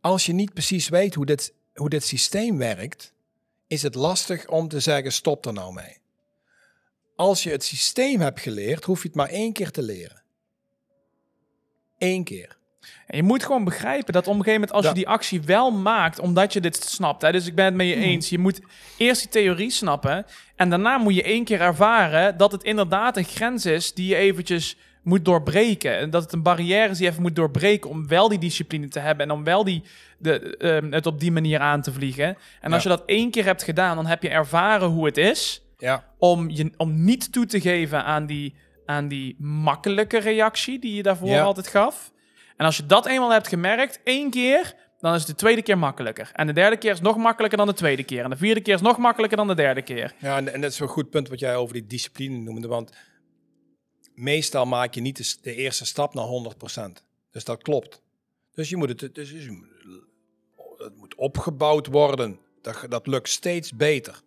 Als 0.00 0.26
je 0.26 0.32
niet 0.32 0.52
precies 0.54 0.88
weet 0.88 1.14
hoe 1.14 1.26
dit, 1.26 1.52
hoe 1.74 1.88
dit 1.88 2.04
systeem 2.04 2.58
werkt, 2.58 3.12
is 3.66 3.82
het 3.82 3.94
lastig 3.94 4.48
om 4.48 4.68
te 4.68 4.80
zeggen: 4.80 5.12
stop 5.12 5.46
er 5.46 5.52
nou 5.52 5.72
mee. 5.72 5.98
als 7.16 7.42
je 7.42 7.50
het 7.50 7.64
systeem 7.64 8.20
hebt 8.20 8.40
geleerd, 8.40 8.84
hoef 8.84 9.02
je 9.02 9.08
het 9.08 9.16
maar 9.16 9.28
één 9.28 9.52
keer 9.52 9.70
te 9.70 9.82
leren. 9.82 10.22
Eén 11.98 12.24
keer. 12.24 12.58
En 13.06 13.16
je 13.16 13.22
moet 13.22 13.44
gewoon 13.44 13.64
begrijpen 13.64 14.12
dat 14.12 14.26
op 14.26 14.34
een 14.34 14.38
gegeven 14.44 14.60
moment 14.60 14.72
als 14.72 14.82
Ja. 14.84 14.88
je 14.90 14.94
die 14.96 15.08
actie 15.08 15.42
wel 15.42 15.70
maakt, 15.70 16.18
omdat 16.18 16.52
je 16.52 16.60
dit 16.60 16.76
snapt. 16.84 17.22
Hè, 17.22 17.32
dus 17.32 17.46
ik 17.46 17.54
ben 17.54 17.64
het 17.64 17.74
met 17.74 17.86
je 17.86 17.94
eens. 17.94 18.28
Je 18.28 18.38
moet 18.38 18.60
eerst 18.96 19.20
die 19.20 19.30
theorie 19.30 19.70
snappen. 19.70 20.26
En 20.56 20.70
daarna 20.70 20.98
moet 20.98 21.14
je 21.14 21.22
één 21.22 21.44
keer 21.44 21.60
ervaren 21.60 22.36
dat 22.36 22.52
het 22.52 22.62
inderdaad 22.62 23.16
een 23.16 23.24
grens 23.24 23.66
is 23.66 23.94
die 23.94 24.06
je 24.06 24.16
eventjes 24.16 24.76
moet 25.02 25.24
doorbreken. 25.24 25.98
En 25.98 26.10
dat 26.10 26.22
het 26.22 26.32
een 26.32 26.42
barrière 26.42 26.88
is 26.90 26.96
die 26.96 27.04
je 27.06 27.10
even 27.10 27.22
moet 27.22 27.36
doorbreken 27.36 27.90
om 27.90 28.08
wel 28.08 28.28
die 28.28 28.38
discipline 28.38 28.88
te 28.88 28.98
hebben. 28.98 29.26
En 29.26 29.32
om 29.32 29.44
wel 29.44 29.64
die, 29.64 29.82
de, 30.18 30.56
ehm, 30.56 30.92
het 30.92 31.06
op 31.06 31.20
die 31.20 31.32
manier 31.32 31.58
aan 31.60 31.82
te 31.82 31.92
vliegen. 31.92 32.36
En 32.60 32.72
als 32.72 32.82
Ja. 32.82 32.90
je 32.90 32.96
dat 32.96 33.06
één 33.06 33.30
keer 33.30 33.44
hebt 33.44 33.62
gedaan, 33.62 33.96
dan 33.96 34.06
heb 34.06 34.22
je 34.22 34.28
ervaren 34.28 34.88
hoe 34.88 35.06
het 35.06 35.16
is 35.16 35.62
Ja, 35.78 36.04
om, 36.18 36.50
je, 36.50 36.70
om 36.76 37.04
niet 37.04 37.32
toe 37.32 37.46
te 37.46 37.60
geven 37.60 38.04
aan 38.04 38.26
die, 38.26 38.54
aan 38.86 39.08
die 39.08 39.36
makkelijke 39.38 40.18
reactie 40.18 40.78
die 40.78 40.94
je 40.94 41.02
daarvoor 41.02 41.28
Ja. 41.28 41.42
altijd 41.42 41.66
gaf. 41.68 42.12
En 42.56 42.66
als 42.66 42.76
je 42.76 42.86
dat 42.86 43.06
eenmaal 43.06 43.30
hebt 43.32 43.48
gemerkt, 43.48 44.00
één 44.04 44.30
keer, 44.30 44.74
dan 44.98 45.12
is 45.14 45.18
het 45.18 45.28
de 45.28 45.34
tweede 45.34 45.62
keer 45.62 45.78
makkelijker. 45.78 46.30
En 46.32 46.46
de 46.46 46.52
derde 46.52 46.76
keer 46.76 46.92
is 46.92 47.00
nog 47.00 47.16
makkelijker 47.16 47.58
dan 47.58 47.66
de 47.66 47.72
tweede 47.74 48.04
keer. 48.04 48.24
En 48.24 48.30
de 48.30 48.36
vierde 48.36 48.60
keer 48.60 48.74
is 48.74 48.80
nog 48.80 48.98
makkelijker 48.98 49.36
dan 49.38 49.46
de 49.48 49.54
derde 49.54 49.82
keer. 49.82 50.12
ja 50.18 50.36
en, 50.36 50.52
en 50.52 50.60
dat 50.60 50.70
is 50.72 50.78
een 50.80 50.88
goed 50.88 51.10
punt 51.10 51.28
wat 51.28 51.38
jij 51.40 51.56
over 51.56 51.74
die 51.74 51.86
discipline 51.86 52.36
noemde. 52.38 52.68
Want 52.68 52.92
meestal 54.20 54.64
maak 54.64 54.94
je 54.94 55.00
niet 55.00 55.38
de, 55.42 55.54
eerste 55.54 55.86
stap 55.86 56.14
naar 56.14 56.26
100%. 56.26 57.04
Dus 57.30 57.44
dat 57.44 57.62
klopt. 57.62 58.02
Dus 58.54 58.68
je 58.68 58.76
moet 58.76 59.00
het, 59.00 59.14
dus 59.14 59.30
het 60.76 60.96
moet 60.96 61.14
opgebouwd 61.14 61.86
worden. 61.86 62.38
Dat, 62.62 62.86
dat 62.88 63.06
lukt 63.06 63.28
steeds 63.28 63.72
beter. 63.72 64.22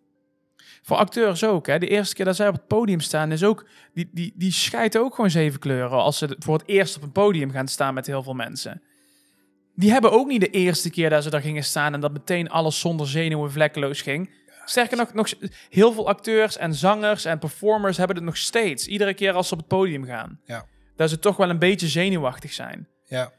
Voor 0.81 0.97
acteurs 0.97 1.43
ook. 1.43 1.67
Hè. 1.67 1.79
De 1.79 1.87
eerste 1.87 2.15
keer 2.15 2.25
dat 2.25 2.35
zij 2.35 2.47
op 2.47 2.53
het 2.53 2.67
podium 2.67 2.99
staan, 2.99 3.31
is 3.31 3.43
ook, 3.43 3.65
die, 3.93 4.09
die, 4.11 4.33
die 4.35 4.51
scheiden 4.51 5.01
ook 5.01 5.15
gewoon 5.15 5.29
zeven 5.29 5.59
kleuren 5.59 5.97
als 5.97 6.17
ze 6.17 6.35
voor 6.39 6.57
het 6.57 6.67
eerst 6.67 6.95
op 6.95 7.01
een 7.01 7.11
podium 7.11 7.51
gaan 7.51 7.67
staan 7.67 7.93
met 7.93 8.07
heel 8.07 8.23
veel 8.23 8.33
mensen. 8.33 8.81
Die 9.75 9.91
hebben 9.91 10.11
ook 10.11 10.27
niet 10.27 10.41
de 10.41 10.49
eerste 10.49 10.89
keer 10.89 11.09
dat 11.09 11.23
ze 11.23 11.29
daar 11.29 11.41
gingen 11.41 11.63
staan 11.63 11.93
en 11.93 11.99
dat 11.99 12.11
meteen 12.11 12.49
alles 12.49 12.79
zonder 12.79 13.07
zenuwen 13.07 13.51
vlekkeloos 13.51 14.01
ging. 14.01 14.29
Sterker 14.65 14.97
nog, 14.97 15.13
nog, 15.13 15.33
heel 15.69 15.93
veel 15.93 16.07
acteurs 16.07 16.57
en 16.57 16.73
zangers 16.73 17.25
en 17.25 17.39
performers 17.39 17.97
hebben 17.97 18.15
het 18.15 18.25
nog 18.25 18.37
steeds. 18.37 18.87
Iedere 18.87 19.13
keer 19.13 19.33
als 19.33 19.47
ze 19.47 19.53
op 19.53 19.59
het 19.59 19.67
podium 19.67 20.05
gaan. 20.05 20.39
Ja. 20.45 20.65
Dat 20.95 21.09
ze 21.09 21.19
toch 21.19 21.37
wel 21.37 21.49
een 21.49 21.59
beetje 21.59 21.87
zenuwachtig 21.87 22.53
zijn. 22.53 22.87
Ja, 23.03 23.31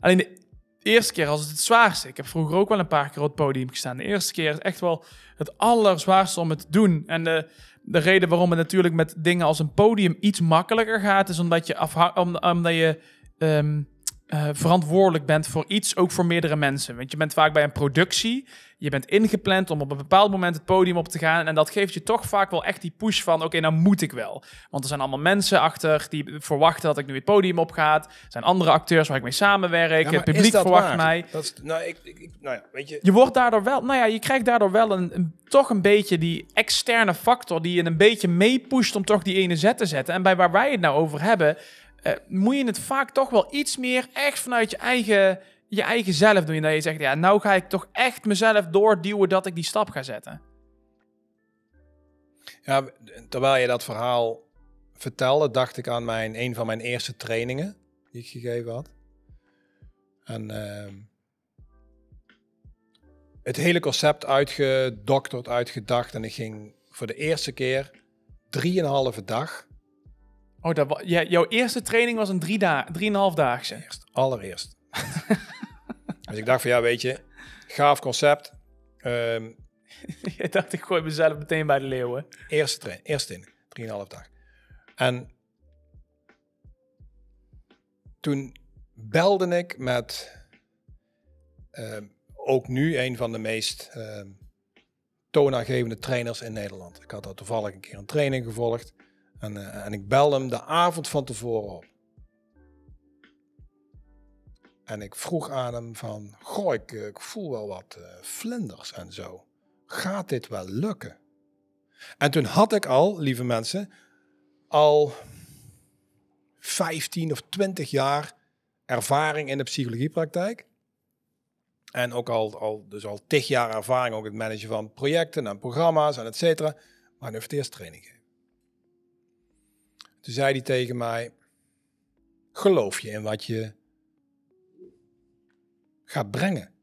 Alleen 0.00 0.16
de 0.16 0.38
eerste 0.82 1.12
keer 1.12 1.26
was 1.26 1.40
het 1.40 1.48
het 1.50 1.60
zwaarste. 1.60 2.08
Ik 2.08 2.16
heb 2.16 2.26
vroeger 2.26 2.56
ook 2.56 2.68
wel 2.68 2.78
een 2.78 2.86
paar 2.86 3.10
keer 3.10 3.22
op 3.22 3.26
het 3.26 3.34
podium 3.34 3.68
gestaan. 3.68 3.96
De 3.96 4.04
eerste 4.04 4.32
keer 4.32 4.50
is 4.50 4.58
echt 4.58 4.80
wel 4.80 5.04
het 5.36 5.58
allerzwaarste 5.58 6.40
om 6.40 6.50
het 6.50 6.60
te 6.60 6.66
doen. 6.70 7.02
En 7.06 7.24
de, 7.24 7.48
de 7.82 7.98
reden 7.98 8.28
waarom 8.28 8.50
het 8.50 8.58
natuurlijk 8.58 8.94
met 8.94 9.14
dingen 9.18 9.46
als 9.46 9.58
een 9.58 9.72
podium 9.72 10.16
iets 10.20 10.40
makkelijker 10.40 11.00
gaat, 11.00 11.28
is 11.28 11.38
omdat 11.38 11.66
je, 11.66 11.76
afha- 11.76 12.12
om, 12.14 12.36
omdat 12.36 12.72
je 12.72 13.00
ehm, 13.38 13.82
eh, 14.28 14.48
verantwoordelijk 14.52 15.26
bent 15.26 15.46
voor 15.46 15.64
iets, 15.68 15.96
ook 15.96 16.10
voor 16.10 16.26
meerdere 16.26 16.56
mensen. 16.56 16.96
Want 16.96 17.10
je 17.10 17.16
bent 17.16 17.32
vaak 17.32 17.52
bij 17.52 17.62
een 17.62 17.72
productie, 17.72 18.48
je 18.78 18.90
bent 18.90 19.04
ingepland 19.06 19.70
om 19.70 19.80
op 19.80 19.90
een 19.90 19.96
bepaald 19.96 20.30
moment 20.30 20.54
het 20.56 20.64
podium 20.64 20.96
op 20.96 21.08
te 21.08 21.18
gaan. 21.18 21.46
En 21.46 21.54
dat 21.54 21.70
geeft 21.70 21.94
je 21.94 22.02
toch 22.02 22.24
vaak 22.24 22.50
wel 22.50 22.64
echt 22.64 22.80
die 22.80 22.92
push 22.96 23.22
van, 23.22 23.42
oké, 23.42 23.60
nou 23.60 23.74
moet 23.74 24.00
ik 24.00 24.12
wel. 24.12 24.42
Want 24.70 24.82
er 24.82 24.88
zijn 24.88 25.00
allemaal 25.00 25.18
mensen 25.18 25.60
achter 25.60 26.06
die 26.08 26.24
verwachten 26.38 26.82
dat 26.82 26.98
ik 26.98 27.06
nu 27.06 27.14
het 27.14 27.24
podium 27.24 27.58
op 27.58 27.70
ga. 27.72 27.94
Er 27.94 28.10
zijn 28.28 28.44
andere 28.44 28.70
acteurs 28.70 29.08
waar 29.08 29.16
ik 29.16 29.22
mee 29.22 29.32
samenwerk. 29.32 30.04
Ja, 30.04 30.10
het 30.10 30.24
publiek 30.24 30.54
verwacht 30.56 30.86
waar? 30.86 30.96
mij. 30.96 31.24
Dat 31.30 31.42
is, 31.42 31.54
nou, 31.62 31.82
ik, 31.82 31.98
ik, 32.02 32.18
ik- 32.18 32.30
nou 32.40 32.56
ja, 32.56 32.62
weet 32.72 32.88
je, 32.88 32.98
Je 33.02 33.12
wordt 33.12 33.34
daardoor 33.34 33.62
wel, 33.64 33.80
nou 33.80 33.98
ja, 33.98 34.04
je 34.06 34.18
krijgt 34.18 34.44
daardoor 34.44 34.70
wel 34.70 34.92
een, 34.92 35.10
een- 35.14 35.34
toch 35.48 35.70
een 35.70 35.82
beetje 35.82 36.18
die 36.18 36.46
externe 36.52 37.14
factor 37.14 37.62
die 37.62 37.74
je 37.74 37.84
een 37.84 37.96
beetje 37.96 38.28
meepusht 38.28 38.96
om 38.96 39.04
toch 39.04 39.22
die 39.22 39.34
ene 39.36 39.56
zet 39.56 39.78
te 39.78 39.86
zetten. 39.86 40.14
En 40.14 40.22
bij 40.22 40.36
waar 40.36 40.50
wij 40.50 40.70
het 40.70 40.80
nou 40.80 40.96
over 40.96 41.22
hebben, 41.22 41.56
eh, 42.02 42.12
moet 42.26 42.56
je 42.56 42.64
het 42.64 42.78
vaak 42.78 43.10
toch 43.10 43.30
wel 43.30 43.54
iets 43.54 43.76
meer 43.76 44.08
echt 44.12 44.38
vanuit 44.38 44.70
je 44.70 44.76
eigen, 44.76 45.40
je 45.68 45.82
eigen 45.82 46.12
zelf 46.12 46.44
doen. 46.44 46.62
Dat 46.62 46.72
je 46.72 46.80
zegt, 46.80 47.00
ja, 47.00 47.14
nou 47.14 47.40
ga 47.40 47.54
ik 47.54 47.68
toch 47.68 47.88
echt 47.92 48.24
mezelf 48.24 48.66
doorduwen 48.66 49.28
dat 49.28 49.46
ik 49.46 49.54
die 49.54 49.64
stap 49.64 49.90
ga 49.90 50.02
zetten. 50.02 50.40
Ja, 52.62 52.84
terwijl 53.28 53.60
je 53.60 53.66
dat 53.66 53.84
verhaal 53.84 54.48
vertelde, 54.94 55.50
dacht 55.50 55.76
ik 55.76 55.88
aan 55.88 56.04
mijn, 56.04 56.40
een 56.40 56.54
van 56.54 56.66
mijn 56.66 56.80
eerste 56.80 57.16
trainingen 57.16 57.76
die 58.10 58.22
ik 58.22 58.28
gegeven 58.28 58.72
had. 58.72 58.90
En 60.24 60.50
ehm, 60.50 60.94
het 63.42 63.56
hele 63.56 63.80
concept 63.80 64.26
uitgedokterd, 64.26 65.48
uitgedacht. 65.48 66.14
En 66.14 66.24
ik 66.24 66.32
ging 66.32 66.74
voor 66.88 67.06
de 67.06 67.14
eerste 67.14 67.52
keer 67.52 67.90
drieënhalve 68.50 69.24
dag, 69.24 69.66
Oh, 70.60 70.74
dat 70.74 71.02
ja, 71.04 71.22
jouw 71.22 71.46
eerste 71.48 71.82
training 71.82 72.18
was 72.18 72.28
een 72.28 72.38
drie 72.38 72.58
da 72.58 72.88
drieënhalfdaagse. 72.92 73.74
eerst, 73.74 74.04
allereerst. 74.12 74.76
dus 76.28 76.36
ik 76.38 76.46
dacht 76.46 76.62
van 76.62 76.70
ja, 76.70 76.80
weet 76.80 77.00
je, 77.00 77.20
gaaf 77.66 78.00
concept. 78.00 78.52
Ehm, 78.96 79.50
ik 80.36 80.52
dacht, 80.52 80.72
ik 80.72 80.82
gooi 80.82 81.02
mezelf 81.02 81.38
meteen 81.38 81.66
bij 81.66 81.78
de 81.78 81.84
leeuwen. 81.84 82.26
Eerste 82.48 82.78
train, 82.78 83.00
eerste 83.02 83.34
in, 83.34 83.48
drieënhalf 83.68 84.08
dag. 84.08 84.26
En 84.94 85.30
toen 88.20 88.56
belde 88.94 89.56
ik 89.56 89.78
met 89.78 90.36
ehm, 91.70 92.06
ook 92.34 92.68
nu 92.68 92.98
een 92.98 93.16
van 93.16 93.32
de 93.32 93.38
meest 93.38 93.90
ehm 93.92 94.26
toonaangevende 95.30 95.98
trainers 95.98 96.40
in 96.40 96.52
Nederland. 96.52 97.02
Ik 97.02 97.10
had 97.10 97.22
daar 97.22 97.34
toevallig 97.34 97.74
een 97.74 97.80
keer 97.80 97.98
een 97.98 98.06
training 98.06 98.44
gevolgd. 98.44 98.92
En, 99.38 99.56
eh, 99.56 99.86
en 99.86 99.92
ik 99.92 100.08
belde 100.08 100.36
hem 100.36 100.48
de 100.48 100.62
avond 100.62 101.08
van 101.08 101.24
tevoren 101.24 101.68
op. 101.68 101.84
En 104.84 105.02
ik 105.02 105.14
vroeg 105.14 105.50
aan 105.50 105.74
hem 105.74 105.96
van, 105.96 106.34
goh, 106.42 106.74
ik, 106.74 106.92
eh, 106.92 107.08
voel 107.12 107.50
wel 107.50 107.68
wat 107.68 107.96
eh, 107.98 108.04
vlinders 108.20 108.92
en 108.92 109.12
zo. 109.12 109.44
Gaat 109.86 110.28
dit 110.28 110.48
wel 110.48 110.68
lukken? 110.68 111.18
En 112.18 112.30
toen 112.30 112.44
had 112.44 112.72
ik 112.72 112.86
al, 112.86 113.18
lieve 113.18 113.44
mensen, 113.44 113.92
al 114.68 115.12
15 116.58 117.32
of 117.32 117.42
20 117.48 117.90
jaar 117.90 118.34
ervaring 118.84 119.50
in 119.50 119.58
de 119.58 119.64
psychologiepraktijk. 119.64 120.66
En 121.92 122.12
ook 122.12 122.28
al, 122.28 122.58
al, 122.58 122.86
dus 122.88 123.06
al 123.06 123.20
tig 123.26 123.46
jaar 123.46 123.70
ervaring 123.70 124.14
ook 124.14 124.24
het 124.24 124.34
managen 124.34 124.68
van 124.68 124.92
projecten 124.92 125.46
en 125.46 125.58
programma's 125.58 126.16
en 126.16 126.26
et 126.26 126.36
cetera. 126.36 126.76
Maar 127.18 127.30
nu 127.30 127.36
heeft 127.36 127.52
eerst 127.52 127.72
training 127.72 128.02
gegeven. 128.02 128.17
Toen 130.28 130.36
zei 130.36 130.52
hij 130.52 130.62
tegen 130.62 130.96
mij, 130.96 131.32
geloof 132.52 133.00
je 133.00 133.10
in 133.10 133.22
wat 133.22 133.44
je 133.44 133.72
gaat 136.04 136.30
brengen? 136.30 136.74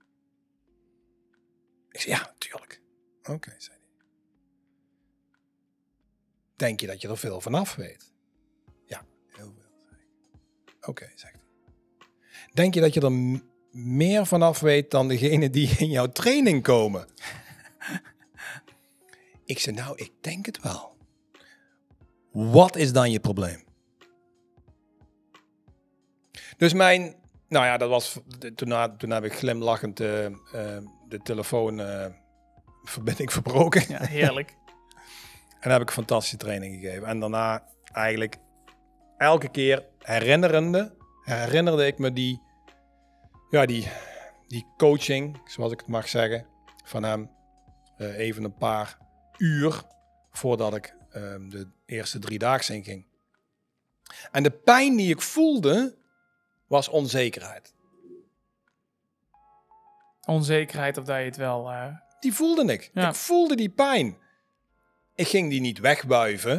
Ik 1.91 1.99
zei, 1.99 2.15
ja, 2.15 2.21
natuurlijk. 2.25 2.81
Oké, 3.23 3.55
zei 3.57 3.77
hij. 3.77 4.05
Denk 6.55 6.79
je 6.79 6.87
dat 6.87 7.01
je 7.01 7.07
er 7.07 7.17
veel 7.17 7.41
vanaf 7.41 7.75
weet? 7.75 8.13
Ja, 8.85 9.05
heel 9.27 9.53
veel. 9.53 9.97
Oké, 10.81 11.11
zegt 11.15 11.33
hij. 11.33 12.07
Denk 12.53 12.73
je 12.73 12.81
dat 12.81 12.93
je 12.93 13.01
er 13.01 13.41
meer 13.71 14.25
vanaf 14.25 14.59
weet 14.59 14.91
dan 14.91 15.07
degene 15.07 15.49
die 15.49 15.69
in 15.77 15.89
jouw 15.89 16.11
training 16.11 16.63
komen? 16.63 17.07
ik 19.45 19.59
zei, 19.59 19.75
nou, 19.75 19.97
ik 19.97 20.11
denk 20.21 20.45
het 20.45 20.61
wel. 20.61 20.94
Wat 22.35 22.75
is 22.75 22.93
dan 22.93 23.11
je 23.11 23.19
probleem? 23.19 23.63
Dus 26.57 26.73
mijn, 26.73 27.15
nou 27.47 27.65
ja, 27.65 27.77
dat 27.77 27.89
was, 27.89 28.19
toen, 28.55 28.67
na- 28.67 28.95
toen 28.95 29.09
heb 29.09 29.23
ik 29.23 29.33
glimlachend 29.33 29.99
eh, 29.99 30.25
eh, 30.25 30.33
de 31.07 31.19
telefoon 31.23 31.79
eh, 31.79 32.05
verbinding 32.83 33.31
verbroken. 33.37 33.83
Ja, 33.87 34.03
heerlijk. 34.05 34.53
En 35.59 35.71
heb 35.71 35.81
ik 35.81 35.87
een 35.87 35.93
fantastische 35.93 36.37
training 36.37 36.81
gegeven. 36.81 37.07
En 37.07 37.19
daarna 37.19 37.63
eigenlijk 37.91 38.37
elke 39.17 39.47
keer 39.49 39.85
herinnerende, 40.01 40.95
herinnerde 41.23 41.85
ik 41.85 41.97
me 41.97 42.13
die, 42.13 42.41
ja, 43.49 43.65
die, 43.65 43.87
die 44.47 44.65
coaching, 44.77 45.41
zoals 45.45 45.71
ik 45.71 45.79
het 45.79 45.87
mag 45.87 46.07
zeggen, 46.09 46.45
van 46.83 47.03
hem. 47.03 47.29
eh, 47.97 48.17
even 48.17 48.43
een 48.43 48.55
paar 48.57 48.97
uur 49.37 49.81
voordat 50.31 50.75
ik 50.75 50.95
ehm, 51.15 51.49
de 51.49 51.67
eerste 51.85 52.19
drie 52.19 52.39
dagen 52.39 52.75
inging. 52.75 53.05
En 54.31 54.43
de 54.43 54.51
pijn 54.51 54.95
die 54.95 55.09
ik 55.09 55.21
voelde, 55.21 55.95
was 56.67 56.87
onzekerheid. 56.87 57.73
Onzekerheid 60.25 60.97
of 60.97 61.05
dat 61.05 61.17
je 61.17 61.23
het 61.23 61.35
wel... 61.37 61.69
eh, 61.71 61.93
Die 62.19 62.33
voelde 62.33 62.73
ik. 62.73 62.89
Ja. 62.93 63.09
Ik 63.09 63.15
voelde 63.15 63.55
die 63.55 63.69
pijn. 63.69 64.17
Ik 65.15 65.27
ging 65.27 65.49
die 65.49 65.61
niet 65.61 65.79
wegbuiven. 65.79 66.57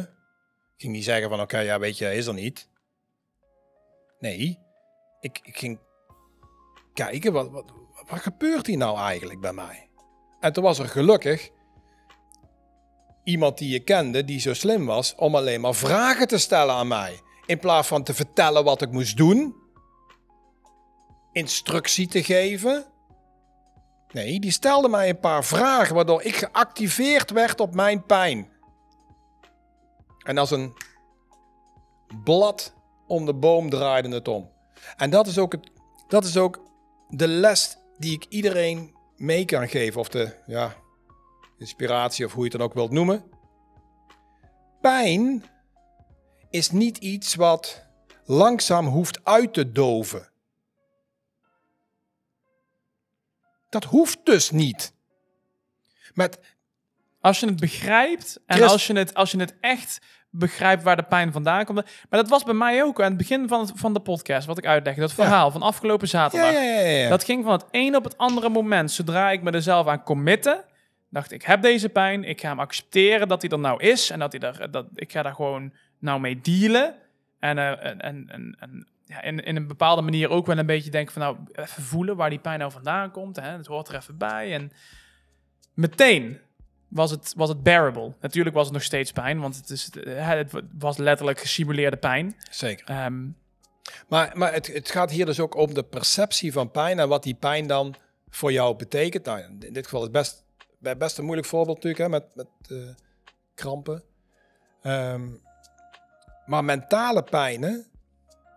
Ik 0.75 0.83
ging 0.83 0.93
niet 0.93 1.03
zeggen 1.03 1.29
van 1.29 1.41
oké, 1.41 1.59
ja 1.59 1.79
weet 1.79 1.97
je, 1.97 2.13
is 2.13 2.25
er 2.25 2.33
niet. 2.33 2.69
Nee, 4.19 4.59
ik, 5.19 5.39
ik 5.43 5.57
ging 5.57 5.79
kijken, 6.93 7.33
wat, 7.33 7.49
wat, 7.51 7.71
wat 8.07 8.19
gebeurt 8.19 8.67
hier 8.67 8.77
nou 8.77 8.97
eigenlijk 8.97 9.39
bij 9.39 9.53
mij? 9.53 9.89
En 10.39 10.53
toen 10.53 10.63
was 10.63 10.79
er 10.79 10.87
gelukkig 10.87 11.49
iemand 13.27 13.57
die 13.57 13.69
je 13.69 13.79
kende, 13.79 14.25
die 14.25 14.39
zo 14.39 14.53
slim 14.53 14.85
was 14.85 15.15
om 15.15 15.35
alleen 15.35 15.61
maar 15.61 15.75
vragen 15.75 16.27
te 16.27 16.37
stellen 16.37 16.75
aan 16.75 16.87
mij. 16.87 17.19
In 17.45 17.59
plaats 17.59 17.87
van 17.87 18.03
te 18.03 18.13
vertellen 18.13 18.63
wat 18.63 18.81
ik 18.81 18.91
moest 18.91 19.17
doen, 19.17 19.55
instructie 21.31 22.07
te 22.07 22.23
geven. 22.23 22.85
Nee, 24.11 24.39
die 24.39 24.51
stelde 24.51 24.89
mij 24.89 25.09
een 25.09 25.19
paar 25.19 25.45
vragen 25.45 25.95
waardoor 25.95 26.21
ik 26.21 26.35
geactiveerd 26.35 27.31
werd 27.31 27.59
op 27.59 27.73
mijn 27.73 28.05
pijn. 28.05 28.49
En 30.23 30.37
als 30.37 30.51
een 30.51 30.73
blad 32.23 32.73
om 33.07 33.25
de 33.25 33.33
boom 33.33 33.69
draaide 33.69 34.09
het 34.09 34.27
om. 34.27 34.49
En 34.97 35.09
dat 35.09 35.27
is 35.27 35.37
ook, 35.37 35.51
het, 35.51 35.69
dat 36.07 36.25
is 36.25 36.37
ook 36.37 36.61
de 37.09 37.27
les 37.27 37.77
die 37.97 38.13
ik 38.13 38.25
iedereen 38.29 38.95
mee 39.15 39.45
kan 39.45 39.67
geven. 39.67 39.99
Of 39.99 40.09
de 40.09 40.35
ja, 40.45 40.75
inspiratie 41.57 42.25
of 42.25 42.31
hoe 42.33 42.43
je 42.43 42.49
het 42.49 42.57
dan 42.59 42.67
ook 42.67 42.73
wilt 42.73 42.91
noemen. 42.91 43.23
Pijn 44.81 45.43
is 46.49 46.71
niet 46.71 46.97
iets 46.97 47.35
wat 47.35 47.85
langzaam 48.25 48.85
hoeft 48.87 49.19
uit 49.25 49.53
te 49.53 49.71
doven. 49.71 50.29
Dat 53.69 53.83
hoeft 53.83 54.19
dus 54.25 54.51
niet. 54.51 54.93
Met, 56.13 56.39
Als 57.21 57.39
je 57.39 57.45
het 57.45 57.59
begrijpt 57.59 58.39
en 58.45 58.55
Christ- 58.55 58.71
als 58.71 58.87
je 58.87 58.93
het, 58.97 59.13
als 59.13 59.31
je 59.31 59.39
het 59.39 59.55
echt 59.61 59.99
begrijpt 60.29 60.83
waar 60.83 60.95
de 60.95 61.03
pijn 61.03 61.31
vandaan 61.31 61.65
komt. 61.65 61.83
Maar 62.09 62.19
dat 62.21 62.29
was 62.29 62.43
bij 62.43 62.53
mij 62.53 62.83
ook 62.83 63.01
aan 63.01 63.07
het 63.07 63.17
begin 63.17 63.47
van, 63.47 63.59
het, 63.59 63.71
van 63.75 63.93
de 63.93 63.99
podcast, 63.99 64.47
wat 64.47 64.57
ik 64.57 64.65
uitlegde. 64.65 65.01
Dat 65.01 65.13
verhaal 65.13 65.51
van 65.51 65.61
afgelopen 65.61 66.07
zaterdag. 66.07 66.51
ja, 66.53 66.61
ja, 66.61 66.79
ja. 66.79 67.09
Dat 67.09 67.23
ging 67.23 67.43
van 67.43 67.53
het 67.53 67.65
een 67.71 67.95
op 67.95 68.03
het 68.03 68.17
andere 68.17 68.49
moment. 68.49 68.91
Zodra 68.91 69.31
ik 69.31 69.41
me 69.41 69.51
er 69.51 69.61
zelf 69.61 69.87
aan 69.87 70.03
committen, 70.03 70.65
dacht 71.17 71.31
ik, 71.31 71.43
heb 71.43 71.61
deze 71.61 71.89
pijn. 71.89 72.23
Ik 72.23 72.41
ga 72.41 72.49
hem 72.49 72.59
accepteren 72.59 73.27
dat 73.27 73.41
hij 73.41 73.51
er 73.51 73.59
nou 73.59 73.83
is. 73.83 74.09
En 74.09 74.19
dat 74.19 74.31
hij 74.31 74.41
er, 74.41 74.71
dat, 74.71 74.85
ik 74.95 75.11
ga 75.11 75.21
daar 75.21 75.35
gewoon 75.35 75.73
nou 75.99 76.19
mee 76.19 76.39
dealen. 76.41 76.95
En, 77.39 77.57
eh, 77.57 77.85
en, 77.85 78.01
en, 78.01 78.25
en, 78.29 78.55
en 78.59 78.87
ja, 79.05 79.21
in, 79.21 79.39
in 79.39 79.55
een 79.55 79.67
bepaalde 79.67 80.01
manier 80.01 80.29
ook 80.29 80.45
wel 80.45 80.57
een 80.57 80.65
beetje 80.65 80.91
denken 80.91 81.13
van 81.13 81.21
nou, 81.21 81.37
even 81.53 81.83
voelen 81.83 82.15
waar 82.15 82.29
die 82.29 82.39
pijn 82.39 82.59
nou 82.59 82.71
vandaan 82.71 83.11
komt. 83.11 83.35
Hè? 83.35 83.49
Het 83.49 83.67
hoort 83.67 83.87
er 83.87 83.95
even 83.95 84.17
bij. 84.17 84.53
En 84.53 84.71
meteen 85.73 86.39
was 86.87 87.11
het, 87.11 87.33
was 87.35 87.49
het 87.49 87.63
bearable. 87.63 88.13
Natuurlijk 88.21 88.55
was 88.55 88.65
het 88.65 88.73
nog 88.73 88.83
steeds 88.83 89.11
pijn, 89.11 89.39
want 89.39 89.55
het, 89.55 89.69
is, 89.69 89.89
eh, 89.89 90.27
het 90.27 90.51
was 90.79 90.97
letterlijk 90.97 91.39
gesimuleerde 91.39 91.97
pijn. 91.97 92.35
Zeker. 92.49 92.87
Ehm, 92.87 93.27
Maar, 94.07 94.31
maar 94.33 94.53
het, 94.53 94.67
het 94.67 94.91
gaat 94.91 95.11
hier 95.11 95.25
dus 95.25 95.39
ook 95.39 95.55
om 95.55 95.73
de 95.73 95.83
perceptie 95.83 96.51
van 96.51 96.71
pijn 96.71 96.99
en 96.99 97.07
wat 97.07 97.23
die 97.23 97.35
pijn 97.35 97.67
dan 97.67 97.95
voor 98.29 98.51
jou 98.51 98.75
betekent. 98.75 99.25
Nou, 99.25 99.39
in 99.59 99.73
dit 99.73 99.83
geval 99.83 99.99
is 99.99 100.05
het 100.05 100.15
best, 100.15 100.45
bij- 100.79 100.97
best 100.97 101.17
een 101.17 101.23
moeilijk 101.23 101.47
voorbeeld 101.47 101.83
natuurlijk, 101.83 102.03
hè, 102.03 102.09
met, 102.09 102.35
met 102.35 102.47
eh, 102.69 102.95
krampen. 103.53 104.03
Ehm, 104.81 105.29
maar 106.45 106.63
mentale 106.63 107.23
pijnen, 107.23 107.85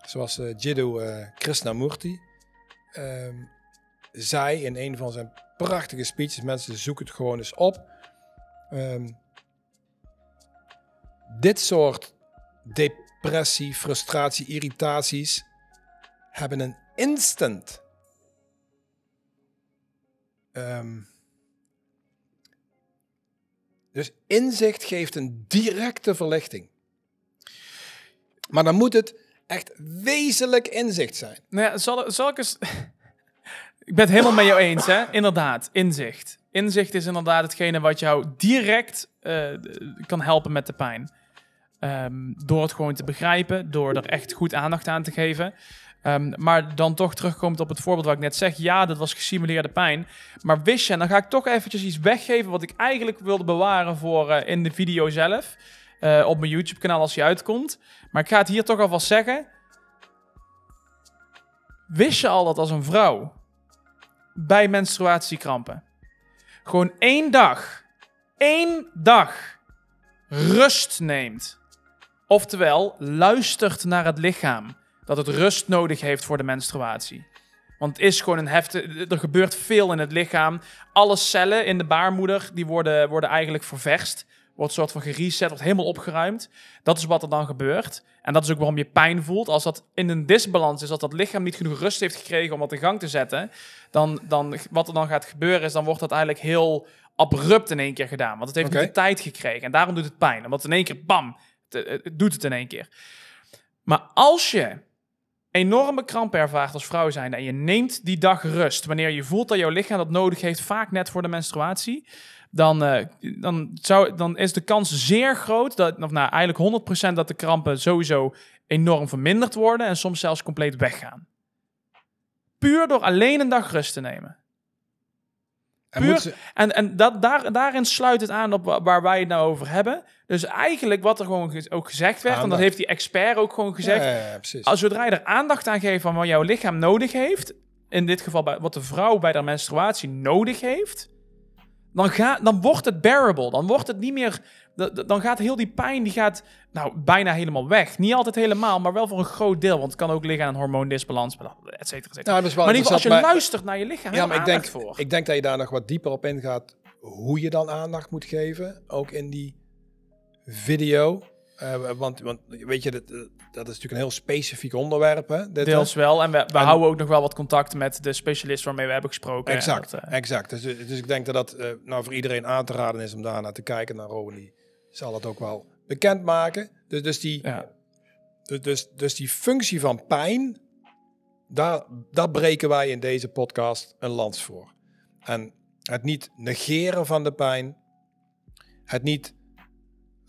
zoals 0.07 0.39
eh 0.39 0.55
Jiddu 0.57 0.99
eh, 0.99 1.27
Krishnamurti 1.35 2.21
ehm, 2.93 3.37
zei 4.13 4.65
in 4.65 4.77
een 4.77 4.97
van 4.97 5.13
zijn 5.13 5.33
prachtige 5.57 6.05
speeches, 6.05 6.41
mensen 6.43 6.77
zoeken 6.77 7.07
het 7.07 7.15
gewoon 7.15 7.39
eens 7.39 7.55
op. 7.55 7.89
Ehm, 8.71 9.09
dit 11.41 11.61
soort 11.61 12.15
depressie, 12.65 13.75
frustratie, 13.75 14.47
irritaties 14.47 15.45
hebben 16.31 16.61
een 16.61 16.77
instant. 16.95 17.83
ehm, 20.53 21.01
dus 23.93 24.11
inzicht 24.27 24.85
geeft 24.85 25.15
een 25.15 25.45
directe 25.49 26.15
verlichting. 26.15 26.69
Maar 28.49 28.65
dan 28.65 28.75
moet 28.75 28.93
het 28.93 29.15
echt 29.47 29.73
wezenlijk 30.03 30.69
inzicht 30.69 31.17
zijn. 31.17 31.39
Nou 31.49 31.71
ja, 31.71 31.79
zal, 31.79 32.11
zal 32.11 32.29
ik 32.29 32.39
eens... 32.39 32.57
ik 33.85 33.95
ben 33.95 34.05
het 34.05 34.09
helemaal 34.09 34.33
met 34.33 34.45
jou 34.45 34.61
eens, 34.61 34.87
hè? 34.87 35.11
Inderdaad, 35.11 35.69
inzicht. 35.73 36.39
Inzicht 36.51 36.95
is 36.95 37.07
inderdaad 37.07 37.43
hetgene 37.43 37.81
wat 37.81 37.99
jou 37.99 38.25
direct 38.37 39.09
eh, 39.21 39.49
kan 40.07 40.21
helpen 40.21 40.53
met 40.53 40.67
de 40.67 40.73
pijn. 40.73 41.13
Ehm, 41.81 42.33
door 42.45 42.63
het 42.63 42.73
gewoon 42.73 42.95
te 42.95 43.05
begrijpen, 43.05 43.71
door 43.71 43.95
er 43.95 44.07
echt 44.07 44.33
goed 44.33 44.55
aandacht 44.55 44.89
aan 44.89 45.03
te 45.03 45.11
geven. 45.11 45.55
Ehm, 46.03 46.33
maar 46.37 46.75
dan 46.75 46.95
toch 46.95 47.15
terugkomt 47.15 47.61
op 47.61 47.69
het 47.69 47.81
voorbeeld 47.81 48.07
wat 48.07 48.15
ik 48.15 48.21
net 48.21 48.37
zeg. 48.37 48.57
Ja, 48.57 48.87
dat 48.87 48.99
was 48.99 49.15
gesimuleerde 49.15 49.69
pijn. 49.69 50.07
Maar 50.41 50.63
wist 50.63 50.87
je, 50.87 50.93
en 50.93 50.99
dan 50.99 51.09
ga 51.09 51.17
ik 51.17 51.29
toch 51.29 51.47
eventjes 51.47 51.83
iets 51.83 51.99
weggeven 51.99 52.51
wat 52.51 52.63
ik 52.63 52.73
eigenlijk 52.77 53.19
wilde 53.19 53.45
bewaren 53.45 53.97
voor 53.97 54.31
eh, 54.31 54.49
in 54.49 54.63
de 54.63 54.71
video 54.71 55.09
zelf. 55.09 55.57
eh, 56.01 56.25
op 56.27 56.39
mijn 56.39 56.51
YouTube 56.51 56.81
kanaal 56.81 57.01
als 57.01 57.15
die 57.15 57.25
uitkomt. 57.25 57.79
Maar 58.11 58.23
ik 58.23 58.29
ga 58.29 58.39
het 58.39 58.49
hier 58.49 58.65
toch 58.65 58.81
alvast 58.81 59.07
zeggen. 59.07 59.47
Wist 61.87 62.21
je 62.21 62.29
al 62.29 62.45
dat 62.45 62.59
als 62.59 62.71
een 62.71 62.85
vrouw 62.85 63.33
bij 64.35 64.69
menstruatiekrampen 64.69 65.85
gewoon 66.71 66.93
één 66.99 67.31
dag, 67.31 67.83
één 68.37 68.87
dag 68.95 69.59
rust 70.29 71.01
neemt, 71.01 71.60
oftewel 72.31 72.95
luistert 72.99 73.85
naar 73.85 74.05
het 74.05 74.19
lichaam 74.19 74.77
dat 75.05 75.17
het 75.17 75.29
rust 75.29 75.69
nodig 75.69 76.01
heeft 76.01 76.25
voor 76.25 76.37
de 76.37 76.43
menstruatie. 76.43 77.27
Want 77.79 77.97
het 77.97 78.07
is 78.07 78.21
gewoon 78.21 78.39
een 78.39 78.49
heftige, 78.49 79.07
er 79.09 79.19
gebeurt 79.19 79.57
veel 79.57 79.93
in 79.93 79.99
het 79.99 80.13
lichaam. 80.13 80.61
Alle 80.93 81.17
cellen 81.17 81.67
in 81.67 81.79
de 81.79 81.85
baarmoeder 81.85 82.51
die 82.55 82.67
worden, 82.67 83.09
worden 83.09 83.31
eigenlijk 83.31 83.65
ververst. 83.65 84.27
Wordt 84.55 84.77
een 84.77 84.79
soort 84.79 84.93
van 84.93 85.15
gereset, 85.15 85.49
wordt 85.49 85.63
helemaal 85.63 85.85
opgeruimd. 85.85 86.51
Dat 86.83 86.99
is 86.99 87.05
wat 87.05 87.23
er 87.23 87.29
dan 87.29 87.47
gebeurt. 87.47 88.05
En 88.23 88.33
dat 88.33 88.43
is 88.43 88.51
ook 88.51 88.57
waarom 88.57 88.77
je 88.77 88.85
pijn 88.85 89.23
voelt. 89.23 89.49
Als 89.49 89.63
dat 89.63 89.85
in 89.95 90.09
een 90.09 90.27
disbalans 90.27 90.83
is, 90.83 90.91
als 90.91 91.01
dat 91.01 91.13
lichaam 91.13 91.43
niet 91.43 91.57
genoeg 91.57 91.81
rust 91.81 92.01
heeft 92.01 92.17
gekregen 92.17 92.55
om 92.55 92.61
dat 92.61 92.73
in 92.73 92.79
gang 92.79 92.99
te 92.99 93.09
zetten, 93.09 93.51
dan, 93.91 94.21
dan 94.29 94.57
wat 94.71 94.89
er 94.89 94.95
dan 94.95 95.09
gaat 95.09 95.25
gebeuren 95.25 95.63
is, 95.63 95.73
dan 95.73 95.85
wordt 95.85 96.01
dat 96.01 96.11
eigenlijk 96.11 96.41
heel 96.41 96.87
abrupt 97.17 97.71
in 97.71 97.79
één 97.79 97.95
keer 97.95 98.09
gedaan. 98.09 98.39
Want 98.39 98.49
het 98.49 98.59
heeft 98.59 98.71
niet 98.71 98.81
de 98.81 98.91
tijd 98.91 99.21
gekregen. 99.21 99.63
En 99.63 99.71
daarom 99.71 99.95
doet 99.95 100.05
het 100.05 100.19
pijn. 100.19 100.45
Omdat 100.45 100.65
in 100.65 100.73
één 100.73 100.85
keer, 100.85 101.05
bam, 101.05 101.37
het, 101.75 102.03
het 102.05 102.19
doet 102.19 102.33
het 102.33 102.45
in 102.45 102.53
één 102.53 102.69
keer. 102.69 102.89
Maar 103.83 104.01
als 104.15 104.51
je 104.51 104.79
enorme 105.51 106.05
kramp 106.05 106.35
ervaart 106.35 106.75
als 106.75 106.87
vrouw 106.87 107.11
zijn 107.11 107.35
en 107.35 107.43
je 107.43 107.53
neemt 107.53 108.05
die 108.05 108.19
dag 108.19 108.43
rust, 108.43 108.85
wanneer 108.85 109.11
je 109.11 109.23
voelt 109.23 109.49
dat 109.49 109.59
jouw 109.59 109.69
lichaam 109.69 109.99
dat 109.99 110.11
nodig 110.11 110.41
heeft, 110.41 110.61
vaak 110.61 110.91
net 110.91 111.11
voor 111.11 111.23
de 111.23 111.29
menstruatie, 111.29 112.07
dan, 112.51 112.85
eh, 112.85 113.07
dan, 113.21 113.71
zou, 113.75 114.17
dan 114.17 114.37
is 114.37 114.53
de 114.53 114.61
kans 114.61 115.07
zeer 115.07 115.37
groot, 115.37 115.77
dat, 115.77 116.03
of 116.03 116.11
nou 116.11 116.31
eigenlijk 116.31 117.09
100% 117.11 117.15
dat 117.15 117.29
de 117.29 117.35
krampen 117.35 117.81
sowieso 117.81 118.35
enorm 118.67 119.09
verminderd 119.09 119.55
worden 119.55 119.87
en 119.87 119.97
soms 119.97 120.21
zelfs 120.21 120.43
compleet 120.43 120.77
weggaan. 120.77 121.27
Puur 122.59 122.87
door 122.87 123.01
alleen 123.01 123.41
een 123.41 123.49
dag 123.49 123.73
rust 123.73 123.93
te 123.93 124.01
nemen. 124.01 124.40
En 125.91 126.03
Puur- 126.03 126.19
ze- 126.21 126.35
En, 126.55 126.73
en 126.75 126.97
dat, 126.97 127.23
daar, 127.23 127.53
daarin 127.53 127.85
sluit 127.85 128.21
het 128.21 128.31
aan 128.31 128.53
op 128.53 128.65
wa- 128.65 128.83
waar 128.83 129.03
wij 129.03 129.19
het 129.19 129.29
nou 129.29 129.51
over 129.51 129.69
hebben. 129.71 130.03
Dus 130.27 130.45
eigenlijk 130.45 131.03
wat 131.03 131.19
er 131.21 131.25
gewoon 131.25 131.51
ge- 131.51 131.71
ook 131.71 131.89
gezegd 131.89 132.23
werd, 132.23 132.25
en 132.25 132.33
dat 132.35 132.43
Aandacht. 132.43 132.63
heeft 132.63 132.77
die 132.77 132.87
expert 132.87 133.37
ook 133.37 133.53
gewoon 133.53 133.75
gezegd. 133.75 134.05
Ja, 134.05 134.11
ja, 134.11 134.31
ja, 134.31 134.39
precies. 134.39 134.65
Als 134.65 134.81
zodra 134.81 135.05
je 135.05 135.11
er 135.11 135.25
aandacht 135.25 135.69
aan 135.69 135.81
geeft 135.81 136.03
van 136.03 136.15
wat 136.15 136.27
jouw 136.27 136.43
lichaam 136.43 136.79
nodig 136.79 137.13
heeft, 137.13 137.53
in 137.89 138.07
dit 138.07 138.21
geval 138.21 138.43
bij, 138.43 138.59
wat 138.61 138.73
de 138.75 138.81
vrouw 138.83 139.19
bij 139.19 139.33
haar 139.33 139.45
menstruatie 139.45 140.09
nodig 140.09 140.61
heeft, 140.61 141.09
dan, 141.93 142.11
ga, 142.11 142.39
dan 142.43 142.61
wordt 142.61 142.85
het 142.85 143.01
bearable. 143.01 143.51
Dan 143.51 143.67
wordt 143.67 143.87
het 143.87 143.99
niet 143.99 144.13
meer. 144.13 144.41
Dan 145.07 145.21
gaat 145.21 145.39
heel 145.39 145.57
die 145.57 145.67
pijn 145.67 146.03
die 146.03 146.13
gaat 146.13 146.43
nou, 146.73 146.93
bijna 146.97 147.33
helemaal 147.33 147.69
weg. 147.69 147.99
Niet 147.99 148.15
altijd 148.15 148.35
helemaal, 148.35 148.81
maar 148.81 148.93
wel 148.93 149.09
voor 149.09 149.19
een 149.19 149.25
groot 149.25 149.61
deel. 149.61 149.79
Want 149.79 149.91
het 149.91 150.01
kan 150.01 150.11
ook 150.11 150.25
liggen 150.25 150.47
aan 150.47 150.55
een 150.55 150.61
hormoondisbalans, 150.61 151.37
et 151.37 151.41
cetera, 151.41 151.69
et 151.79 151.89
cetera. 151.89 152.23
Nou, 152.23 152.37
dat 152.43 152.51
is 152.51 152.55
wel 152.55 152.65
maar 152.65 152.75
in 152.75 152.81
ieder 152.81 152.93
geval, 152.93 152.93
als 152.93 153.03
je 153.03 153.09
maar- 153.09 153.33
luistert 153.33 153.65
naar 153.65 153.79
je 153.79 153.87
lichaam, 153.87 154.15
Ja, 154.15 154.27
maar 154.27 154.37
ik 154.37 154.45
denk, 154.45 154.65
voor. 154.65 154.95
ik 154.99 155.11
denk 155.11 155.27
dat 155.27 155.35
je 155.35 155.43
daar 155.43 155.59
nog 155.59 155.71
wat 155.71 155.89
dieper 155.89 156.11
op 156.11 156.27
ingaat 156.27 156.77
hoe 157.01 157.41
je 157.41 157.51
dan 157.51 157.71
aandacht 157.71 158.11
moet 158.11 158.25
geven. 158.25 158.83
Ook 158.87 159.11
in 159.11 159.31
die 159.31 159.57
video. 160.47 161.23
Eh, 161.61 161.91
want, 161.91 162.21
want 162.21 162.41
weet 162.47 162.83
je, 162.83 162.91
dat, 162.91 163.09
dat 163.09 163.19
is 163.53 163.53
natuurlijk 163.53 163.91
een 163.93 163.97
heel 163.97 164.11
specifiek 164.11 164.75
onderwerp. 164.75 165.29
Hè? 165.29 165.53
Dit, 165.53 165.65
Deels 165.65 165.95
wel. 165.95 166.23
En 166.23 166.31
we, 166.31 166.39
we 166.47 166.59
En- 166.59 166.65
houden 166.65 166.89
ook 166.89 166.97
nog 166.99 167.09
wel 167.09 167.21
wat 167.21 167.35
contact 167.35 167.75
met 167.75 168.03
de 168.03 168.13
specialist 168.13 168.65
waarmee 168.65 168.87
we 168.87 168.93
hebben 168.93 169.11
gesproken. 169.11 169.55
Exact, 169.55 169.91
Dat, 169.91 170.01
eh, 170.01 170.13
exact. 170.17 170.51
Dus, 170.51 170.63
dus 170.63 170.99
ik 170.99 171.07
denk 171.07 171.27
dat 171.27 171.35
dat 171.35 171.53
eh, 171.53 171.69
nou 171.85 172.05
voor 172.05 172.15
iedereen 172.15 172.47
aan 172.47 172.65
te 172.65 172.73
raden 172.73 173.01
is 173.01 173.15
om 173.15 173.23
daar 173.23 173.43
naar 173.43 173.53
te 173.53 173.63
kijken. 173.63 173.97
Naar 173.97 174.07
Rowan, 174.07 174.35
die 174.35 174.53
zal 174.91 175.15
het 175.15 175.27
ook 175.27 175.39
wel 175.39 175.67
bekendmaken. 175.87 176.71
Dus, 176.89 177.03
dus, 177.03 177.21
die, 177.21 177.43
ja. 177.43 177.71
dus, 178.43 178.61
dus, 178.61 178.89
dus 178.97 179.15
die 179.15 179.29
functie 179.29 179.81
van 179.81 180.07
pijn, 180.07 180.61
daar, 181.49 181.83
daar 182.11 182.31
breken 182.31 182.69
wij 182.69 182.89
in 182.89 183.01
deze 183.01 183.29
podcast 183.29 183.95
een 183.99 184.11
lans 184.11 184.43
voor. 184.43 184.73
En 185.21 185.53
het 185.83 186.03
niet 186.03 186.31
negeren 186.37 187.07
van 187.07 187.25
de 187.25 187.33
pijn, 187.33 187.77
het 188.85 189.03
niet 189.03 189.35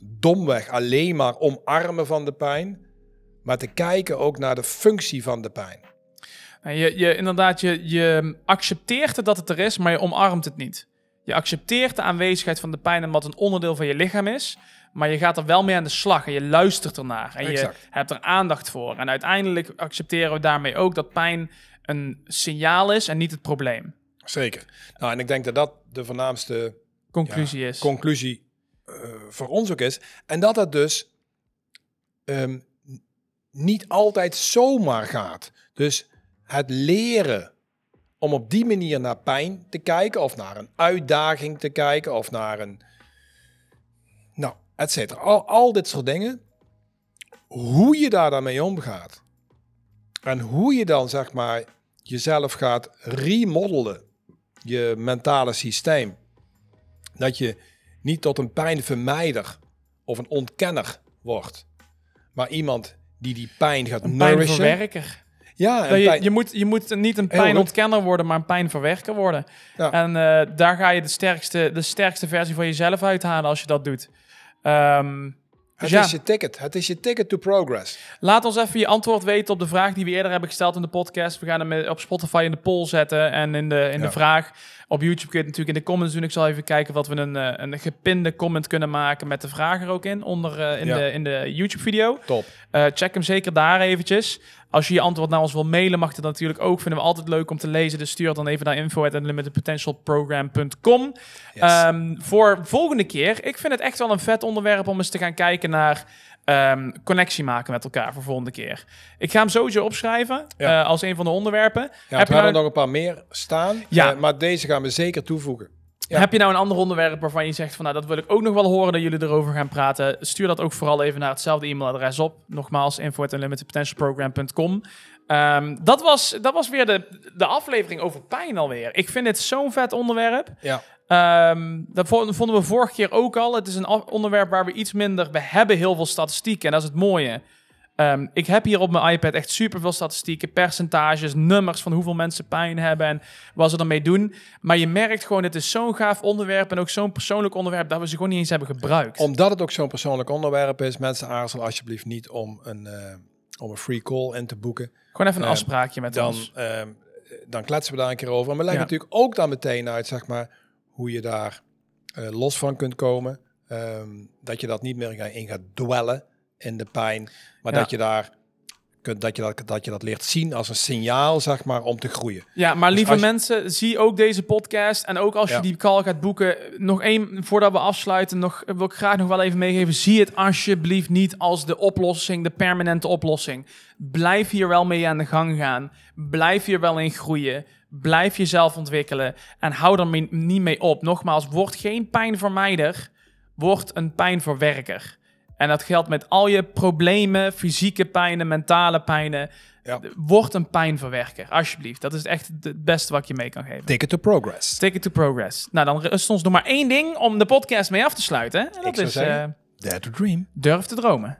domweg 0.02 0.70
alleen 0.70 1.16
maar 1.16 1.39
omarmen 1.39 2.06
van 2.06 2.26
de 2.26 2.32
pijn, 2.32 2.86
maar 3.43 3.58
te 3.58 3.68
kijken 3.68 4.18
ook 4.18 4.38
naar 4.38 4.56
de 4.56 4.64
functie 4.64 5.24
van 5.24 5.41
de 5.41 5.49
pijn. 5.49 5.80
Je, 6.64 6.97
je, 6.97 7.16
inderdaad, 7.16 7.62
je, 7.62 7.89
je 7.89 8.38
accepteert 8.45 9.16
het 9.16 9.26
dat 9.26 9.38
het 9.38 9.49
er 9.49 9.60
is, 9.60 9.78
maar 9.78 9.91
je 9.91 9.99
omarmt 9.99 10.45
het 10.45 10.58
niet. 10.58 10.88
Je 11.24 11.34
accepteert 11.34 11.95
de 11.95 12.02
aanwezigheid 12.02 12.60
van 12.60 12.72
de 12.72 12.78
pijn 12.78 13.04
omdat 13.04 13.24
het 13.24 13.34
een 13.34 13.39
onderdeel 13.39 13.76
van 13.76 13.86
je 13.86 13.95
lichaam 13.95 14.28
is. 14.28 14.58
Maar 14.93 15.10
je 15.10 15.18
gaat 15.18 15.38
er 15.38 15.45
wel 15.45 15.64
mee 15.64 15.76
aan 15.76 15.84
de 15.84 15.89
slag 15.89 16.26
en 16.26 16.34
je 16.34 16.41
luistert 16.41 16.97
ernaar. 16.97 17.36
En 17.36 17.47
Exact. 17.47 17.78
je 17.82 17.88
hebt 17.89 18.12
er 18.12 18.22
aandacht 18.22 18.70
voor. 18.70 18.97
En 18.97 19.10
uiteindelijk 19.10 19.74
accepteren 19.76 20.34
we 20.34 20.39
daarmee 20.39 20.76
ook 20.76 20.95
dat 20.95 21.10
pijn 21.10 21.52
een 21.82 22.22
signaal 22.26 22.93
is 22.93 23.08
en 23.08 23.18
niet 23.18 23.32
het 23.32 23.41
probleem. 23.41 23.95
Zeker. 24.18 24.66
Nou, 24.97 25.12
en 25.12 25.20
ik 25.20 25.28
denk 25.28 25.45
dat 25.45 25.56
dat 25.56 25.74
de 25.91 26.06
voornaamste 26.06 26.76
Conclusie 27.12 27.68
is. 27.68 27.80
conclusie 27.80 28.51
voor 29.30 29.48
ons 29.48 29.72
ook 29.72 29.82
is. 29.82 30.00
En 30.26 30.39
dat 30.39 30.56
het 30.56 30.72
dus 30.72 31.10
ehm, 32.26 32.60
niet 33.52 33.88
altijd 33.88 34.36
zomaar 34.36 35.06
gaat. 35.06 35.52
Dus 35.74 36.10
het 36.44 36.70
leren 36.70 37.52
om 38.18 38.34
op 38.34 38.50
die 38.50 38.66
manier 38.66 39.00
naar 39.00 39.18
pijn 39.18 39.66
te 39.70 39.78
kijken, 39.78 40.22
of 40.22 40.36
naar 40.36 40.58
een 40.58 40.70
uitdaging 40.76 41.60
te 41.60 41.70
kijken, 41.70 42.14
of 42.16 42.32
naar 42.32 42.60
een. 42.60 42.80
Nou, 44.34 44.54
et 44.76 44.92
cetera. 44.92 45.20
Al, 45.20 45.48
al 45.48 45.72
dit 45.72 45.88
soort 45.88 46.06
dingen. 46.06 46.42
Hoe 47.48 47.98
je 47.98 48.10
daar 48.10 48.30
dan 48.30 48.44
mee 48.44 48.64
omgaat. 48.64 49.22
En 50.24 50.39
hoe 50.39 50.74
je 50.74 50.86
dan, 50.86 51.10
zeg 51.10 51.34
maar, 51.34 51.64
jezelf 52.04 52.54
gaat 52.54 52.89
remodelen. 53.00 54.02
Je 54.64 54.94
mentale 54.98 55.54
systeem 55.54 56.18
dat 57.14 57.38
je 57.38 57.58
niet 58.02 58.22
tot 58.22 58.38
een 58.38 58.54
pijnvermijder 58.54 59.58
of 60.06 60.18
een 60.18 60.30
ontkenner 60.30 60.97
wordt, 61.22 61.66
maar 62.34 62.49
iemand 62.49 62.95
die 63.20 63.34
die 63.34 63.49
pijn 63.58 63.88
gaat 63.88 64.04
een 64.04 64.18
nourishen. 64.18 64.58
pijnverwerker. 64.58 65.24
Ja, 65.56 65.88
en 65.88 65.99
je, 65.99 66.06
pijn- 66.08 66.24
je, 66.24 66.30
moet, 66.30 66.52
je 66.52 66.66
moet 66.66 66.95
niet 66.95 67.18
een 67.18 67.28
pijnontkenner 67.28 68.02
worden, 68.02 68.26
maar 68.26 68.38
een 68.38 68.45
pijnverwerker 68.45 69.16
worden. 69.16 69.45
Ja. 69.78 69.91
En 69.91 70.16
eh, 70.16 70.56
daar 70.56 70.76
ga 70.78 70.89
je 70.89 71.02
de 71.02 71.08
sterkste, 71.08 71.70
de 71.74 71.82
sterkste 71.82 72.28
versie 72.28 72.56
van 72.56 72.66
jezelf 72.66 73.04
uithalen 73.04 73.49
als 73.49 73.60
je 73.62 73.68
dat 73.68 73.86
doet. 73.86 74.10
Ehm, 74.62 75.24
het 75.24 75.34
dus 75.89 75.89
ja. 75.89 76.04
is 76.06 76.12
je 76.12 76.24
ticket. 76.24 76.60
Het 76.60 76.76
is 76.76 76.88
je 76.88 76.99
ticket 76.99 77.30
to 77.30 77.38
progress. 77.38 77.99
Laat 78.20 78.45
ons 78.45 78.56
even 78.58 78.80
je 78.80 78.88
antwoord 78.88 79.24
weten 79.24 79.54
op 79.54 79.60
de 79.60 79.68
vraag 79.68 79.93
die 79.93 80.06
we 80.06 80.12
eerder 80.12 80.32
hebben 80.32 80.49
gesteld 80.49 80.76
in 80.76 80.82
de 80.82 80.88
podcast. 80.88 81.39
We 81.39 81.45
gaan 81.45 81.60
hem 81.60 81.72
eh, 81.72 81.89
op 81.89 81.99
Spotify 81.99 82.41
in 82.45 82.52
de 82.52 82.58
poll 82.58 82.86
zetten 82.86 83.32
en 83.32 83.56
in 83.56 83.70
de, 83.70 83.89
in 83.93 83.99
Ja. 83.99 84.06
de 84.06 84.12
vraag. 84.12 84.52
Op 84.92 85.02
YouTube 85.02 85.32
kun 85.32 85.39
je 85.39 85.46
het 85.46 85.58
natuurlijk 85.58 85.78
in 85.78 85.84
de 85.84 85.84
comments 85.84 86.14
doen. 86.14 86.24
Ik 86.24 86.32
zal 86.32 86.48
even 86.48 86.64
kijken 86.64 86.94
wat 86.94 87.08
we 87.08 87.16
een, 87.16 87.36
eh, 87.36 87.54
een 87.56 87.80
gepinde 87.80 88.36
comment 88.36 88.68
kunnen 88.68 88.89
maken 88.89 89.28
met 89.28 89.42
de 89.42 89.48
vraag 89.48 89.82
er 89.82 89.88
ook 89.88 90.06
in, 90.06 90.24
onder 90.24 90.60
eh, 90.60 90.82
in, 90.82 90.88
Ja. 90.88 90.98
de, 90.98 91.12
in 91.12 91.24
de 91.24 91.52
YouTube-video. 91.54 92.20
Top. 92.26 92.46
Eh, 92.72 92.86
check 92.94 93.14
hem 93.14 93.24
zeker 93.24 93.54
daar 93.54 93.82
eventjes. 93.82 94.39
Als 94.70 94.88
je 94.88 94.94
je 94.94 95.02
antwoord 95.02 95.30
naar 95.30 95.39
ons 95.39 95.54
wil 95.54 95.66
mailen, 95.66 96.00
mag 96.00 96.14
dat 96.14 96.24
natuurlijk 96.24 96.62
ook. 96.62 96.80
Vinden 96.82 97.00
we 97.00 97.06
altijd 97.06 97.28
leuk 97.28 97.52
om 97.52 97.58
te 97.58 97.68
lezen. 97.68 98.00
Dus 98.00 98.10
stuur 98.10 98.34
dan 98.34 98.48
even 98.48 98.66
naar 98.66 98.78
info.unlimitedpotentialprogram.com. 98.78 101.12
Yes. 101.54 101.64
Ehm, 101.64 102.16
voor 102.18 102.60
volgende 102.62 103.04
keer. 103.04 103.46
Ik 103.46 103.58
vind 103.58 103.74
het 103.74 103.82
echt 103.82 103.98
wel 103.98 104.12
een 104.12 104.20
vet 104.20 104.44
onderwerp 104.44 104.88
om 104.88 104.98
eens 104.98 105.10
te 105.10 105.18
gaan 105.18 105.34
kijken 105.34 105.70
naar 105.70 106.06
ehm, 106.44 106.92
connectie 107.04 107.44
maken 107.44 107.72
met 107.74 107.84
elkaar 107.84 108.14
voor 108.14 108.24
volgende 108.24 108.52
keer. 108.52 108.84
Ik 109.18 109.32
ga 109.32 109.39
hem 109.39 109.50
sowieso 109.50 109.84
opschrijven 109.86 110.46
Ja. 110.58 110.82
eh, 110.82 110.88
als 110.88 111.02
een 111.02 111.16
van 111.16 111.26
de 111.26 111.32
onderwerpen. 111.32 111.82
ja, 111.82 111.88
heb, 111.89 112.00
we 112.10 112.16
hebben 112.18 112.36
er 112.36 112.42
nou, 112.42 112.54
nog 112.54 112.66
een 112.66 112.72
paar 112.72 112.89
meer 112.89 113.24
staan, 113.30 113.84
Ja. 113.89 114.12
eh, 114.12 114.18
maar 114.20 114.38
deze 114.38 114.68
gaan 114.68 114.82
we 114.82 114.89
zeker 114.89 115.24
toevoegen. 115.24 115.70
ja. 115.98 116.20
heb 116.20 116.32
je 116.32 116.38
nou 116.38 116.52
een 116.52 116.58
ander 116.58 116.78
onderwerp 116.78 117.22
waarvan 117.22 117.46
je 117.46 117.52
zegt 117.52 117.76
van 117.76 117.86
nou 117.86 117.98
dat 117.98 118.06
wil 118.08 118.18
ik 118.18 118.26
ook 118.28 118.42
nog 118.42 118.54
wel 118.54 118.64
horen 118.66 118.94
dat 118.94 119.02
jullie 119.02 119.22
erover 119.24 119.54
gaan 119.54 119.68
praten? 119.68 120.18
Stuur 120.20 120.48
dat 120.48 120.60
ook 120.62 120.74
vooral 120.74 121.04
even 121.04 121.20
naar 121.20 121.30
hetzelfde 121.30 121.68
e-mailadres 121.68 122.20
op. 122.20 122.36
Nogmaals, 122.48 123.00
info.unlimitedpotentialprogram.com. 123.86 124.82
Ehm, 125.28 125.78
dat, 125.82 126.02
was, 126.02 126.38
dat 126.42 126.54
was 126.54 126.70
weer 126.70 126.86
de, 126.86 127.30
de 127.36 127.46
aflevering 127.46 128.02
over 128.02 128.22
pijn 128.22 128.58
alweer. 128.58 128.96
Ik 128.96 129.10
vind 129.10 129.26
dit 129.26 129.39
zo'n 129.39 129.72
vet 129.72 129.94
onderwerp. 129.94 130.48
Ja, 130.62 130.82
Ehm, 131.12 131.80
dat 131.88 132.07
vo- 132.07 132.32
vonden 132.34 132.55
we 132.55 132.62
vorige 132.62 132.93
keer 132.93 133.12
ook 133.12 133.38
al. 133.38 133.55
Het 133.55 133.68
is 133.68 133.76
een 133.76 133.88
onderwerp 133.88 134.49
waar 134.49 134.66
we 134.66 134.72
iets 134.74 134.93
minder... 134.93 135.32
We 135.32 135.39
hebben 135.39 135.78
heel 135.78 135.95
veel 135.95 136.05
statistieken 136.05 136.66
en 136.66 136.72
dat 136.72 136.82
is 136.82 136.88
het 136.88 136.97
mooie. 136.97 137.41
Ehm, 137.95 138.28
ik 138.34 138.45
heb 138.47 138.64
hier 138.66 138.80
op 138.80 138.91
mijn 138.91 139.14
iPad 139.14 139.34
echt 139.34 139.49
superveel 139.49 139.91
statistieken, 139.91 140.51
percentages, 140.53 141.34
nummers 141.36 141.82
van 141.82 141.91
hoeveel 141.91 142.14
mensen 142.14 142.47
pijn 142.47 142.78
hebben 142.80 143.07
en 143.07 143.22
wat 143.55 143.70
ze 143.70 143.78
ermee 143.78 144.01
doen. 144.01 144.34
Maar 144.62 144.78
je 144.78 144.88
merkt 144.88 145.26
gewoon, 145.26 145.43
het 145.43 145.55
is 145.55 145.72
zo'n 145.72 145.95
gaaf 145.95 146.22
onderwerp 146.22 146.72
en 146.72 146.80
ook 146.80 146.89
zo'n 146.89 147.12
persoonlijk 147.12 147.55
onderwerp 147.55 147.89
dat 147.89 147.99
we 147.99 148.07
ze 148.07 148.14
gewoon 148.16 148.30
niet 148.30 148.38
eens 148.39 148.49
hebben 148.49 148.68
gebruikt. 148.68 149.20
omdat 149.20 149.49
het 149.49 149.62
ook 149.62 149.72
zo'n 149.72 149.88
persoonlijk 149.88 150.30
onderwerp 150.30 150.82
is, 150.82 150.97
mensen 150.97 151.28
aarzelen 151.28 151.66
alsjeblieft 151.66 152.05
niet 152.05 152.30
om 152.30 152.59
een, 152.64 152.88
eh, 152.88 153.16
om 153.62 153.70
een 153.72 153.78
free 153.78 154.01
call 154.01 154.36
in 154.38 154.45
te 154.47 154.55
boeken. 154.55 154.91
gewoon 155.12 155.28
even 155.28 155.39
een 155.41 155.47
ehm, 155.47 155.51
afspraakje 155.57 156.01
met 156.01 156.14
dan, 156.14 156.26
ons. 156.28 156.51
dan 157.47 157.64
kletsen 157.64 157.93
we 157.93 157.99
daar 157.99 158.09
een 158.09 158.16
keer 158.16 158.30
over. 158.30 158.51
En 158.51 158.57
we 158.57 158.64
leggen 158.64 158.84
Ja. 158.84 158.89
natuurlijk 158.89 159.14
ook 159.16 159.36
dan 159.36 159.49
meteen 159.49 159.89
uit, 159.89 160.07
zeg 160.07 160.28
maar, 160.28 160.49
hoe 161.02 161.12
je 161.12 161.22
daar 161.22 161.62
eh, 162.14 162.30
los 162.30 162.58
van 162.58 162.76
kunt 162.76 162.95
komen. 162.95 163.39
Ehm, 163.68 164.10
dat 164.41 164.62
je 164.62 164.68
dat 164.68 164.82
niet 164.82 164.95
meer 164.97 165.34
in 165.36 165.47
gaat 165.47 165.62
dwellen 165.74 166.24
in 166.58 166.78
de 166.78 166.86
pijn, 166.91 167.30
maar 167.62 167.74
Ja. 167.74 167.80
dat 167.80 167.89
je 167.89 167.97
daar 167.97 168.30
kunt, 169.02 169.22
dat 169.22 169.36
je 169.36 169.41
dat, 169.41 169.62
dat 169.66 169.86
je 169.86 169.91
dat 169.91 170.04
leert 170.04 170.24
zien 170.24 170.54
als 170.54 170.70
een 170.70 170.76
signaal, 170.76 171.39
zeg 171.39 171.66
maar, 171.66 171.82
om 171.84 171.99
te 171.99 172.08
groeien. 172.08 172.43
Ja, 172.54 172.74
maar 172.74 172.89
dus 172.89 172.97
lieve 172.97 173.14
je- 173.14 173.20
mensen, 173.20 173.72
zie 173.72 173.99
ook 173.99 174.18
deze 174.18 174.43
podcast. 174.43 175.04
En 175.04 175.18
ook 175.18 175.36
als 175.36 175.49
je 175.49 175.60
die 175.60 175.76
call 175.76 176.04
gaat 176.04 176.20
boeken, 176.22 176.58
nog 176.78 177.02
één, 177.02 177.43
voordat 177.43 177.72
we 177.72 177.80
afsluiten, 177.80 178.39
nog, 178.39 178.64
wil 178.66 178.86
ik 178.86 178.93
graag 178.93 179.18
nog 179.18 179.28
wel 179.28 179.41
even 179.41 179.58
meegeven. 179.60 179.93
Zie 179.93 180.20
het 180.20 180.36
alsjeblieft 180.36 181.10
niet 181.10 181.38
als 181.38 181.66
de 181.66 181.78
oplossing, 181.78 182.43
de 182.43 182.49
permanente 182.49 183.08
oplossing. 183.08 183.66
Blijf 183.97 184.49
hier 184.49 184.68
wel 184.68 184.86
mee 184.86 185.08
aan 185.08 185.18
de 185.18 185.26
gang 185.26 185.58
gaan. 185.58 185.91
Blijf 186.16 186.66
hier 186.66 186.80
wel 186.80 186.99
in 186.99 187.12
groeien. 187.12 187.66
Blijf 187.92 188.38
jezelf 188.38 188.78
ontwikkelen. 188.78 189.36
En 189.60 189.72
hou 189.72 190.00
er 190.00 190.08
mee- 190.08 190.28
niet 190.32 190.62
mee 190.62 190.82
op. 190.82 191.02
Nogmaals, 191.02 191.48
word 191.48 191.76
geen 191.76 192.10
pijnvermijder. 192.10 193.10
Word 193.56 193.92
een 193.96 194.16
pijnverwerker. 194.16 195.18
En 195.58 195.68
dat 195.68 195.84
geldt 195.84 196.10
met 196.10 196.30
al 196.30 196.48
je 196.48 196.64
problemen, 196.64 197.54
fysieke 197.54 198.06
pijnen, 198.06 198.48
mentale 198.48 199.02
pijnen. 199.02 199.50
Ja. 199.84 200.00
Word 200.16 200.54
een 200.54 200.70
pijnverwerker, 200.70 201.46
alsjeblieft. 201.50 202.02
Dat 202.02 202.14
is 202.14 202.26
echt 202.26 202.50
het 202.62 202.86
beste 202.86 203.14
wat 203.14 203.22
ik 203.22 203.28
je 203.28 203.34
mee 203.34 203.50
kan 203.50 203.64
geven. 203.64 203.86
Ticket 203.86 204.10
to 204.10 204.18
progress. 204.18 204.78
Take 204.78 204.96
it 204.96 205.02
to 205.02 205.10
progress. 205.10 205.68
Nou, 205.72 205.86
dan 205.86 206.02
rust 206.02 206.30
ons 206.30 206.44
nog 206.44 206.54
maar 206.54 206.66
één 206.66 206.88
ding 206.89 207.16
om 207.18 207.38
de 207.39 207.46
podcast 207.46 207.92
mee 207.92 208.06
af 208.06 208.14
te 208.14 208.22
sluiten. 208.22 208.62
En 208.62 208.82
dat 208.82 208.96
zou 208.96 209.08
is 209.08 209.14
zeggen- 209.14 209.42
eh, 209.44 209.50
Dare 209.78 210.00
to 210.00 210.10
dream. 210.10 210.48
durf 210.54 210.86
te 210.86 210.96
dromen. 210.96 211.38